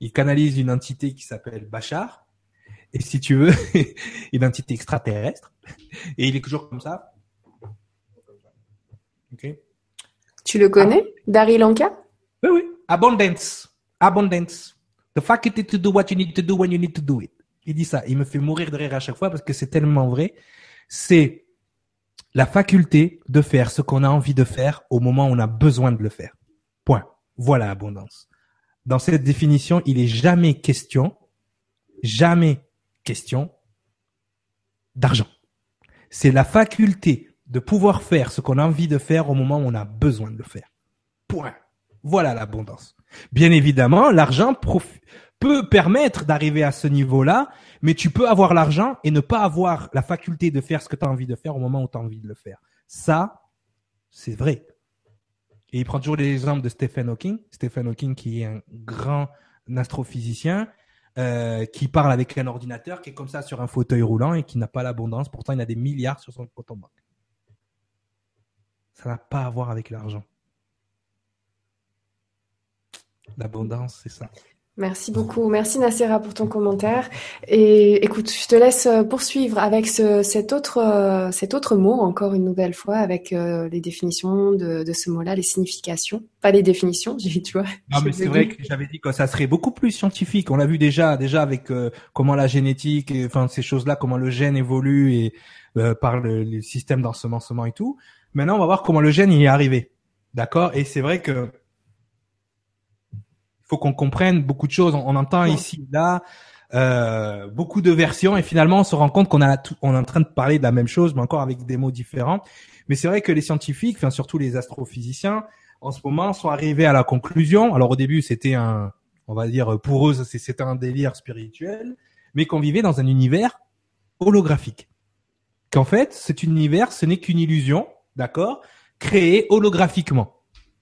[0.00, 2.26] Il canalise une entité qui s'appelle Bachar,
[2.92, 3.52] et si tu veux,
[4.32, 5.52] une entité extraterrestre,
[6.16, 7.12] et il est toujours comme ça.
[9.34, 9.60] Okay.
[10.44, 11.20] Tu le connais, ah.
[11.26, 11.92] Dari Lanka?
[12.42, 12.62] Oui, oui.
[12.88, 13.68] Abundance.
[14.00, 14.76] Abundance.
[15.14, 17.30] The faculty to do what you need to do when you need to do it.
[17.66, 18.02] Il dit ça.
[18.06, 20.34] Il me fait mourir de rire à chaque fois parce que c'est tellement vrai.
[20.88, 21.46] C'est
[22.32, 25.46] la faculté de faire ce qu'on a envie de faire au moment où on a
[25.46, 26.34] besoin de le faire.
[26.84, 27.04] Point.
[27.36, 28.28] Voilà l'abondance.
[28.86, 31.16] Dans cette définition, il est jamais question,
[32.02, 32.60] jamais
[33.04, 33.52] question
[34.94, 35.26] d'argent.
[36.08, 39.64] C'est la faculté de pouvoir faire ce qu'on a envie de faire au moment où
[39.66, 40.68] on a besoin de le faire.
[41.28, 41.54] Point.
[42.02, 42.94] Voilà l'abondance.
[43.32, 44.54] Bien évidemment, l'argent
[45.38, 47.48] peut permettre d'arriver à ce niveau-là,
[47.82, 50.96] mais tu peux avoir l'argent et ne pas avoir la faculté de faire ce que
[50.96, 52.58] tu as envie de faire au moment où tu as envie de le faire.
[52.86, 53.42] Ça,
[54.10, 54.66] c'est vrai.
[55.72, 57.38] Et il prend toujours l'exemple de Stephen Hawking.
[57.50, 59.28] Stephen Hawking qui est un grand
[59.76, 60.68] astrophysicien,
[61.18, 64.44] euh, qui parle avec un ordinateur, qui est comme ça sur un fauteuil roulant et
[64.44, 65.28] qui n'a pas l'abondance.
[65.28, 67.04] Pourtant, il a des milliards sur son compte en banque.
[68.92, 70.22] Ça n'a pas à voir avec l'argent.
[73.36, 74.30] L'abondance, c'est ça.
[74.78, 75.48] Merci beaucoup.
[75.48, 77.08] Merci Nassera pour ton commentaire.
[77.48, 81.94] Et écoute, je te laisse euh, poursuivre avec ce, cet autre euh, cet autre mot
[81.94, 86.24] encore une nouvelle fois avec euh, les définitions de, de ce mot-là, les significations.
[86.42, 87.66] Pas les définitions, j'ai tu vois.
[87.90, 90.50] Non mais c'est vrai que j'avais dit que ça serait beaucoup plus scientifique.
[90.50, 91.72] On l'a vu déjà déjà avec
[92.12, 95.32] comment la génétique, et, enfin ces choses-là, comment le gène évolue et
[96.00, 97.96] par le, le système d'ensemencement et tout.
[98.34, 99.90] Maintenant, on va voir comment le gène y est arrivé.
[100.34, 100.72] D'accord?
[100.74, 101.50] Et c'est vrai que
[103.66, 104.94] faut qu'on comprenne beaucoup de choses.
[104.94, 106.22] On, entend ici, là,
[106.74, 110.02] euh, beaucoup de versions et finalement on se rend compte qu'on a on est en
[110.02, 112.42] train de parler de la même chose, mais encore avec des mots différents.
[112.88, 115.44] Mais c'est vrai que les scientifiques, enfin surtout les astrophysiciens,
[115.80, 117.74] en ce moment sont arrivés à la conclusion.
[117.74, 118.92] Alors au début c'était un,
[119.28, 121.96] on va dire pour eux c'était un délire spirituel,
[122.34, 123.60] mais qu'on vivait dans un univers
[124.20, 124.88] holographique.
[125.70, 127.86] Qu'en fait cet univers ce n'est qu'une illusion,
[128.16, 128.60] d'accord,
[128.98, 130.34] créée holographiquement.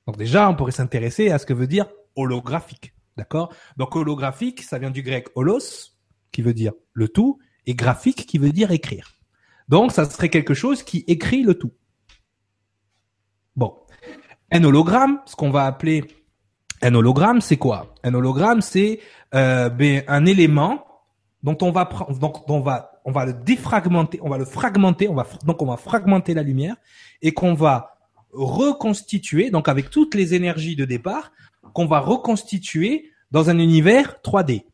[0.06, 1.86] Donc déjà on pourrait s'intéresser à ce que veut dire
[2.16, 2.94] holographique.
[3.16, 3.52] D'accord?
[3.76, 5.92] Donc holographique, ça vient du grec holos,
[6.32, 9.12] qui veut dire le tout, et graphique, qui veut dire écrire.
[9.68, 11.72] Donc ça serait quelque chose qui écrit le tout.
[13.56, 13.76] Bon.
[14.50, 16.04] Un hologramme, ce qu'on va appeler
[16.82, 17.94] un hologramme, c'est quoi?
[18.02, 19.00] Un hologramme, c'est
[19.34, 20.84] euh, ben, un élément
[21.42, 21.88] dont on va
[22.20, 25.66] donc on va on va le défragmenter, on va le fragmenter, on va donc on
[25.66, 26.76] va fragmenter la lumière
[27.22, 27.98] et qu'on va
[28.32, 31.32] reconstituer donc avec toutes les énergies de départ
[31.72, 34.64] qu'on va reconstituer dans un univers 3D.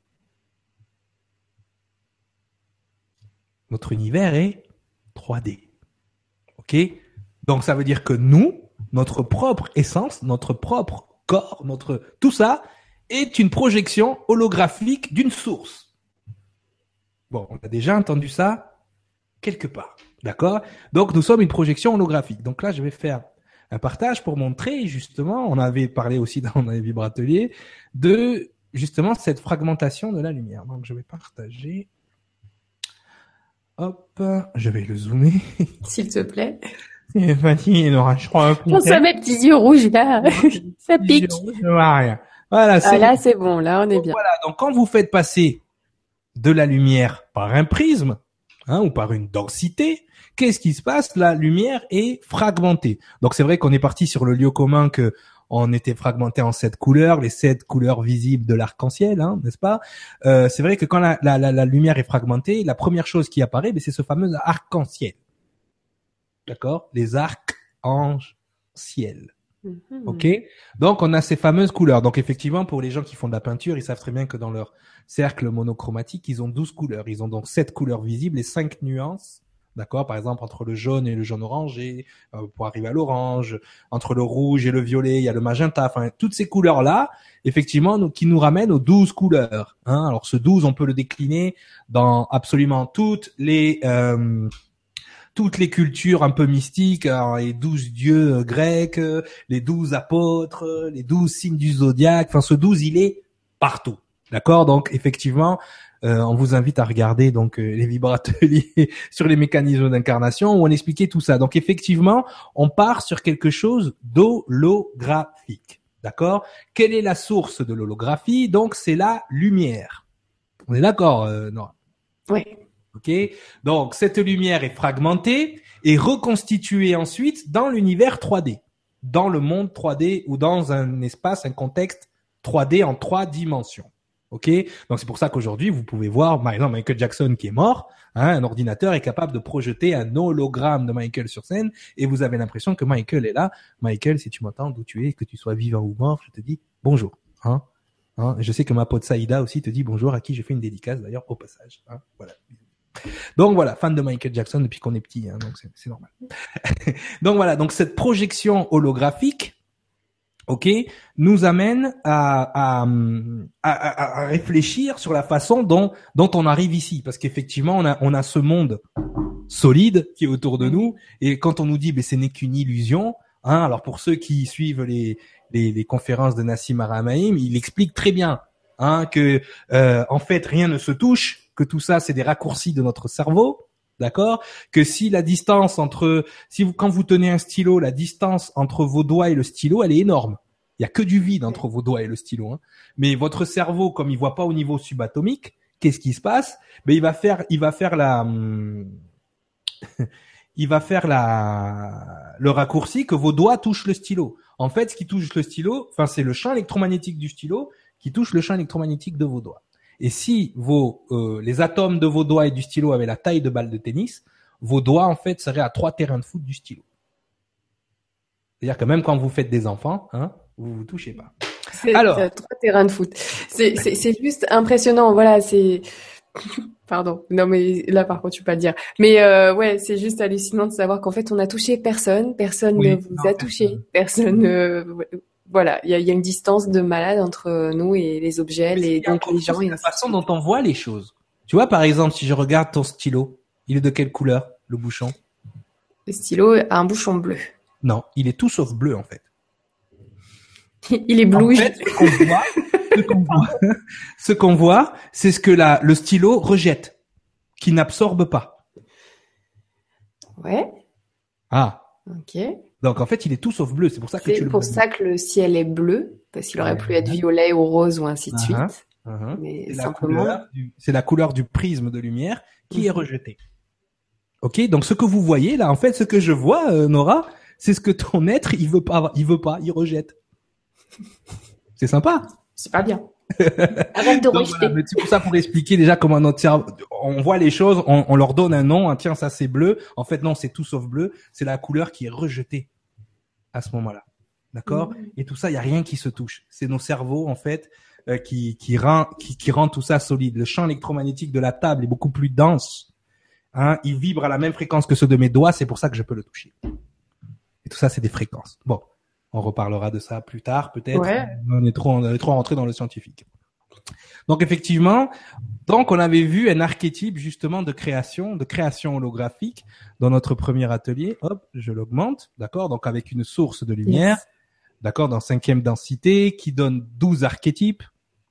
[3.71, 4.65] Notre univers est
[5.15, 5.69] 3D.
[6.59, 6.77] OK?
[7.47, 12.63] Donc ça veut dire que nous, notre propre essence, notre propre corps, notre tout ça
[13.09, 15.97] est une projection holographique d'une source.
[17.31, 18.79] Bon, on a déjà entendu ça
[19.41, 19.97] quelque part.
[20.23, 20.61] D'accord?
[20.93, 22.43] Donc nous sommes une projection holographique.
[22.43, 23.23] Donc là, je vais faire
[23.71, 27.53] un partage pour montrer justement, on avait parlé aussi dans les vibrateliers,
[27.95, 30.65] de justement cette fragmentation de la lumière.
[30.65, 31.89] Donc je vais partager.
[33.77, 34.23] Hop,
[34.55, 35.33] je vais le zoomer.
[35.85, 36.61] S'il te plaît.
[37.41, 40.23] Fanny, il aura, je crois, un Pense à mes petits yeux rouges là.
[40.79, 41.31] Ça pique.
[41.31, 42.21] Je vois rien.
[42.51, 44.13] Voilà, ah, là c'est bon, là on est bien.
[44.13, 45.63] Voilà, donc quand vous faites passer
[46.37, 48.19] de la lumière par un prisme,
[48.67, 50.05] hein, ou par une densité,
[50.41, 51.15] qu'est-ce qui se passe?
[51.17, 52.99] La lumière est fragmentée.
[53.21, 55.13] Donc c'est vrai qu'on est parti sur le lieu commun que
[55.51, 59.81] on était fragmenté en sept couleurs, les sept couleurs visibles de l'arc-en-ciel, hein, n'est-ce pas?
[60.25, 63.43] Euh, C'est vrai que quand la, la, la, lumière est fragmentée, la première chose qui
[63.43, 65.13] apparaît, ben, c'est ce fameux arc-en-ciel.
[66.47, 66.89] D'accord?
[66.95, 69.35] Les arcs-en-ciel.
[69.67, 70.07] Mm-hmm.
[70.07, 70.27] Ok?
[70.79, 72.01] Donc on a ces fameuses couleurs.
[72.01, 74.39] Donc effectivement, pour les gens qui font de la peinture, ils savent très bien que
[74.39, 74.73] dans leur
[75.07, 77.09] cercle monochromatique, ils ont 12 couleurs.
[77.09, 79.43] Ils ont donc sept couleurs visibles et cinq nuances
[79.77, 80.07] D'accord?
[80.07, 83.59] Par exemple, entre le jaune et le jaune orangé, euh, pour arriver à l'orange,
[83.91, 87.11] entre le rouge et le violet, il y a le magenta, enfin, toutes ces couleurs-là,
[87.45, 89.77] effectivement, qui nous ramènent aux douze couleurs.
[89.87, 90.07] Hein.
[90.09, 91.55] Alors, ce 12, on peut le décliner
[91.89, 93.81] dans absolument toutes les...
[93.85, 94.49] Euh,
[95.35, 99.01] toutes les cultures un peu mystiques, les douze dieux grecs,
[99.49, 103.23] les douze apôtres, les douze signes du zodiaque, enfin ce douze il est
[103.61, 103.97] partout.
[104.33, 104.67] D'accord?
[104.67, 105.59] Donc effectivement,
[106.03, 108.73] euh, on vous invite à regarder donc euh, les vibrateliers
[109.11, 111.37] sur les mécanismes d'incarnation où on expliquait tout ça.
[111.37, 112.25] Donc effectivement,
[112.55, 115.83] on part sur quelque chose d'holographique.
[116.03, 116.47] D'accord?
[116.73, 118.49] Quelle est la source de l'holographie?
[118.49, 120.07] Donc c'est la lumière.
[120.69, 121.75] On est d'accord, euh, Nora?
[122.31, 122.45] Oui.
[122.95, 123.11] Ok?
[123.65, 128.61] Donc cette lumière est fragmentée et reconstituée ensuite dans l'univers 3D,
[129.03, 132.09] dans le monde 3D ou dans un espace, un contexte
[132.43, 133.91] 3D en trois dimensions.
[134.31, 134.49] Ok,
[134.89, 137.89] donc c'est pour ça qu'aujourd'hui vous pouvez voir, par exemple Michael Jackson qui est mort,
[138.15, 142.23] hein, un ordinateur est capable de projeter un hologramme de Michael sur scène et vous
[142.23, 143.51] avez l'impression que Michael est là.
[143.81, 146.41] Michael, si tu m'entends, d'où tu es, que tu sois vivant ou mort, je te
[146.41, 147.19] dis bonjour.
[147.43, 147.63] Hein,
[148.19, 150.55] hein, je sais que ma pote Saïda aussi te dit bonjour, à qui j'ai fait
[150.55, 151.83] une dédicace d'ailleurs au passage.
[151.89, 152.35] Hein, voilà.
[153.37, 156.11] Donc voilà, fan de Michael Jackson depuis qu'on est petit, hein, donc c'est normal.
[157.23, 159.60] donc voilà, donc cette projection holographique
[160.47, 160.69] ok,
[161.17, 162.85] nous amène à,
[163.63, 167.03] à, réfléchir sur la façon dont, dont on arrive ici.
[167.03, 168.81] Parce qu'effectivement, on a, on a ce monde
[169.49, 170.95] solide qui est autour de nous.
[171.21, 173.15] Et quand on nous dit, mais ce n'est qu'une illusion,
[173.45, 175.19] hein, alors pour ceux qui suivent les,
[175.53, 178.41] les, conférences de Nassim Aramaim, il explique très bien
[178.79, 179.43] hein, que
[179.73, 183.09] euh, en fait rien ne se touche, que tout ça c'est des raccourcis de notre
[183.09, 183.67] cerveau,
[184.01, 184.43] d'accord?
[184.73, 188.85] Que si la distance entre, si vous, quand vous tenez un stylo, la distance entre
[188.85, 190.37] vos doigts et le stylo, elle est énorme.
[190.79, 192.53] Il y a que du vide entre vos doigts et le stylo.
[192.53, 192.61] Hein.
[192.97, 196.59] Mais votre cerveau, comme il voit pas au niveau subatomique, qu'est-ce qui se passe?
[196.87, 198.27] Ben il va faire, il va faire la,
[200.57, 204.39] il va faire la, le raccourci que vos doigts touchent le stylo.
[204.59, 208.13] En fait, ce qui touche le stylo, enfin c'est le champ électromagnétique du stylo qui
[208.13, 209.63] touche le champ électromagnétique de vos doigts.
[210.01, 213.43] Et si vos, euh, les atomes de vos doigts et du stylo avaient la taille
[213.43, 214.25] de balle de tennis,
[214.61, 216.83] vos doigts, en fait, seraient à trois terrains de foot du stylo.
[218.59, 221.33] C'est-à-dire que même quand vous faites des enfants, hein, vous vous touchez pas.
[221.95, 223.13] Alors, trois terrains de foot.
[223.15, 225.13] C'est juste impressionnant.
[225.13, 225.83] Voilà, c'est
[226.87, 227.25] Pardon.
[227.31, 228.75] Non, mais là, par contre, tu peux pas le dire.
[228.99, 232.79] Mais euh, ouais, c'est juste hallucinant de savoir qu'en fait, on a touché personne, personne
[232.79, 234.45] ne vous a touché, personne.
[234.45, 234.85] Euh,
[235.51, 238.77] voilà, il y a, y a, une distance de malade entre nous et les objets,
[238.77, 239.61] les donc les gens.
[239.61, 241.15] Et la façon dont on voit les choses.
[241.47, 244.77] Tu vois, par exemple, si je regarde ton stylo, il est de quelle couleur, le
[244.77, 245.13] bouchon?
[246.07, 247.37] Le stylo a un bouchon bleu.
[247.83, 249.23] Non, il est tout sauf bleu en fait.
[251.09, 251.45] il est bleu.
[251.45, 251.77] En fait,
[254.19, 257.01] ce qu'on voit, c'est ce que la, le stylo rejette,
[257.61, 258.65] qui n'absorbe pas.
[260.37, 260.71] Ouais.
[261.51, 261.83] Ah.
[262.09, 262.39] Ok.
[262.83, 263.89] Donc en fait, il est tout sauf bleu.
[263.89, 264.37] C'est pour ça que tu le.
[264.37, 267.65] C'est pour ça que le ciel est bleu, parce qu'il aurait pu être violet ou
[267.65, 268.69] rose ou ainsi de uh-huh.
[268.69, 268.87] suite.
[269.07, 269.37] Uh-huh.
[269.41, 270.41] Mais simplement.
[270.79, 272.97] C'est la couleur du prisme de lumière qui est mhm.
[272.97, 273.37] rejeté.
[274.43, 277.27] Ok, donc ce que vous voyez là, en fait, ce que je vois, euh, Nora,
[277.59, 280.17] c'est ce que ton être, il veut pas, il veut pas, il rejette.
[281.75, 282.27] C'est sympa.
[282.55, 283.03] C'est pas bien.
[283.95, 284.67] Arrête de rejeter.
[284.87, 286.67] c'est pour ça pour expliquer déjà comment notre cerveau,
[287.03, 289.79] on voit les choses, on, on leur donne un nom, hein, tiens ça c'est bleu.
[289.97, 291.13] En fait non, c'est tout sauf bleu.
[291.33, 292.69] C'est la couleur qui est rejetée
[293.53, 294.05] à ce moment-là.
[294.53, 295.11] D'accord mhm.
[295.17, 296.45] Et tout ça, il y a rien qui se touche.
[296.51, 297.71] C'est nos cerveaux en fait
[298.09, 300.37] euh, qui qui rend qui, qui rend tout ça solide.
[300.37, 302.93] Le champ électromagnétique de la table est beaucoup plus dense.
[303.53, 305.91] Hein, il vibre à la même fréquence que ceux de mes doigts, c'est pour ça
[305.91, 306.55] que je peux le toucher.
[306.63, 308.59] Et tout ça, c'est des fréquences.
[308.65, 308.81] Bon,
[309.33, 311.03] on reparlera de ça plus tard, peut-être.
[311.51, 313.27] On est trop, on est trop rentré dans le scientifique.
[314.29, 315.11] Donc effectivement,
[315.67, 319.65] donc on avait vu un archétype justement de création, de création holographique
[319.99, 321.17] dans notre premier atelier.
[321.23, 322.69] Hop, je l'augmente, d'accord?
[322.69, 324.19] Donc avec une source de lumière,
[324.83, 327.83] d'accord, dans cinquième densité, qui donne 12 archétypes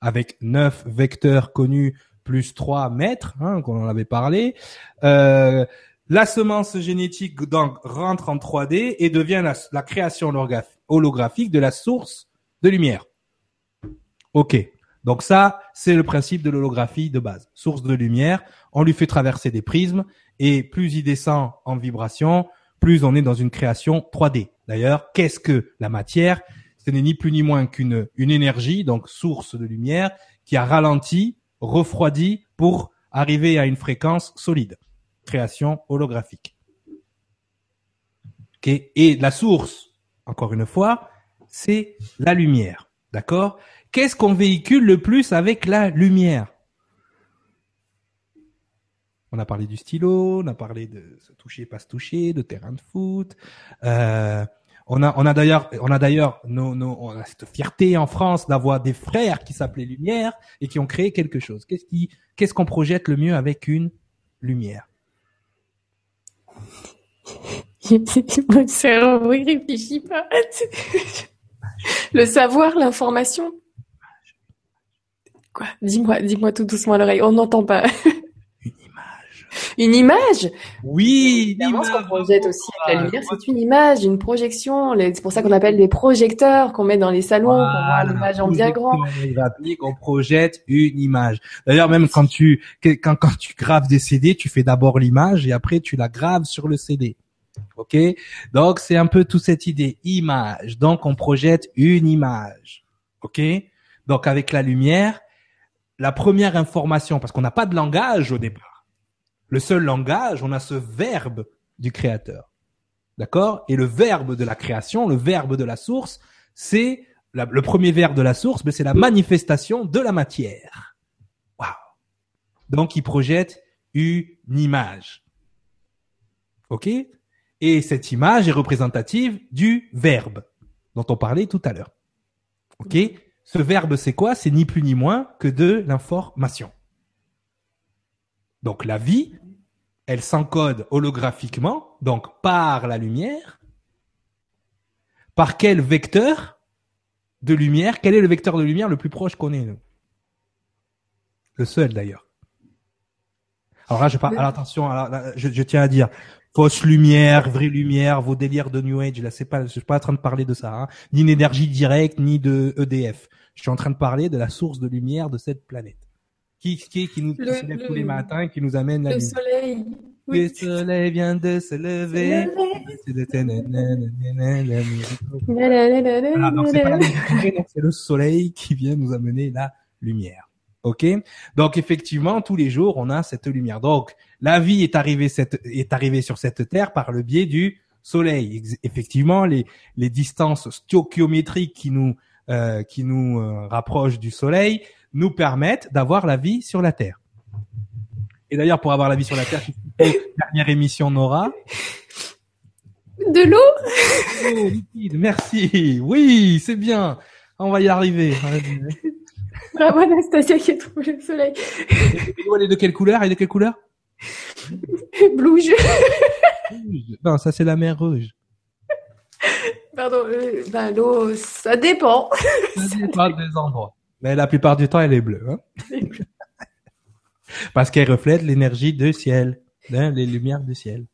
[0.01, 4.55] avec neuf vecteurs connus plus 3 mètres, hein, qu'on en avait parlé.
[5.03, 5.65] Euh,
[6.09, 11.72] la semence génétique donc rentre en 3D et devient la, la création holographique de la
[11.72, 12.30] source
[12.61, 13.06] de lumière.
[14.34, 14.57] Ok.
[15.03, 17.49] Donc ça, c'est le principe de l'holographie de base.
[17.53, 18.44] Source de lumière,
[18.74, 20.03] on lui fait traverser des prismes
[20.40, 22.48] et plus il descend en vibration,
[22.80, 24.49] plus on est dans une création 3D.
[24.68, 26.41] D'ailleurs, qu'est-ce que la matière?
[26.78, 30.11] Ce n'est ni plus ni moins qu'une une énergie, donc source de lumière,
[30.45, 34.78] qui a ralenti, refroidi pour arriver à une fréquence solide.
[35.26, 36.57] Création holographique.
[38.57, 38.91] Okay.
[38.95, 39.89] Et la source,
[40.30, 41.10] encore une fois,
[41.47, 42.89] c'est la lumière.
[43.11, 43.60] D'accord?
[43.91, 46.47] Qu'est-ce qu'on véhicule le plus avec la lumière?
[49.31, 52.41] On a parlé du stylo, on a parlé de se toucher, pas se toucher, de
[52.41, 53.35] terrain de foot.
[53.84, 54.45] Euh,
[54.88, 58.81] on a, on a d'ailleurs, on a d'ailleurs, on a cette fierté en France d'avoir
[58.81, 61.65] des frères qui s'appelaient Lumière et qui ont créé quelque chose.
[61.65, 63.91] Qu'est-ce qui, qu'est-ce qu'on projette le mieux avec une
[64.41, 64.88] lumière?
[68.49, 70.28] Mon cerveau il réfléchit pas.
[72.14, 73.52] Le savoir, l'information.
[75.53, 75.68] Quoi?
[75.82, 77.22] Dis-moi, dis-moi tout doucement à l'oreille.
[77.22, 77.84] On n'entend pas.
[78.66, 79.74] Une image.
[79.78, 80.52] Une image?
[80.84, 84.94] Oui, Évidemment, ce qu'on projette aussi avec la lumière, c'est une image, une projection.
[84.98, 88.14] C'est pour ça qu'on appelle des projecteurs qu'on met dans les salons, voilà, qu'on voit
[88.14, 88.98] l'image en bien grand.
[89.82, 91.40] On projette une image.
[91.66, 95.52] D'ailleurs, même quand tu quand quand tu graves des CD, tu fais d'abord l'image et
[95.52, 97.16] après tu la graves sur le CD.
[97.80, 97.95] Ok
[98.51, 100.77] Donc c'est un peu toute cette idée image.
[100.77, 102.84] Donc on projette une image.
[103.22, 103.41] Ok
[104.06, 105.22] Donc avec la lumière,
[105.97, 108.85] la première information, parce qu'on n'a pas de langage au départ.
[109.47, 111.45] Le seul langage, on a ce verbe
[111.80, 112.51] du créateur.
[113.18, 113.64] D'accord?
[113.69, 116.19] Et le verbe de la création, le verbe de la source,
[116.53, 120.97] c'est le premier verbe de la source, mais c'est la manifestation de la matière.
[121.57, 121.69] Waouh
[122.69, 125.23] Donc il projette une image.
[126.69, 126.89] OK?
[127.61, 130.44] Et cette image est représentative du verbe
[130.95, 131.91] dont on parlait tout à l'heure.
[132.80, 132.98] OK?
[133.44, 134.36] Ce verbe, c'est quoi?
[134.36, 136.72] C'est ni plus ni moins que de l'information.
[138.64, 139.36] Donc la vie,
[140.06, 143.60] elle s'encode holographiquement, donc par la lumière.
[145.36, 146.60] Par quel vecteur
[147.41, 148.02] de lumière?
[148.02, 149.80] Quel est le vecteur de lumière le plus proche qu'on ait nous?
[151.56, 152.27] Le seul d'ailleurs.
[153.88, 154.38] Alors là, je parle.
[154.38, 154.90] Alors attention,
[155.36, 156.10] je, tiens à dire,
[156.55, 159.97] fausse lumière, vraie lumière, vos délires de New Age, là, c'est pas, je suis pas
[159.97, 160.88] en train de parler de ça, hein.
[161.13, 163.30] ni d'énergie directe, ni de EDF.
[163.55, 165.97] Je suis en train de parler de la source de lumière de cette planète.
[166.59, 169.85] Qui, qui, qui nous le, lève tous les matins, qui nous amène la le soleil.
[170.27, 172.47] Le soleil vient de se lever.
[177.67, 180.48] c'est le soleil qui vient nous amener la lumière.
[180.90, 181.06] Ok?
[181.56, 183.80] Donc effectivement, tous les jours, on a cette lumière.
[183.80, 187.82] Donc la vie est arrivée, cette, est arrivée sur cette terre par le biais du
[188.03, 188.64] soleil.
[188.84, 189.66] Effectivement, les,
[189.98, 192.16] les distances stoichiométriques qui nous
[192.49, 194.82] euh, qui nous euh, rapprochent du Soleil
[195.14, 197.20] nous permettent d'avoir la vie sur la Terre.
[198.49, 199.61] Et d'ailleurs, pour avoir la vie sur la Terre,
[199.99, 201.52] dernière émission Nora.
[203.20, 203.57] De l'eau?
[204.48, 205.99] Oh, merci.
[206.02, 207.20] Oui, c'est bien.
[207.60, 208.34] On va y arriver.
[209.73, 211.53] Bravo Anastasia qui a trouvé le soleil.
[211.90, 213.23] Elle est de quelle couleur?
[213.23, 213.73] Et de quelle couleur?
[215.36, 215.72] Blouge.
[217.23, 218.30] Non, ça c'est la mer rouge.
[219.95, 222.30] Pardon, euh, ben, l'eau, ça dépend.
[222.76, 223.95] Ça dépend des endroits.
[224.22, 225.45] Mais la plupart du temps, elle est bleue.
[225.49, 225.60] Hein
[227.73, 229.61] Parce qu'elle reflète l'énergie du ciel,
[229.94, 231.06] hein, les lumières du ciel.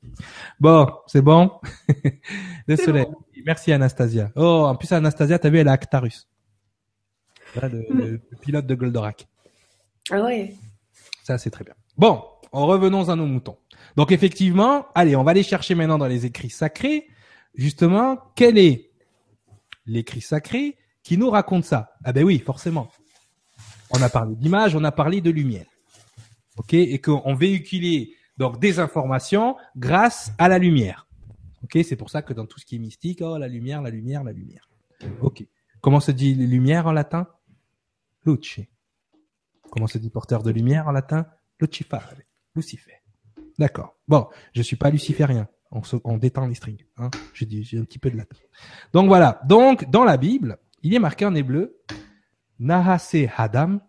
[0.59, 1.51] Bon, c'est bon?
[2.67, 3.07] le soleil.
[3.45, 4.31] Merci Anastasia.
[4.35, 6.27] Oh, en plus Anastasia, t'as vu, elle a Actarus.
[7.63, 9.27] Le, le, pilote de Goldorak.
[10.11, 10.53] Ah ouais.
[11.23, 11.73] Ça, c'est très bien.
[11.97, 13.57] Bon, revenons à nos moutons.
[13.95, 17.07] Donc effectivement, allez, on va aller chercher maintenant dans les écrits sacrés,
[17.55, 18.91] justement, quel est
[19.85, 21.95] l'écrit sacré qui nous raconte ça?
[22.03, 22.89] Ah ben oui, forcément.
[23.91, 25.67] On a parlé d'image, on a parlé de lumière.
[26.57, 26.73] OK?
[26.73, 31.07] Et qu'on véhiculait donc des informations grâce à la lumière.
[31.63, 31.77] OK?
[31.83, 34.23] C'est pour ça que dans tout ce qui est mystique, oh la lumière, la lumière,
[34.23, 34.69] la lumière.
[35.21, 35.45] OK.
[35.81, 37.27] Comment se dit lumière en latin?
[38.25, 38.61] Luce.
[39.71, 41.27] Comment se dit porteur de lumière en latin?
[41.59, 42.13] Lucifare.
[42.55, 43.01] Lucifer.
[43.57, 43.97] D'accord.
[44.07, 45.47] Bon, je suis pas luciférien.
[45.71, 46.85] On, on détend les strings.
[46.97, 47.09] Hein.
[47.33, 48.37] J'ai un petit peu de latin.
[48.93, 49.41] Donc voilà.
[49.45, 51.77] Donc dans la Bible, il est marqué en hébreu
[52.59, 53.81] Nahase Hadam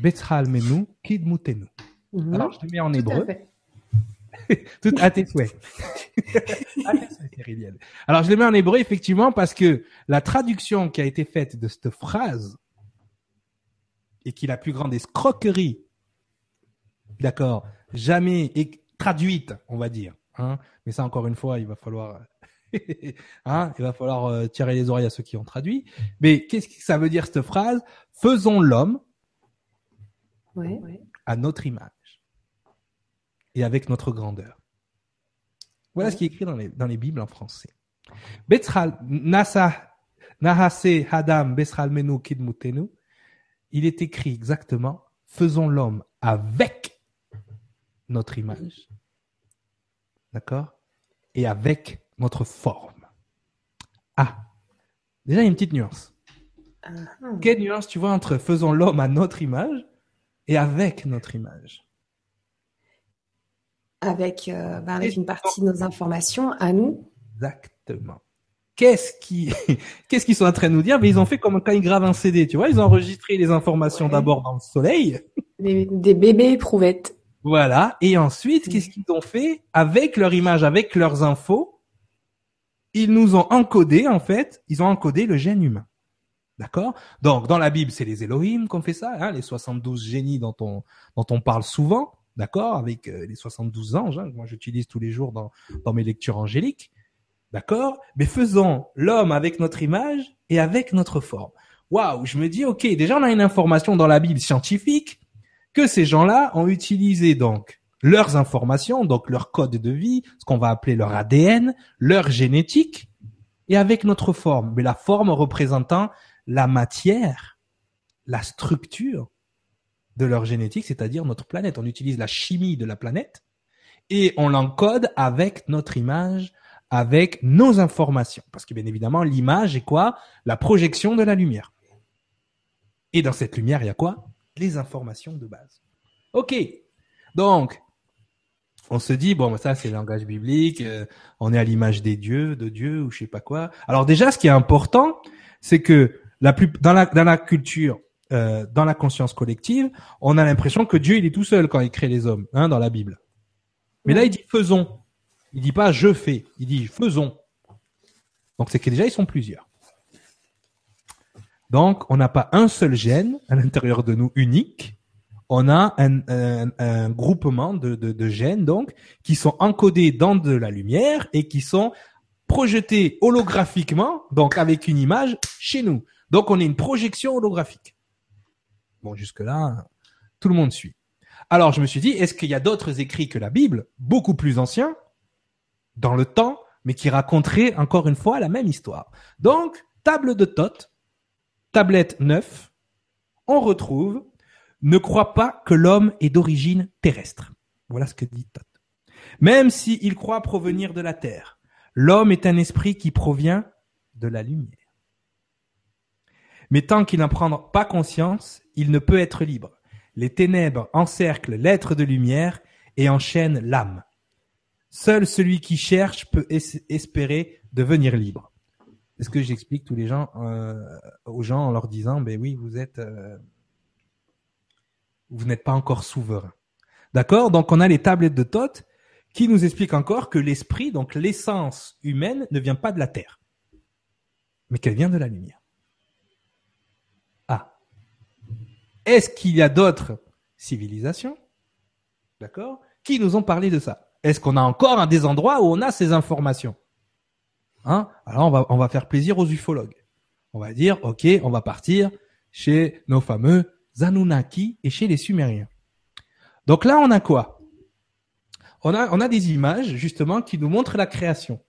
[0.00, 1.66] Betzral Menu Kid Mutenu.
[2.12, 2.34] Mhm.
[2.34, 3.26] Alors je te mets en hébreu.
[4.82, 5.54] Tout à tes souhaits.
[8.06, 11.58] Alors je le mets en hébreu effectivement parce que la traduction qui a été faite
[11.58, 12.58] de cette phrase
[14.24, 15.84] et qui est la plus grande escroquerie
[17.22, 18.52] d'accord, jamais
[18.98, 20.14] traduite, on va dire.
[20.36, 20.58] Hein.
[20.84, 22.20] Mais ça, encore une fois, il va falloir,
[23.46, 25.84] hein, il va falloir euh, tirer les oreilles à ceux qui ont traduit.
[26.20, 27.82] Mais qu'est-ce que ça veut dire cette phrase?
[28.12, 29.00] Faisons l'homme
[31.24, 32.20] à notre image
[33.54, 34.60] et avec notre grandeur.
[35.94, 37.70] Voilà ce qui est écrit dans les, dans les Bibles en français.
[38.48, 39.94] nasa,
[40.40, 41.54] nahase hadam
[41.90, 42.88] menu kidmutenu.
[43.72, 47.00] Il est écrit exactement, faisons l'homme avec
[48.08, 48.88] notre image.
[50.32, 50.72] D'accord?
[51.34, 53.06] Et avec notre forme.
[54.16, 54.36] Ah,
[55.24, 56.14] déjà il y a une petite nuance.
[56.84, 57.40] Uh-huh.
[57.40, 59.86] Quelle nuance tu vois entre faisons l'homme à notre image
[60.48, 61.86] et avec notre image?
[64.00, 67.10] Avec, euh, ben, avec une partie de nos informations à nous.
[67.36, 68.20] Exactement.
[68.74, 69.52] Qu'est-ce qui,
[70.08, 70.98] qu'est-ce qu'ils sont en train de nous dire?
[70.98, 72.68] Mais ils ont fait comme quand ils gravent un CD, tu vois?
[72.68, 75.20] Ils ont enregistré les informations d'abord dans le soleil.
[75.58, 77.16] Des, des bébés éprouvettes.
[77.44, 77.96] Voilà.
[78.00, 79.62] Et ensuite, qu'est-ce qu'ils ont fait?
[79.72, 81.80] Avec leur image, avec leurs infos
[82.94, 85.86] Ils nous ont encodé, en fait, ils ont encodé le gène humain.
[86.58, 86.94] D'accord?
[87.22, 90.38] Donc, dans la Bible, c'est les Elohim qui ont fait ça, hein, les 72 génies
[90.38, 90.82] dont on,
[91.16, 92.76] dont on parle souvent, d'accord?
[92.76, 95.50] Avec euh, les 72 anges, hein, que moi j'utilise tous les jours dans,
[95.84, 96.92] dans mes lectures angéliques.
[97.52, 97.98] D'accord?
[98.16, 101.50] Mais faisons l'homme avec notre image et avec notre forme.
[101.90, 105.20] Waouh, je me dis, ok, déjà on a une information dans la Bible scientifique,
[105.74, 110.58] que ces gens-là ont utilisé donc leurs informations, donc leur code de vie, ce qu'on
[110.58, 113.08] va appeler leur ADN, leur génétique,
[113.68, 116.10] et avec notre forme, mais la forme représentant
[116.46, 117.58] la matière,
[118.26, 119.30] la structure
[120.16, 121.78] de leur génétique, c'est-à-dire notre planète.
[121.78, 123.44] On utilise la chimie de la planète
[124.10, 126.52] et on l'encode avec notre image,
[126.92, 128.42] avec nos informations.
[128.52, 130.18] Parce que bien évidemment, l'image est quoi?
[130.44, 131.72] La projection de la lumière.
[133.14, 134.26] Et dans cette lumière, il y a quoi?
[134.58, 135.82] Les informations de base.
[136.34, 136.54] Ok,
[137.34, 137.80] donc
[138.90, 141.06] on se dit bon ça c'est le langage biblique, euh,
[141.40, 143.70] on est à l'image des dieux, de Dieu ou je sais pas quoi.
[143.88, 145.20] Alors déjà ce qui est important,
[145.62, 148.00] c'est que la plus dans la dans la culture
[148.32, 149.90] euh, dans la conscience collective,
[150.20, 152.68] on a l'impression que Dieu il est tout seul quand il crée les hommes, hein,
[152.68, 153.18] dans la Bible.
[154.04, 155.01] Mais là il dit faisons.
[155.52, 157.36] Il dit pas je fais, il dit faisons.
[158.58, 159.68] Donc c'est que déjà ils sont plusieurs.
[161.72, 164.98] Donc, on n'a pas un seul gène à l'intérieur de nous unique.
[165.48, 168.92] On a un, groupement de, gènes donc
[169.24, 171.92] qui sont encodés dans de la lumière et qui sont
[172.46, 176.04] projetés holographiquement, donc avec une image chez nous.
[176.30, 177.96] Donc, on est une projection holographique.
[179.02, 179.86] Bon, jusque là,
[180.40, 180.94] tout le monde suit.
[181.48, 184.34] Alors, je me suis dit, est-ce qu'il y a d'autres écrits que la Bible, beaucoup
[184.34, 184.94] plus anciens,
[185.96, 189.10] dans le temps, mais qui raconteraient encore une fois la même histoire.
[189.38, 190.90] Donc, table de Thoth,
[191.72, 192.72] tablette 9,
[193.46, 194.24] on retrouve
[194.82, 197.52] ne crois pas que l'homme est d'origine terrestre.
[197.88, 198.66] Voilà ce que dit Thoth.
[199.40, 201.60] Même s'il croit provenir de la terre,
[201.94, 203.64] l'homme est un esprit qui provient
[204.14, 204.78] de la lumière.
[206.70, 209.70] Mais tant qu'il n'en prend pas conscience, il ne peut être libre.
[210.16, 212.60] Les ténèbres encerclent l'être de lumière
[212.96, 214.02] et enchaînent l'âme.
[214.94, 218.52] Seul celui qui cherche peut espérer devenir libre.
[219.16, 220.74] C'est ce que j'explique tous les gens euh,
[221.24, 223.38] aux gens en leur disant, ben oui, vous êtes, euh,
[225.30, 226.52] vous n'êtes pas encore souverain.
[227.14, 227.50] D'accord?
[227.50, 228.84] Donc on a les tablettes de Thoth
[229.32, 233.40] qui nous expliquent encore que l'esprit, donc l'essence humaine, ne vient pas de la terre,
[234.68, 235.62] mais qu'elle vient de la lumière.
[237.48, 237.78] Ah.
[239.06, 240.22] Est-ce qu'il y a d'autres
[240.58, 241.38] civilisations,
[242.40, 244.11] d'accord, qui nous ont parlé de ça?
[244.22, 246.76] Est-ce qu'on a encore un des endroits où on a ces informations?
[247.84, 248.08] Hein?
[248.26, 249.96] Alors on va on va faire plaisir aux ufologues.
[250.52, 252.10] On va dire OK, on va partir
[252.50, 255.68] chez nos fameux Anunnaki et chez les Sumériens.
[256.66, 257.60] Donc là, on a quoi?
[258.84, 261.60] On a, on a des images justement qui nous montrent la création.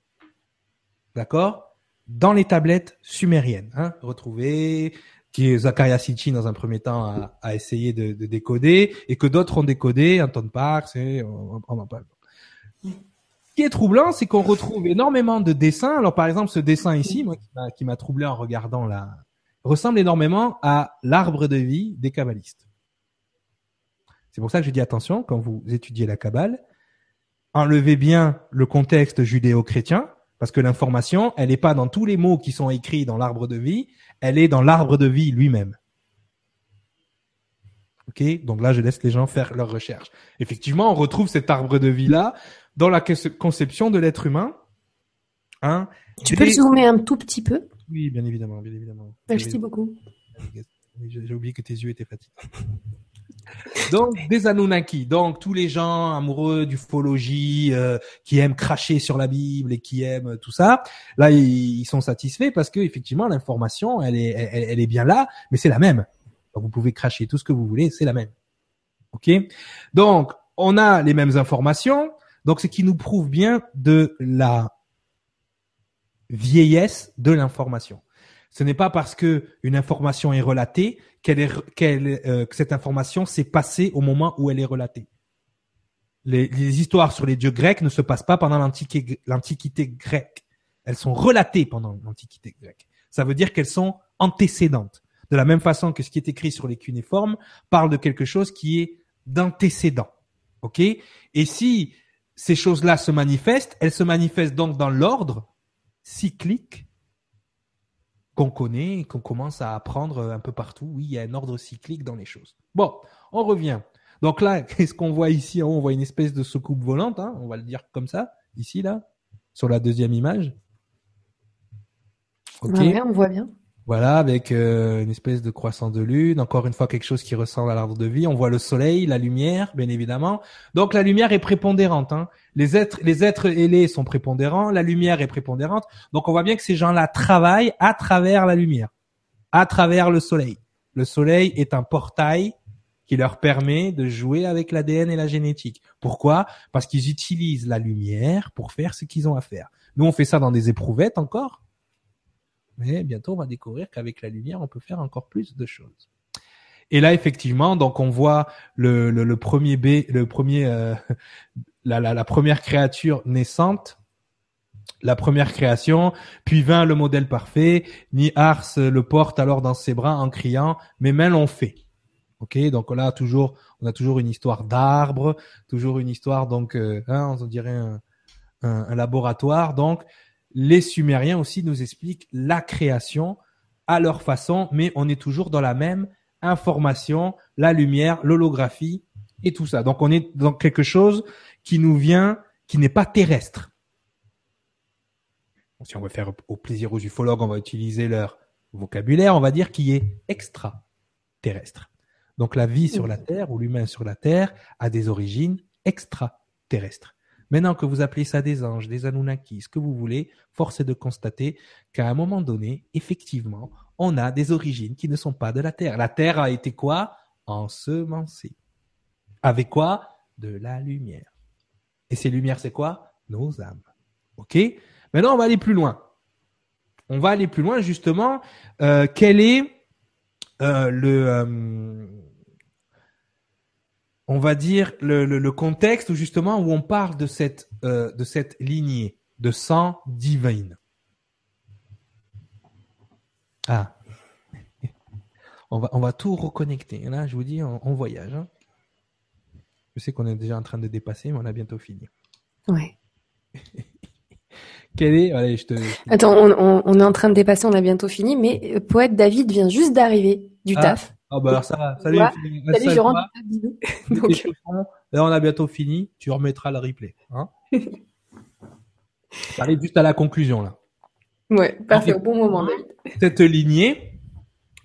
[1.16, 1.78] D'accord?
[2.08, 3.72] Dans les tablettes sumériennes.
[3.76, 4.94] Hein, retrouvées,
[5.32, 9.58] qui Zakaria Sitchin dans un premier temps a, essayé de, de, décoder et que d'autres
[9.58, 12.06] ont décodé, Anton Parks, et on, on en parle.
[13.54, 15.98] Ce qui est troublant, c'est qu'on retrouve énormément de dessins.
[15.98, 17.36] Alors par exemple, ce dessin ici, moi,
[17.78, 19.16] qui m'a troublé en regardant la,
[19.64, 22.68] ressemble énormément à l'arbre de vie des kabbalistes.
[24.32, 26.60] C'est pour ça que je dis attention quand vous étudiez la Kabbale,
[27.54, 30.10] enlevez bien le contexte judéo-chrétien,
[30.40, 33.48] parce que l'information, elle n'est pas dans tous les mots qui sont écrits dans l'arbre
[33.48, 33.88] de vie,
[34.20, 35.78] elle est dans l'arbre de vie lui-même.
[38.10, 40.12] Ok, donc là, je laisse les gens faire leurs recherches.
[40.40, 42.34] Effectivement, on retrouve cet arbre de vie là
[42.76, 44.56] dans la conception de l'être humain.
[45.62, 45.88] Hein,
[46.26, 47.68] tu peux le zoomer un tout petit peu?
[47.90, 49.16] Oui, bien évidemment, bien évidemment.
[49.30, 49.96] Merci beaucoup.
[51.08, 52.34] J'ai oublié que tes yeux étaient fatigués.
[53.92, 59.28] Donc des Anunnaki, donc tous les gens amoureux d'ufologie, euh, qui aiment cracher sur la
[59.28, 60.84] Bible et qui aiment tout ça,
[61.18, 65.58] là ils, sont satisfaits parce que effectivement l'information elle est elle, est bien là, mais
[65.58, 66.06] c'est la même.
[66.56, 68.30] Donc vous pouvez cracher tout ce que vous voulez, c'est la même.
[69.12, 69.30] Ok?
[69.94, 72.12] Donc on a les mêmes informations,
[72.46, 74.72] donc ce qui nous prouve bien de la
[76.30, 78.02] vieillesse de l'information.
[78.52, 82.72] Ce n'est pas parce que une information est relatée qu'elle est, qu'elle, euh, que cette
[82.72, 85.08] information s'est passée au moment où elle est relatée.
[86.26, 90.44] Les, les histoires sur les dieux grecs ne se passent pas pendant l'antiquité, l'antiquité grecque.
[90.86, 92.86] Elles sont relatées pendant l'antiquité grecque.
[93.10, 95.02] Ça veut dire qu'elles sont antécédentes.
[95.32, 97.38] De la même façon que ce qui est écrit sur les cunéiformes
[97.70, 100.10] parle de quelque chose qui est d'antécédent.
[100.62, 100.80] OK?
[100.80, 101.94] Et si
[102.36, 105.54] ces choses-là se manifestent, elles se manifestent donc dans l'ordre
[106.02, 106.88] cyclique
[108.36, 110.90] qu'on connaît qu'on commence à apprendre un peu partout.
[110.96, 112.56] Oui, il y a un ordre cyclique dans les choses.
[112.74, 112.94] Bon,
[113.32, 113.80] on revient.
[114.22, 117.48] Donc là, qu'est-ce qu'on voit ici On voit une espèce de soucoupe volante, hein, on
[117.48, 119.08] va le dire comme ça, ici, là,
[119.54, 120.56] sur la deuxième image.
[122.62, 123.50] On voit bien.
[123.86, 127.36] Voilà, avec euh, une espèce de croissant de lune, encore une fois quelque chose qui
[127.36, 128.28] ressemble à l'arbre de vie.
[128.28, 130.42] On voit le soleil, la lumière, bien évidemment.
[130.74, 132.14] Donc la lumière est prépondérante.
[132.14, 132.30] Hein.
[132.56, 135.84] Les êtres, les êtres ailés sont prépondérants, la lumière est prépondérante.
[136.14, 138.88] Donc on voit bien que ces gens-là travaillent à travers la lumière,
[139.52, 140.60] à travers le soleil.
[140.94, 142.54] Le soleil est un portail
[143.06, 145.82] qui leur permet de jouer avec l'ADN et la génétique.
[146.00, 146.46] Pourquoi?
[146.72, 149.68] Parce qu'ils utilisent la lumière pour faire ce qu'ils ont à faire.
[149.98, 151.63] Nous, on fait ça dans des éprouvettes encore
[152.78, 156.10] mais bientôt, on va découvrir qu'avec la lumière, on peut faire encore plus de choses.
[156.92, 160.94] Et là, effectivement, donc on voit le, le, premier B, le premier, euh,
[161.86, 163.98] la, la, la, première créature naissante,
[165.02, 166.14] la première création,
[166.46, 167.86] puis vint le modèle parfait.
[168.12, 171.76] Ni Ars le porte alors dans ses bras en criant, mes mains l'ont fait.
[172.40, 175.38] Ok, donc là toujours, on a toujours une histoire d'arbre,
[175.70, 178.02] toujours une histoire donc, euh, hein, on dirait un,
[178.62, 179.74] un, un laboratoire.
[179.74, 180.04] Donc
[180.54, 183.38] les Sumériens aussi nous expliquent la création
[183.88, 186.08] à leur façon, mais on est toujours dans la même
[186.42, 189.04] information, la lumière, l'holographie
[189.44, 189.84] et tout ça.
[189.84, 191.24] Donc on est dans quelque chose
[191.64, 193.72] qui nous vient, qui n'est pas terrestre.
[195.84, 198.38] Si on veut faire au plaisir aux ufologues, on va utiliser leur
[198.72, 201.92] vocabulaire, on va dire qui est extraterrestre.
[202.38, 207.16] Donc la vie sur la Terre ou l'humain sur la Terre a des origines extraterrestres.
[207.54, 210.86] Maintenant que vous appelez ça des anges, des Anunnaki, ce que vous voulez, force est
[210.86, 211.60] de constater
[211.94, 213.70] qu'à un moment donné, effectivement,
[214.00, 215.96] on a des origines qui ne sont pas de la Terre.
[215.96, 217.16] La Terre a été quoi?
[217.46, 218.56] Ensemencée.
[219.44, 220.10] Avec quoi?
[220.40, 221.32] De la lumière.
[222.10, 223.14] Et ces lumières, c'est quoi?
[223.30, 223.84] Nos âmes.
[224.38, 224.58] Ok?
[225.14, 226.02] Maintenant, on va aller plus loin.
[227.08, 228.42] On va aller plus loin, justement.
[228.82, 229.86] Euh, quel est
[230.64, 231.28] euh, le...
[231.28, 232.08] Euh,
[234.28, 238.24] on va dire le, le, contexte où justement où on parle de cette euh, de
[238.24, 240.70] cette lignée de sang divin.
[243.68, 243.96] Ah,
[245.72, 247.00] On va, on va tout reconnecter.
[247.00, 248.34] Là, je vous dis, on, on voyage.
[248.36, 248.48] hein.
[249.96, 252.08] Je sais qu'on est déjà en train de dépasser, mais on a bientôt fini.
[252.68, 252.98] Ouais.
[254.96, 255.74] Quel est Allez, je te.
[256.08, 258.80] Attends, on, on, on est en train de dépasser, on a bientôt fini, mais euh,
[258.80, 261.16] poète David vient juste d'arriver du Ah, taf.
[261.36, 262.20] Ah bah alors ça, salut.
[262.20, 262.30] Ouais.
[262.32, 263.20] Salut, Salut, je rentre.
[264.12, 264.86] Donc, chaussons.
[265.12, 266.12] Là, on a bientôt fini.
[266.20, 267.16] Tu remettras le replay.
[267.32, 267.50] Hein
[269.58, 270.78] T'arrives juste à la conclusion là.
[271.50, 272.86] ouais, parfait, au bon moment, David.
[273.20, 274.20] Cette lignée,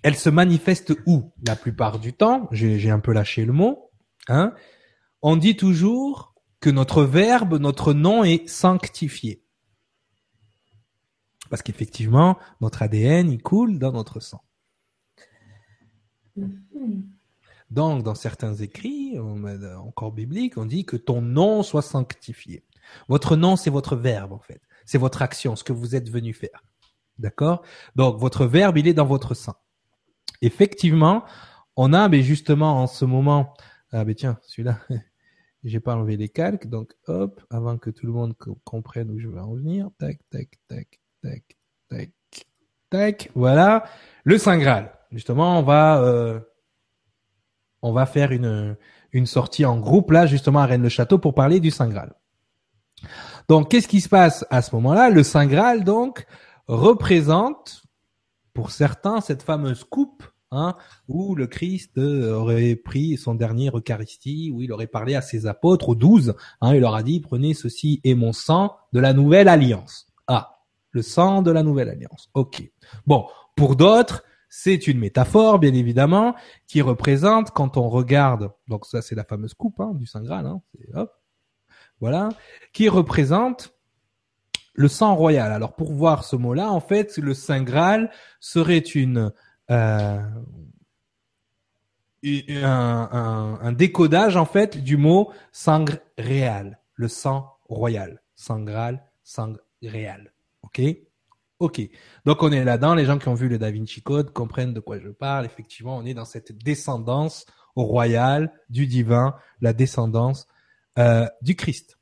[0.01, 1.31] elle se manifeste où?
[1.47, 3.91] La plupart du temps, j'ai j'ai un peu lâché le mot.
[4.27, 4.55] Hein
[5.21, 9.43] on dit toujours que notre verbe, notre nom est sanctifié.
[11.51, 14.41] Parce qu'effectivement, notre ADN, il coule dans notre sang.
[17.71, 22.63] Donc, dans certains écrits, encore bibliques, on dit que ton nom soit sanctifié.
[23.07, 24.61] Votre nom, c'est votre verbe, en fait.
[24.85, 26.63] C'est votre action, ce que vous êtes venu faire.
[27.19, 27.61] D'accord?
[27.95, 29.55] Donc, votre verbe, il est dans votre sang.
[30.41, 31.23] Effectivement,
[31.75, 33.53] on a, mais justement, en ce moment,
[33.91, 34.79] ah, ben tiens, celui-là,
[35.63, 39.19] j'ai pas enlevé les calques, donc hop, avant que tout le monde co- comprenne où
[39.19, 41.57] je veux en venir, tac, tac, tac, tac,
[41.89, 42.11] tac,
[42.89, 43.85] tac, voilà,
[44.23, 44.91] le Saint Graal.
[45.11, 46.39] Justement, on va, euh,
[47.81, 48.77] on va faire une,
[49.11, 52.13] une sortie en groupe, là, justement, à Rennes-le-Château pour parler du Saint Graal.
[53.47, 55.09] Donc, qu'est-ce qui se passe à ce moment-là?
[55.09, 56.27] Le Saint Graal, donc,
[56.67, 57.81] représente,
[58.53, 60.75] pour certains, cette fameuse coupe, hein,
[61.07, 65.89] où le Christ aurait pris son dernier Eucharistie, où il aurait parlé à ses apôtres,
[65.89, 69.47] aux douze, hein, il leur a dit, prenez ceci et mon sang de la nouvelle
[69.47, 70.07] alliance.
[70.27, 70.59] Ah,
[70.91, 72.29] le sang de la nouvelle alliance.
[72.33, 72.61] Ok.
[73.07, 76.35] Bon, pour d'autres, c'est une métaphore, bien évidemment,
[76.67, 80.47] qui représente, quand on regarde, donc ça c'est la fameuse coupe hein, du Saint Graal,
[80.47, 80.61] hein,
[80.95, 81.13] hop,
[82.01, 82.29] voilà,
[82.73, 83.75] qui représente
[84.73, 85.51] le sang royal.
[85.51, 89.31] Alors pour voir ce mot-là, en fait, le Saint Graal serait une
[89.69, 90.19] euh,
[92.23, 95.85] un, décodage en fait du mot sang
[96.17, 99.53] réal, le sang royal, sang Graal, sang
[101.59, 101.81] ok.
[102.25, 102.95] Donc on est là-dedans.
[102.95, 105.45] Les gens qui ont vu le Da Vinci Code comprennent de quoi je parle.
[105.45, 107.45] Effectivement, on est dans cette descendance
[107.75, 110.47] royale du divin, la descendance
[110.97, 111.99] euh, du Christ.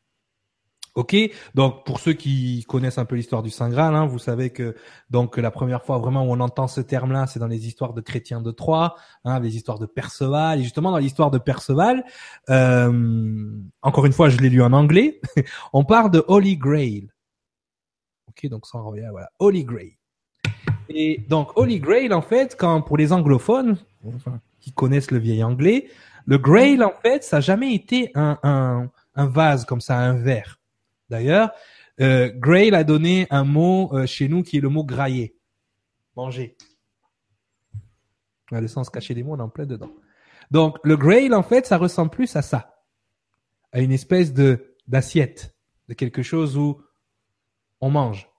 [0.96, 1.16] Ok,
[1.54, 4.76] donc pour ceux qui connaissent un peu l'histoire du Saint Graal, hein, vous savez que
[5.12, 8.02] donc la première fois vraiment où on entend ce terme-là, c'est dans les histoires de
[8.02, 10.60] chrétiens de Troie, hein, les histoires de Perceval.
[10.60, 12.04] Et justement dans l'histoire de Perceval,
[12.50, 15.22] euh, encore une fois, je l'ai lu en anglais.
[15.72, 17.10] on parle de Holy Grail.
[18.38, 19.98] Ok, donc sans royal, voilà, Holy Grail.
[20.90, 25.44] Et donc Holy Grail, en fait, quand pour les anglophones, enfin, qui connaissent le vieil
[25.44, 25.90] anglais,
[26.28, 30.14] le Grail, en fait, ça n'a jamais été un, un, un vase comme ça, un
[30.14, 30.60] verre.
[31.10, 31.52] D'ailleurs,
[32.00, 35.36] euh, Grail a donné un mot euh, chez nous qui est le mot grailler.
[36.16, 36.56] Manger.
[38.52, 39.92] Le sens caché des mots, on est en plein dedans.
[40.52, 42.84] Donc, le Grail, en fait, ça ressemble plus à ça.
[43.72, 45.56] À une espèce de d'assiette,
[45.90, 46.82] de quelque chose où
[47.82, 48.30] on mange.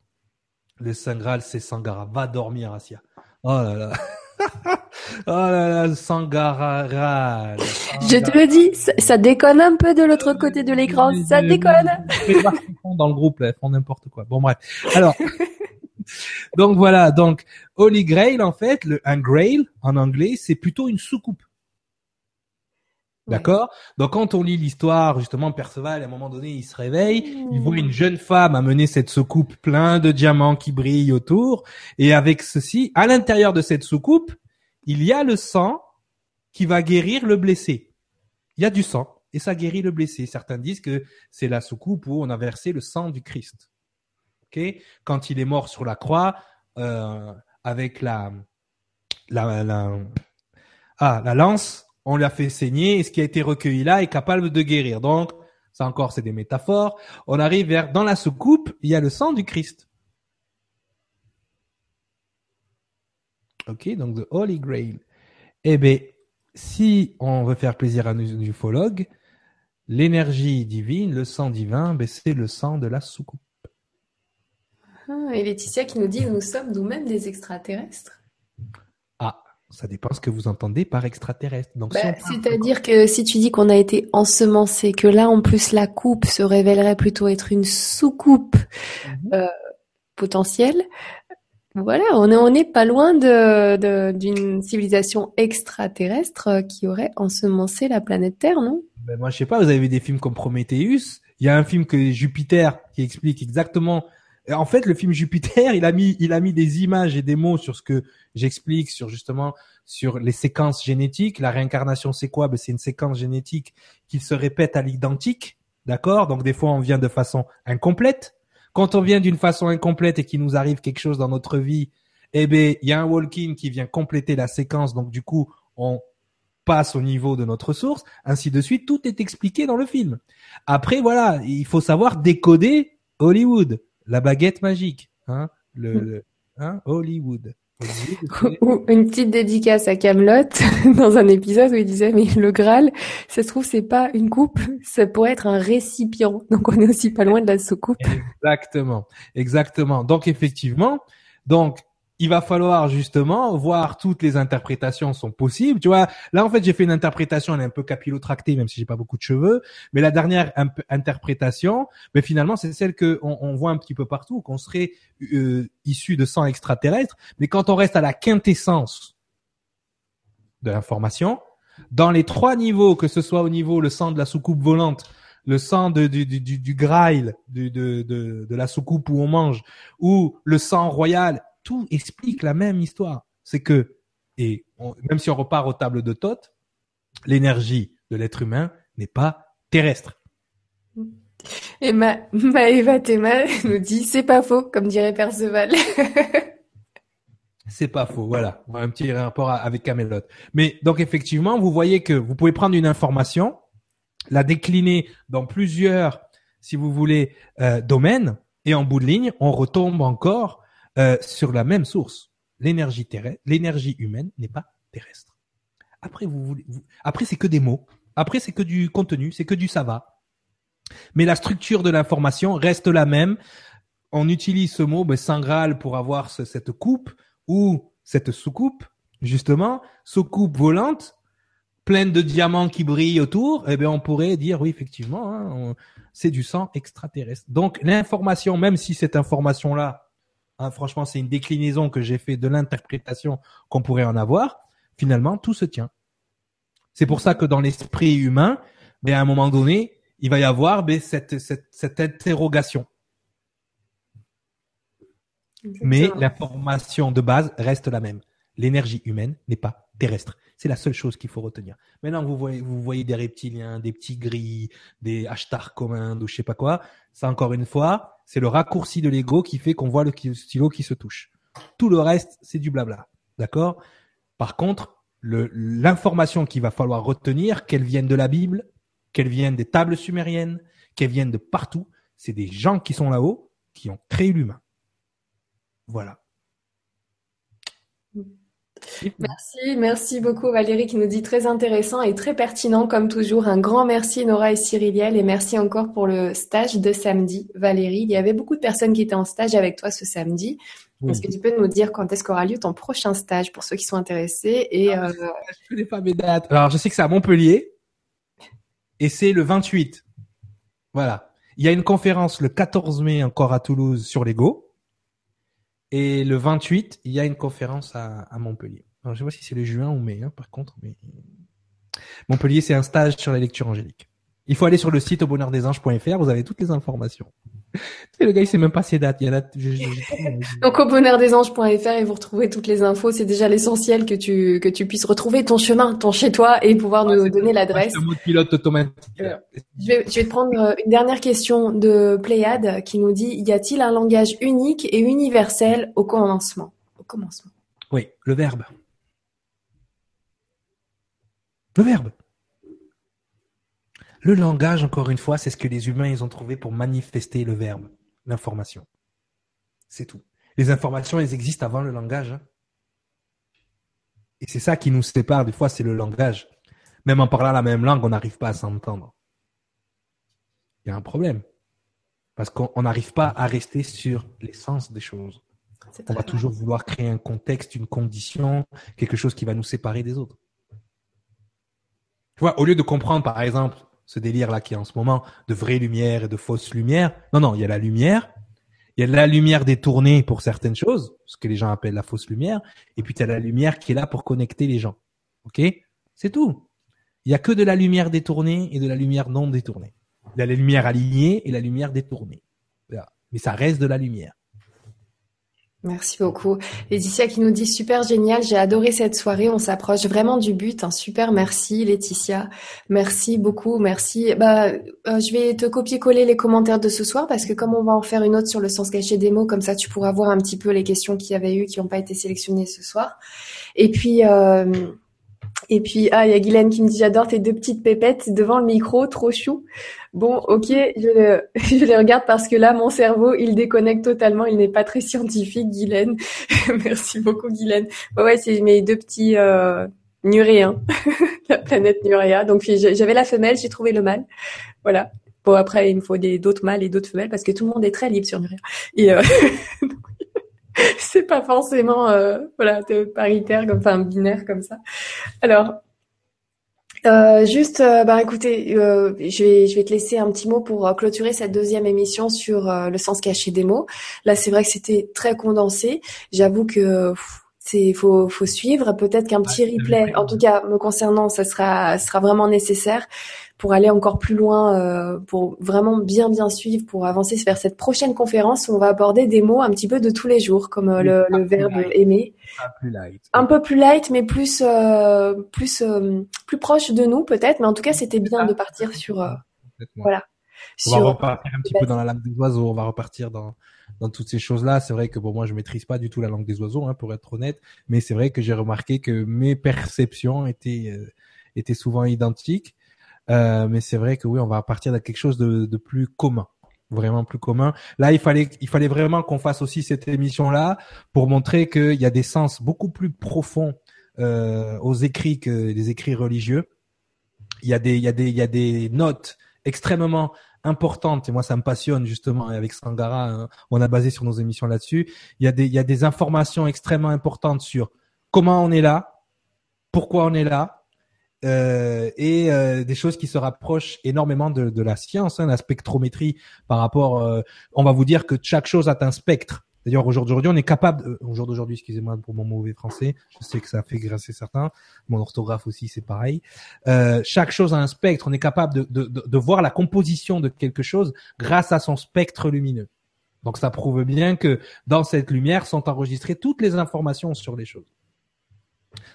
[0.80, 2.08] Le Saint Graal, c'est Sangara.
[2.10, 3.00] Va dormir, Asia.
[3.42, 3.92] Oh là là.
[5.26, 7.56] oh là là, Sangara.
[8.02, 11.42] Je te le dis, ça, ça déconne un peu de l'autre côté de l'écran, ça
[11.42, 12.06] déconne.
[12.84, 14.24] Dans le groupe, là, font n'importe quoi.
[14.24, 14.56] Bon, bref.
[14.94, 15.14] Alors,
[16.56, 17.44] donc voilà, donc
[17.76, 21.42] Holy Grail, en fait, le, un Grail, en anglais, c'est plutôt une soucoupe.
[23.28, 23.68] D'accord?
[23.98, 27.60] Donc quand on lit l'histoire, justement, Perceval, à un moment donné, il se réveille, il
[27.60, 31.64] voit une jeune femme amener cette soucoupe plein de diamants qui brillent autour,
[31.98, 34.32] et avec ceci, à l'intérieur de cette soucoupe,
[34.84, 35.82] il y a le sang
[36.52, 37.92] qui va guérir le blessé.
[38.56, 40.24] Il y a du sang, et ça guérit le blessé.
[40.24, 43.70] Certains disent que c'est la soucoupe où on a versé le sang du Christ.
[44.44, 44.58] Ok?
[45.04, 46.36] Quand il est mort sur la croix,
[46.78, 48.32] euh, avec la,
[49.28, 49.98] la, la,
[50.98, 54.06] ah, la lance, on l'a fait saigner, et ce qui a été recueilli là est
[54.06, 55.02] capable de guérir.
[55.02, 55.30] Donc,
[55.74, 56.98] ça encore, c'est des métaphores.
[57.26, 59.90] On arrive vers, dans la soucoupe, il y a le sang du Christ.
[63.66, 65.00] Ok, donc the Holy Grail.
[65.64, 65.98] Eh bien,
[66.54, 69.06] si on veut faire plaisir à nos ufologues,
[69.86, 73.42] l'énergie divine, le sang divin, ben c'est le sang de la soucoupe.
[75.10, 78.17] Ah, et Laetitia qui nous dit nous sommes nous-mêmes des extraterrestres.
[79.70, 81.70] Ça dépend ce que vous entendez par extraterrestre.
[81.76, 82.00] Donc, Bah,
[82.30, 86.24] C'est-à-dire que si tu dis qu'on a été ensemencé, que là en plus la coupe
[86.24, 88.56] se révélerait plutôt être une sous-coupe
[89.06, 89.30] Mhm.
[89.34, 89.46] euh,
[90.16, 90.82] potentielle,
[91.74, 97.10] voilà, on est, on n'est pas loin de, de- d'une civilisation extraterrestre euh, qui aurait
[97.16, 98.82] ensemencé la planète Terre, non?
[99.06, 101.20] Ben, moi, je sais pas, vous avez vu des films comme Prometheus?
[101.40, 104.06] Il y a un film que Jupiter qui explique exactement
[104.50, 107.36] en fait, le film Jupiter, il a mis, il a mis des images et des
[107.36, 108.02] mots sur ce que
[108.34, 109.54] j'explique, sur justement
[109.84, 111.38] sur les séquences génétiques.
[111.38, 112.48] La réincarnation, c'est quoi?
[112.48, 113.74] Ben, c'est une séquence génétique
[114.06, 116.26] qui se répète à l'identique, d'accord?
[116.26, 118.34] Donc des fois, on vient de façon incomplète.
[118.72, 121.90] Quand on vient d'une façon incomplète et qu'il nous arrive quelque chose dans notre vie,
[122.32, 124.94] eh ben, il y a un walk-in qui vient compléter la séquence.
[124.94, 126.00] Donc du coup, on
[126.64, 128.86] passe au niveau de notre source, ainsi de suite.
[128.86, 130.18] Tout est expliqué dans le film.
[130.66, 136.24] Après, voilà, il faut savoir décoder Hollywood la baguette magique, hein, le,
[136.56, 137.54] hein, Hollywood.
[138.60, 140.48] Ou une petite dédicace à Camelot
[140.96, 142.90] dans un épisode où il disait mais le Graal,
[143.28, 146.42] ça se trouve c'est pas une coupe, ça pourrait être un récipient.
[146.50, 147.98] Donc on est aussi pas loin de la soucoupe.
[148.42, 149.06] Exactement,
[149.36, 150.02] exactement.
[150.02, 150.98] Donc effectivement,
[151.46, 151.78] donc
[152.18, 155.78] il va falloir justement voir toutes les interprétations sont possibles.
[155.78, 158.68] Tu vois, là en fait j'ai fait une interprétation, elle est un peu capillotractée, même
[158.68, 159.62] si j'ai pas beaucoup de cheveux.
[159.92, 160.52] Mais la dernière
[160.88, 164.92] interprétation, mais finalement c'est celle que on, voit un petit peu partout, qu'on serait
[165.32, 167.16] euh, issu de sang extraterrestre.
[167.38, 169.16] Mais quand on reste à la quintessence
[170.62, 171.40] de l'information,
[171.92, 175.04] dans les trois niveaux, que ce soit au niveau le sang de la soucoupe volante,
[175.46, 179.62] le sang de, du, du, du, grail, de, de, de la soucoupe où on mange,
[179.98, 183.26] ou le sang royal tout explique la même histoire.
[183.44, 183.98] C'est que,
[184.38, 186.54] et même si on repart aux tables de Thoth,
[187.26, 190.18] l'énergie de l'être humain n'est pas terrestre.
[191.82, 195.72] Et ma, Maëva Théma nous dit c'est pas faux, comme dirait Perceval.
[197.68, 198.64] c'est pas faux, voilà.
[198.72, 200.22] Un petit rapport avec Camelot.
[200.54, 203.58] Mais donc effectivement, vous voyez que vous pouvez prendre une information,
[204.30, 206.22] la décliner dans plusieurs,
[206.62, 210.62] si vous voulez, euh, domaines, et en bout de ligne, on retombe encore
[210.98, 212.30] euh, sur la même source.
[212.60, 215.36] L'énergie terrestre, l'énergie humaine n'est pas terrestre.
[216.02, 216.66] Après, vous, voulez,
[217.04, 217.86] après c'est que des mots.
[218.16, 220.04] Après, c'est que du contenu, c'est que du ça.
[221.14, 223.36] Mais la structure de l'information reste la même.
[224.10, 227.10] On utilise ce mot ben, Saint Graal pour avoir cette coupe
[227.46, 228.84] ou cette soucoupe,
[229.22, 231.14] justement, soucoupe volante,
[231.84, 233.70] pleine de diamants qui brillent autour.
[233.70, 235.74] Eh bien, on pourrait dire oui, effectivement, hein,
[236.12, 237.46] c'est du sang extraterrestre.
[237.48, 240.07] Donc, l'information, même si cette information-là
[240.58, 244.58] Hein, franchement, c'est une déclinaison que j'ai fait de l'interprétation qu'on pourrait en avoir.
[244.96, 245.90] Finalement, tout se tient.
[246.94, 248.58] C'est pour ça que dans l'esprit humain,
[249.02, 252.86] mais ben, à un moment donné, il va y avoir ben, cette, cette, cette interrogation.
[255.80, 258.20] Mais l'information de base reste la même.
[258.56, 260.36] L'énergie humaine n'est pas terrestre.
[260.56, 261.76] C'est la seule chose qu'il faut retenir.
[262.02, 264.70] Maintenant, vous voyez, vous voyez des reptiliens, des petits gris,
[265.00, 266.82] des hashtags commandes ou je sais pas quoi.
[267.12, 270.68] Ça, encore une fois, c'est le raccourci de l'ego qui fait qu'on voit le stylo
[270.68, 271.30] qui se touche.
[271.78, 273.08] Tout le reste, c'est du blabla.
[273.38, 273.82] D'accord?
[274.36, 278.68] Par contre, l'information qu'il va falloir retenir, qu'elle vienne de la Bible,
[279.14, 280.60] qu'elle vienne des tables sumériennes,
[280.94, 281.88] qu'elle vienne de partout,
[282.18, 284.60] c'est des gens qui sont là-haut qui ont créé l'humain.
[285.86, 286.20] Voilà.
[289.18, 293.48] Merci, merci beaucoup Valérie qui nous dit très intéressant et très pertinent comme toujours.
[293.48, 298.02] Un grand merci Nora et Cyriliel et merci encore pour le stage de samedi Valérie.
[298.02, 300.58] Il y avait beaucoup de personnes qui étaient en stage avec toi ce samedi.
[301.06, 303.76] Est-ce que tu peux nous dire quand est-ce qu'aura lieu ton prochain stage pour ceux
[303.76, 305.12] qui sont intéressés et ah, euh...
[305.62, 306.50] Je connais pas mes dates.
[306.50, 307.72] Alors je sais que c'est à Montpellier
[308.98, 310.04] et c'est le 28.
[310.92, 311.32] Voilà.
[311.56, 314.67] Il y a une conférence le 14 mai encore à Toulouse sur l'ego.
[315.90, 318.84] Et le 28, il y a une conférence à, Montpellier.
[319.02, 320.96] Alors, je sais pas si c'est le juin ou mai, hein, par contre, mais
[322.28, 324.08] Montpellier, c'est un stage sur la lecture angélique.
[324.46, 327.32] Il faut aller sur le site au bonheurdesanges.fr, vous avez toutes les informations.
[328.20, 329.18] Le gars, il sait même pas ses dates.
[329.20, 329.40] Il y a
[330.62, 333.12] Donc, au bonheurdesanges.fr et vous retrouvez toutes les infos.
[333.12, 336.74] C'est déjà l'essentiel que tu, que tu puisses retrouver ton chemin, ton chez toi et
[336.74, 337.94] pouvoir nous donner l'adresse.
[338.24, 338.94] Pilote automatique.
[339.20, 339.36] Euh,
[339.80, 343.42] je, vais, je vais te prendre euh, une dernière question de Pléiade qui nous dit,
[343.46, 346.72] y a-t-il un langage unique et universel au commencement?
[346.98, 347.50] Au commencement.
[347.92, 348.64] Oui, le verbe.
[351.76, 352.10] Le verbe.
[354.20, 357.44] Le langage, encore une fois, c'est ce que les humains ils ont trouvé pour manifester
[357.44, 357.88] le verbe,
[358.26, 358.86] l'information.
[359.88, 360.22] C'est tout.
[360.56, 362.32] Les informations, elles existent avant le langage.
[362.32, 362.40] Hein.
[364.40, 366.48] Et c'est ça qui nous sépare, des fois, c'est le langage.
[367.04, 369.14] Même en parlant la même langue, on n'arrive pas à s'entendre.
[370.84, 371.42] Il y a un problème.
[372.34, 375.42] Parce qu'on n'arrive pas à rester sur l'essence des choses.
[376.08, 378.66] On va toujours vouloir créer un contexte, une condition,
[378.96, 380.36] quelque chose qui va nous séparer des autres.
[382.36, 383.78] Tu vois, au lieu de comprendre, par exemple,
[384.08, 387.14] ce délire-là qui est en ce moment de vraie lumière et de fausse lumière.
[387.34, 388.32] Non, non, il y a la lumière,
[388.96, 392.02] il y a la lumière détournée pour certaines choses, ce que les gens appellent la
[392.02, 392.62] fausse lumière,
[392.96, 394.96] et puis tu as la lumière qui est là pour connecter les gens.
[395.44, 395.60] Ok?
[396.14, 396.66] C'est tout.
[397.26, 399.92] Il y a que de la lumière détournée et de la lumière non détournée.
[400.34, 402.42] Il y a la lumière alignée et la lumière détournée.
[403.30, 404.32] Mais ça reste de la lumière.
[405.88, 406.58] Merci beaucoup.
[406.90, 410.84] Laetitia qui nous dit super génial, j'ai adoré cette soirée, on s'approche vraiment du but.
[410.84, 412.50] Un super merci Laetitia.
[412.88, 414.34] Merci beaucoup, merci.
[414.34, 417.82] Bah, euh, je vais te copier-coller les commentaires de ce soir parce que comme on
[417.82, 420.12] va en faire une autre sur le sens caché des mots, comme ça tu pourras
[420.12, 422.66] voir un petit peu les questions qu'il y avait eu qui n'ont pas été sélectionnées
[422.66, 423.18] ce soir.
[423.74, 424.66] Et puis euh,
[425.70, 428.32] et puis, ah, il y a Guylaine qui me dit, j'adore tes deux petites pépettes
[428.32, 429.64] devant le micro, trop chou.
[430.14, 434.46] Bon, ok, je, je les regarde parce que là, mon cerveau, il déconnecte totalement.
[434.46, 436.16] Il n'est pas très scientifique, Guylaine.
[436.84, 437.86] Merci beaucoup, Guylaine.
[438.16, 439.86] Ouais, c'est mes deux petits euh,
[440.24, 440.80] Nuréens,
[441.48, 442.44] la planète Nuréa.
[442.44, 444.24] Donc, j'avais la femelle, j'ai trouvé le mâle.
[444.84, 445.10] Voilà.
[445.44, 447.72] Bon, après, il me faut des d'autres mâles et d'autres femelles parce que tout le
[447.72, 448.58] monde est très libre sur Nuréa.
[448.96, 449.22] Et euh,
[450.98, 452.80] c'est pas forcément euh, voilà
[453.14, 454.78] paritaire comme enfin binaire comme ça.
[455.42, 455.74] Alors
[457.06, 460.60] euh, juste, euh, bah écoutez, euh, je vais je vais te laisser un petit mot
[460.60, 463.86] pour clôturer cette deuxième émission sur le sens caché des mots.
[464.24, 466.00] Là, c'est vrai que c'était très condensé.
[466.32, 467.14] J'avoue que
[467.70, 468.92] c'est faut faut suivre.
[468.92, 473.06] Peut-être qu'un petit replay, en tout cas me concernant, ça sera sera vraiment nécessaire
[473.58, 477.76] pour aller encore plus loin, euh, pour vraiment bien bien suivre, pour avancer vers cette
[477.76, 480.70] prochaine conférence où on va aborder des mots un petit peu de tous les jours,
[480.70, 482.34] comme euh, le, le verbe aimer.
[482.64, 485.82] Un, plus light, un peu plus light, mais plus euh, plus
[486.46, 487.60] plus proche de nous peut-être.
[487.60, 489.16] Mais en tout cas, c'était bien de partir sur
[489.96, 490.22] voilà.
[490.86, 492.70] On va repartir un petit peu dans la langue des oiseaux.
[492.70, 493.54] On va repartir dans
[494.00, 494.80] dans toutes ces choses-là.
[494.80, 496.94] C'est vrai que bon, moi, je maîtrise pas du tout la langue des oiseaux, hein,
[496.94, 497.60] pour être honnête.
[497.88, 500.92] Mais c'est vrai que j'ai remarqué que mes perceptions étaient
[501.56, 502.74] étaient souvent identiques.
[503.30, 506.08] Euh, mais c'est vrai que oui, on va partir de quelque chose de, de plus
[506.08, 506.46] commun
[506.90, 507.74] vraiment plus commun.
[507.98, 510.78] Là, il fallait, il fallait vraiment qu'on fasse aussi cette émission-là
[511.12, 513.74] pour montrer qu'il y a des sens beaucoup plus profonds
[514.18, 516.68] euh, aux écrits que les écrits religieux.
[517.62, 520.32] Il y a des, il y a des, il y a des notes extrêmement
[520.64, 524.32] importantes et moi ça me passionne justement avec Sangara, hein, on a basé sur nos
[524.32, 525.10] émissions là-dessus.
[525.40, 527.90] Il y a des, il y a des informations extrêmement importantes sur
[528.30, 529.22] comment on est là,
[529.92, 530.78] pourquoi on est là,
[531.44, 535.56] euh, et euh, des choses qui se rapprochent énormément de, de la science, hein, la
[535.56, 536.36] spectrométrie
[536.66, 537.22] par rapport.
[537.22, 539.64] Euh, on va vous dire que chaque chose a un spectre.
[539.88, 541.16] D'ailleurs, aujourd'hui, on est capable.
[541.22, 543.14] au jour d'aujourd'hui, excusez-moi pour mon mauvais français.
[543.30, 544.70] Je sais que ça fait graisser certains.
[545.08, 546.42] Mon orthographe aussi, c'est pareil.
[547.24, 548.28] chaque chose a un spectre.
[548.28, 552.50] On est capable de, de voir la composition de quelque chose grâce à son spectre
[552.50, 552.88] lumineux.
[553.44, 557.64] Donc, ça prouve bien que dans cette lumière sont enregistrées toutes les informations sur les
[557.64, 557.86] choses.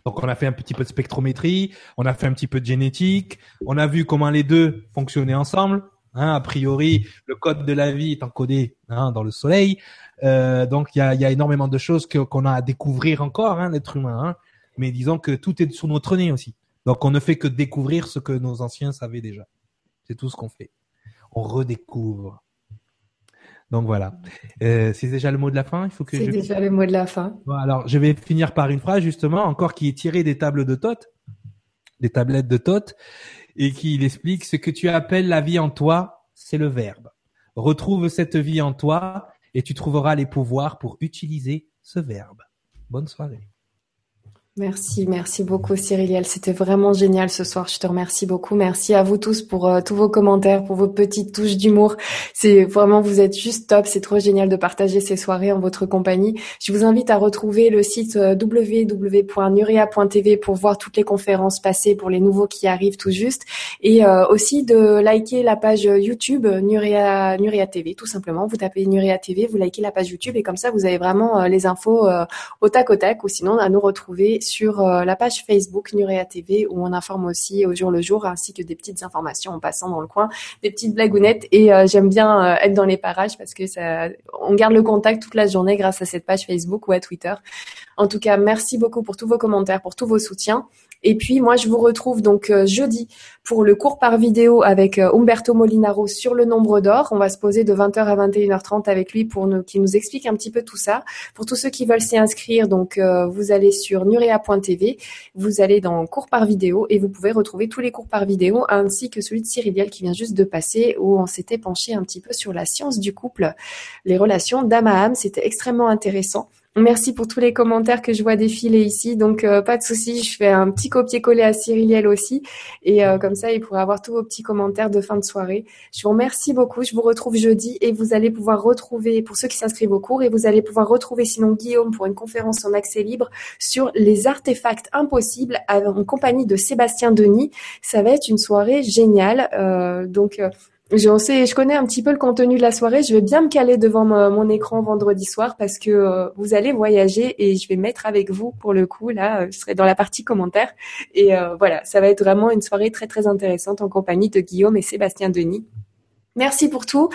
[0.05, 2.59] Donc on a fait un petit peu de spectrométrie, on a fait un petit peu
[2.59, 5.83] de génétique, on a vu comment les deux fonctionnaient ensemble.
[6.15, 9.79] Hein, a priori, le code de la vie est encodé hein, dans le soleil.
[10.23, 13.59] Euh, donc il y a, y a, énormément de choses qu'on a à découvrir encore,
[13.59, 14.19] hein, l'être humain.
[14.23, 14.35] Hein.
[14.77, 16.55] Mais disons que tout est sur notre nez aussi.
[16.85, 19.47] Donc on ne fait que découvrir ce que nos anciens savaient déjà.
[20.03, 20.71] C'est tout ce qu'on fait.
[21.31, 22.43] On redécouvre.
[23.71, 24.13] Donc voilà.
[24.61, 25.85] Euh, c'est déjà le mot de la fin?
[25.85, 26.17] Il faut que.
[26.17, 27.39] C'est déjà le mot de la fin.
[27.57, 30.75] alors je vais finir par une phrase justement encore qui est tirée des tables de
[30.75, 31.09] Thoth,
[31.99, 32.95] des tablettes de Thoth,
[33.55, 37.09] et qui explique ce que tu appelles la vie en toi, c'est le verbe.
[37.55, 42.41] Retrouve cette vie en toi et tu trouveras les pouvoirs pour utiliser ce verbe.
[42.89, 43.52] Bonne soirée.
[44.55, 46.27] Merci, merci beaucoup Cyriliel.
[46.27, 47.67] C'était vraiment génial ce soir.
[47.67, 48.53] Je te remercie beaucoup.
[48.53, 51.95] Merci à vous tous pour euh, tous vos commentaires, pour vos petites touches d'humour.
[52.35, 53.87] C'est vraiment, vous êtes juste top.
[53.87, 56.39] C'est trop génial de partager ces soirées en votre compagnie.
[56.61, 61.95] Je vous invite à retrouver le site euh, www.nuria.tv pour voir toutes les conférences passées
[61.95, 63.45] pour les nouveaux qui arrivent tout juste.
[63.81, 68.45] Et euh, aussi de liker la page YouTube Nuria, Nuria TV, tout simplement.
[68.45, 71.43] Vous tapez Nuria TV, vous likez la page YouTube et comme ça, vous avez vraiment
[71.45, 72.07] les infos
[72.61, 76.25] au tac au tac ou sinon à nous retrouver sur euh, la page Facebook Nurea
[76.25, 79.59] TV où on informe aussi au jour le jour ainsi que des petites informations en
[79.59, 80.29] passant dans le coin,
[80.61, 84.09] des petites blagounettes et euh, j'aime bien euh, être dans les parages parce que ça,
[84.41, 87.33] on garde le contact toute la journée grâce à cette page Facebook ou à Twitter.
[87.97, 90.67] En tout cas, merci beaucoup pour tous vos commentaires, pour tous vos soutiens.
[91.03, 93.07] Et puis moi, je vous retrouve donc euh, jeudi
[93.43, 97.09] pour le cours par vidéo avec euh, Umberto Molinaro sur le nombre d'or.
[97.11, 100.33] On va se poser de 20h à 21h30 avec lui pour nous, nous explique un
[100.33, 101.03] petit peu tout ça.
[101.35, 104.97] Pour tous ceux qui veulent s'y inscrire, donc euh, vous allez sur nurea.tv,
[105.35, 108.63] vous allez dans cours par vidéo et vous pouvez retrouver tous les cours par vidéo
[108.69, 112.03] ainsi que celui de Cyriliel qui vient juste de passer où on s'était penché un
[112.03, 113.53] petit peu sur la science du couple,
[114.05, 115.15] les relations d'âme à âme.
[115.15, 116.49] C'était extrêmement intéressant.
[116.75, 119.15] Merci pour tous les commentaires que je vois défiler ici.
[119.15, 122.41] Donc euh, pas de souci, je fais un petit copier-coller à Cyriliel aussi
[122.81, 125.65] et euh, comme ça il pourra avoir tous vos petits commentaires de fin de soirée.
[125.95, 126.81] Je vous remercie beaucoup.
[126.81, 130.23] Je vous retrouve jeudi et vous allez pouvoir retrouver pour ceux qui s'inscrivent au cours
[130.23, 133.29] et vous allez pouvoir retrouver sinon Guillaume pour une conférence en accès libre
[133.59, 137.51] sur les artefacts impossibles en compagnie de Sébastien Denis.
[137.83, 139.47] Ça va être une soirée géniale.
[139.53, 140.41] Euh, donc
[140.95, 143.01] Je sais, je connais un petit peu le contenu de la soirée.
[143.01, 146.71] Je vais bien me caler devant mon écran vendredi soir parce que euh, vous allez
[146.71, 149.09] voyager et je vais mettre avec vous pour le coup.
[149.09, 150.71] Là, je serai dans la partie commentaire
[151.15, 154.39] et euh, voilà, ça va être vraiment une soirée très très intéressante en compagnie de
[154.39, 155.65] Guillaume et Sébastien Denis.
[156.35, 157.09] Merci pour tout.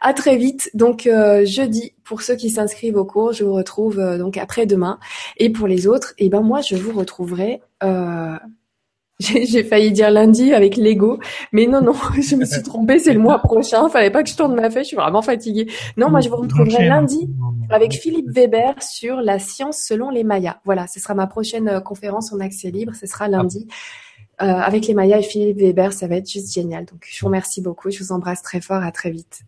[0.00, 0.70] À très vite.
[0.72, 5.00] Donc euh, jeudi pour ceux qui s'inscrivent au cours, je vous retrouve donc après demain.
[5.38, 7.62] Et pour les autres, et eh ben moi je vous retrouverai.
[9.24, 11.18] J'ai failli dire lundi avec Lego,
[11.52, 14.36] mais non, non, je me suis trompée, c'est le mois prochain, fallait pas que je
[14.36, 15.66] tourne ma feuille, je suis vraiment fatiguée.
[15.96, 17.28] Non, moi je vous retrouverai lundi
[17.70, 20.58] avec Philippe Weber sur la science selon les Mayas.
[20.64, 23.66] Voilà, ce sera ma prochaine euh, conférence en accès libre, ce sera lundi.
[24.42, 26.84] Euh, avec les Mayas et Philippe Weber, ça va être juste génial.
[26.84, 29.42] Donc je vous remercie beaucoup, je vous embrasse très fort, à très vite.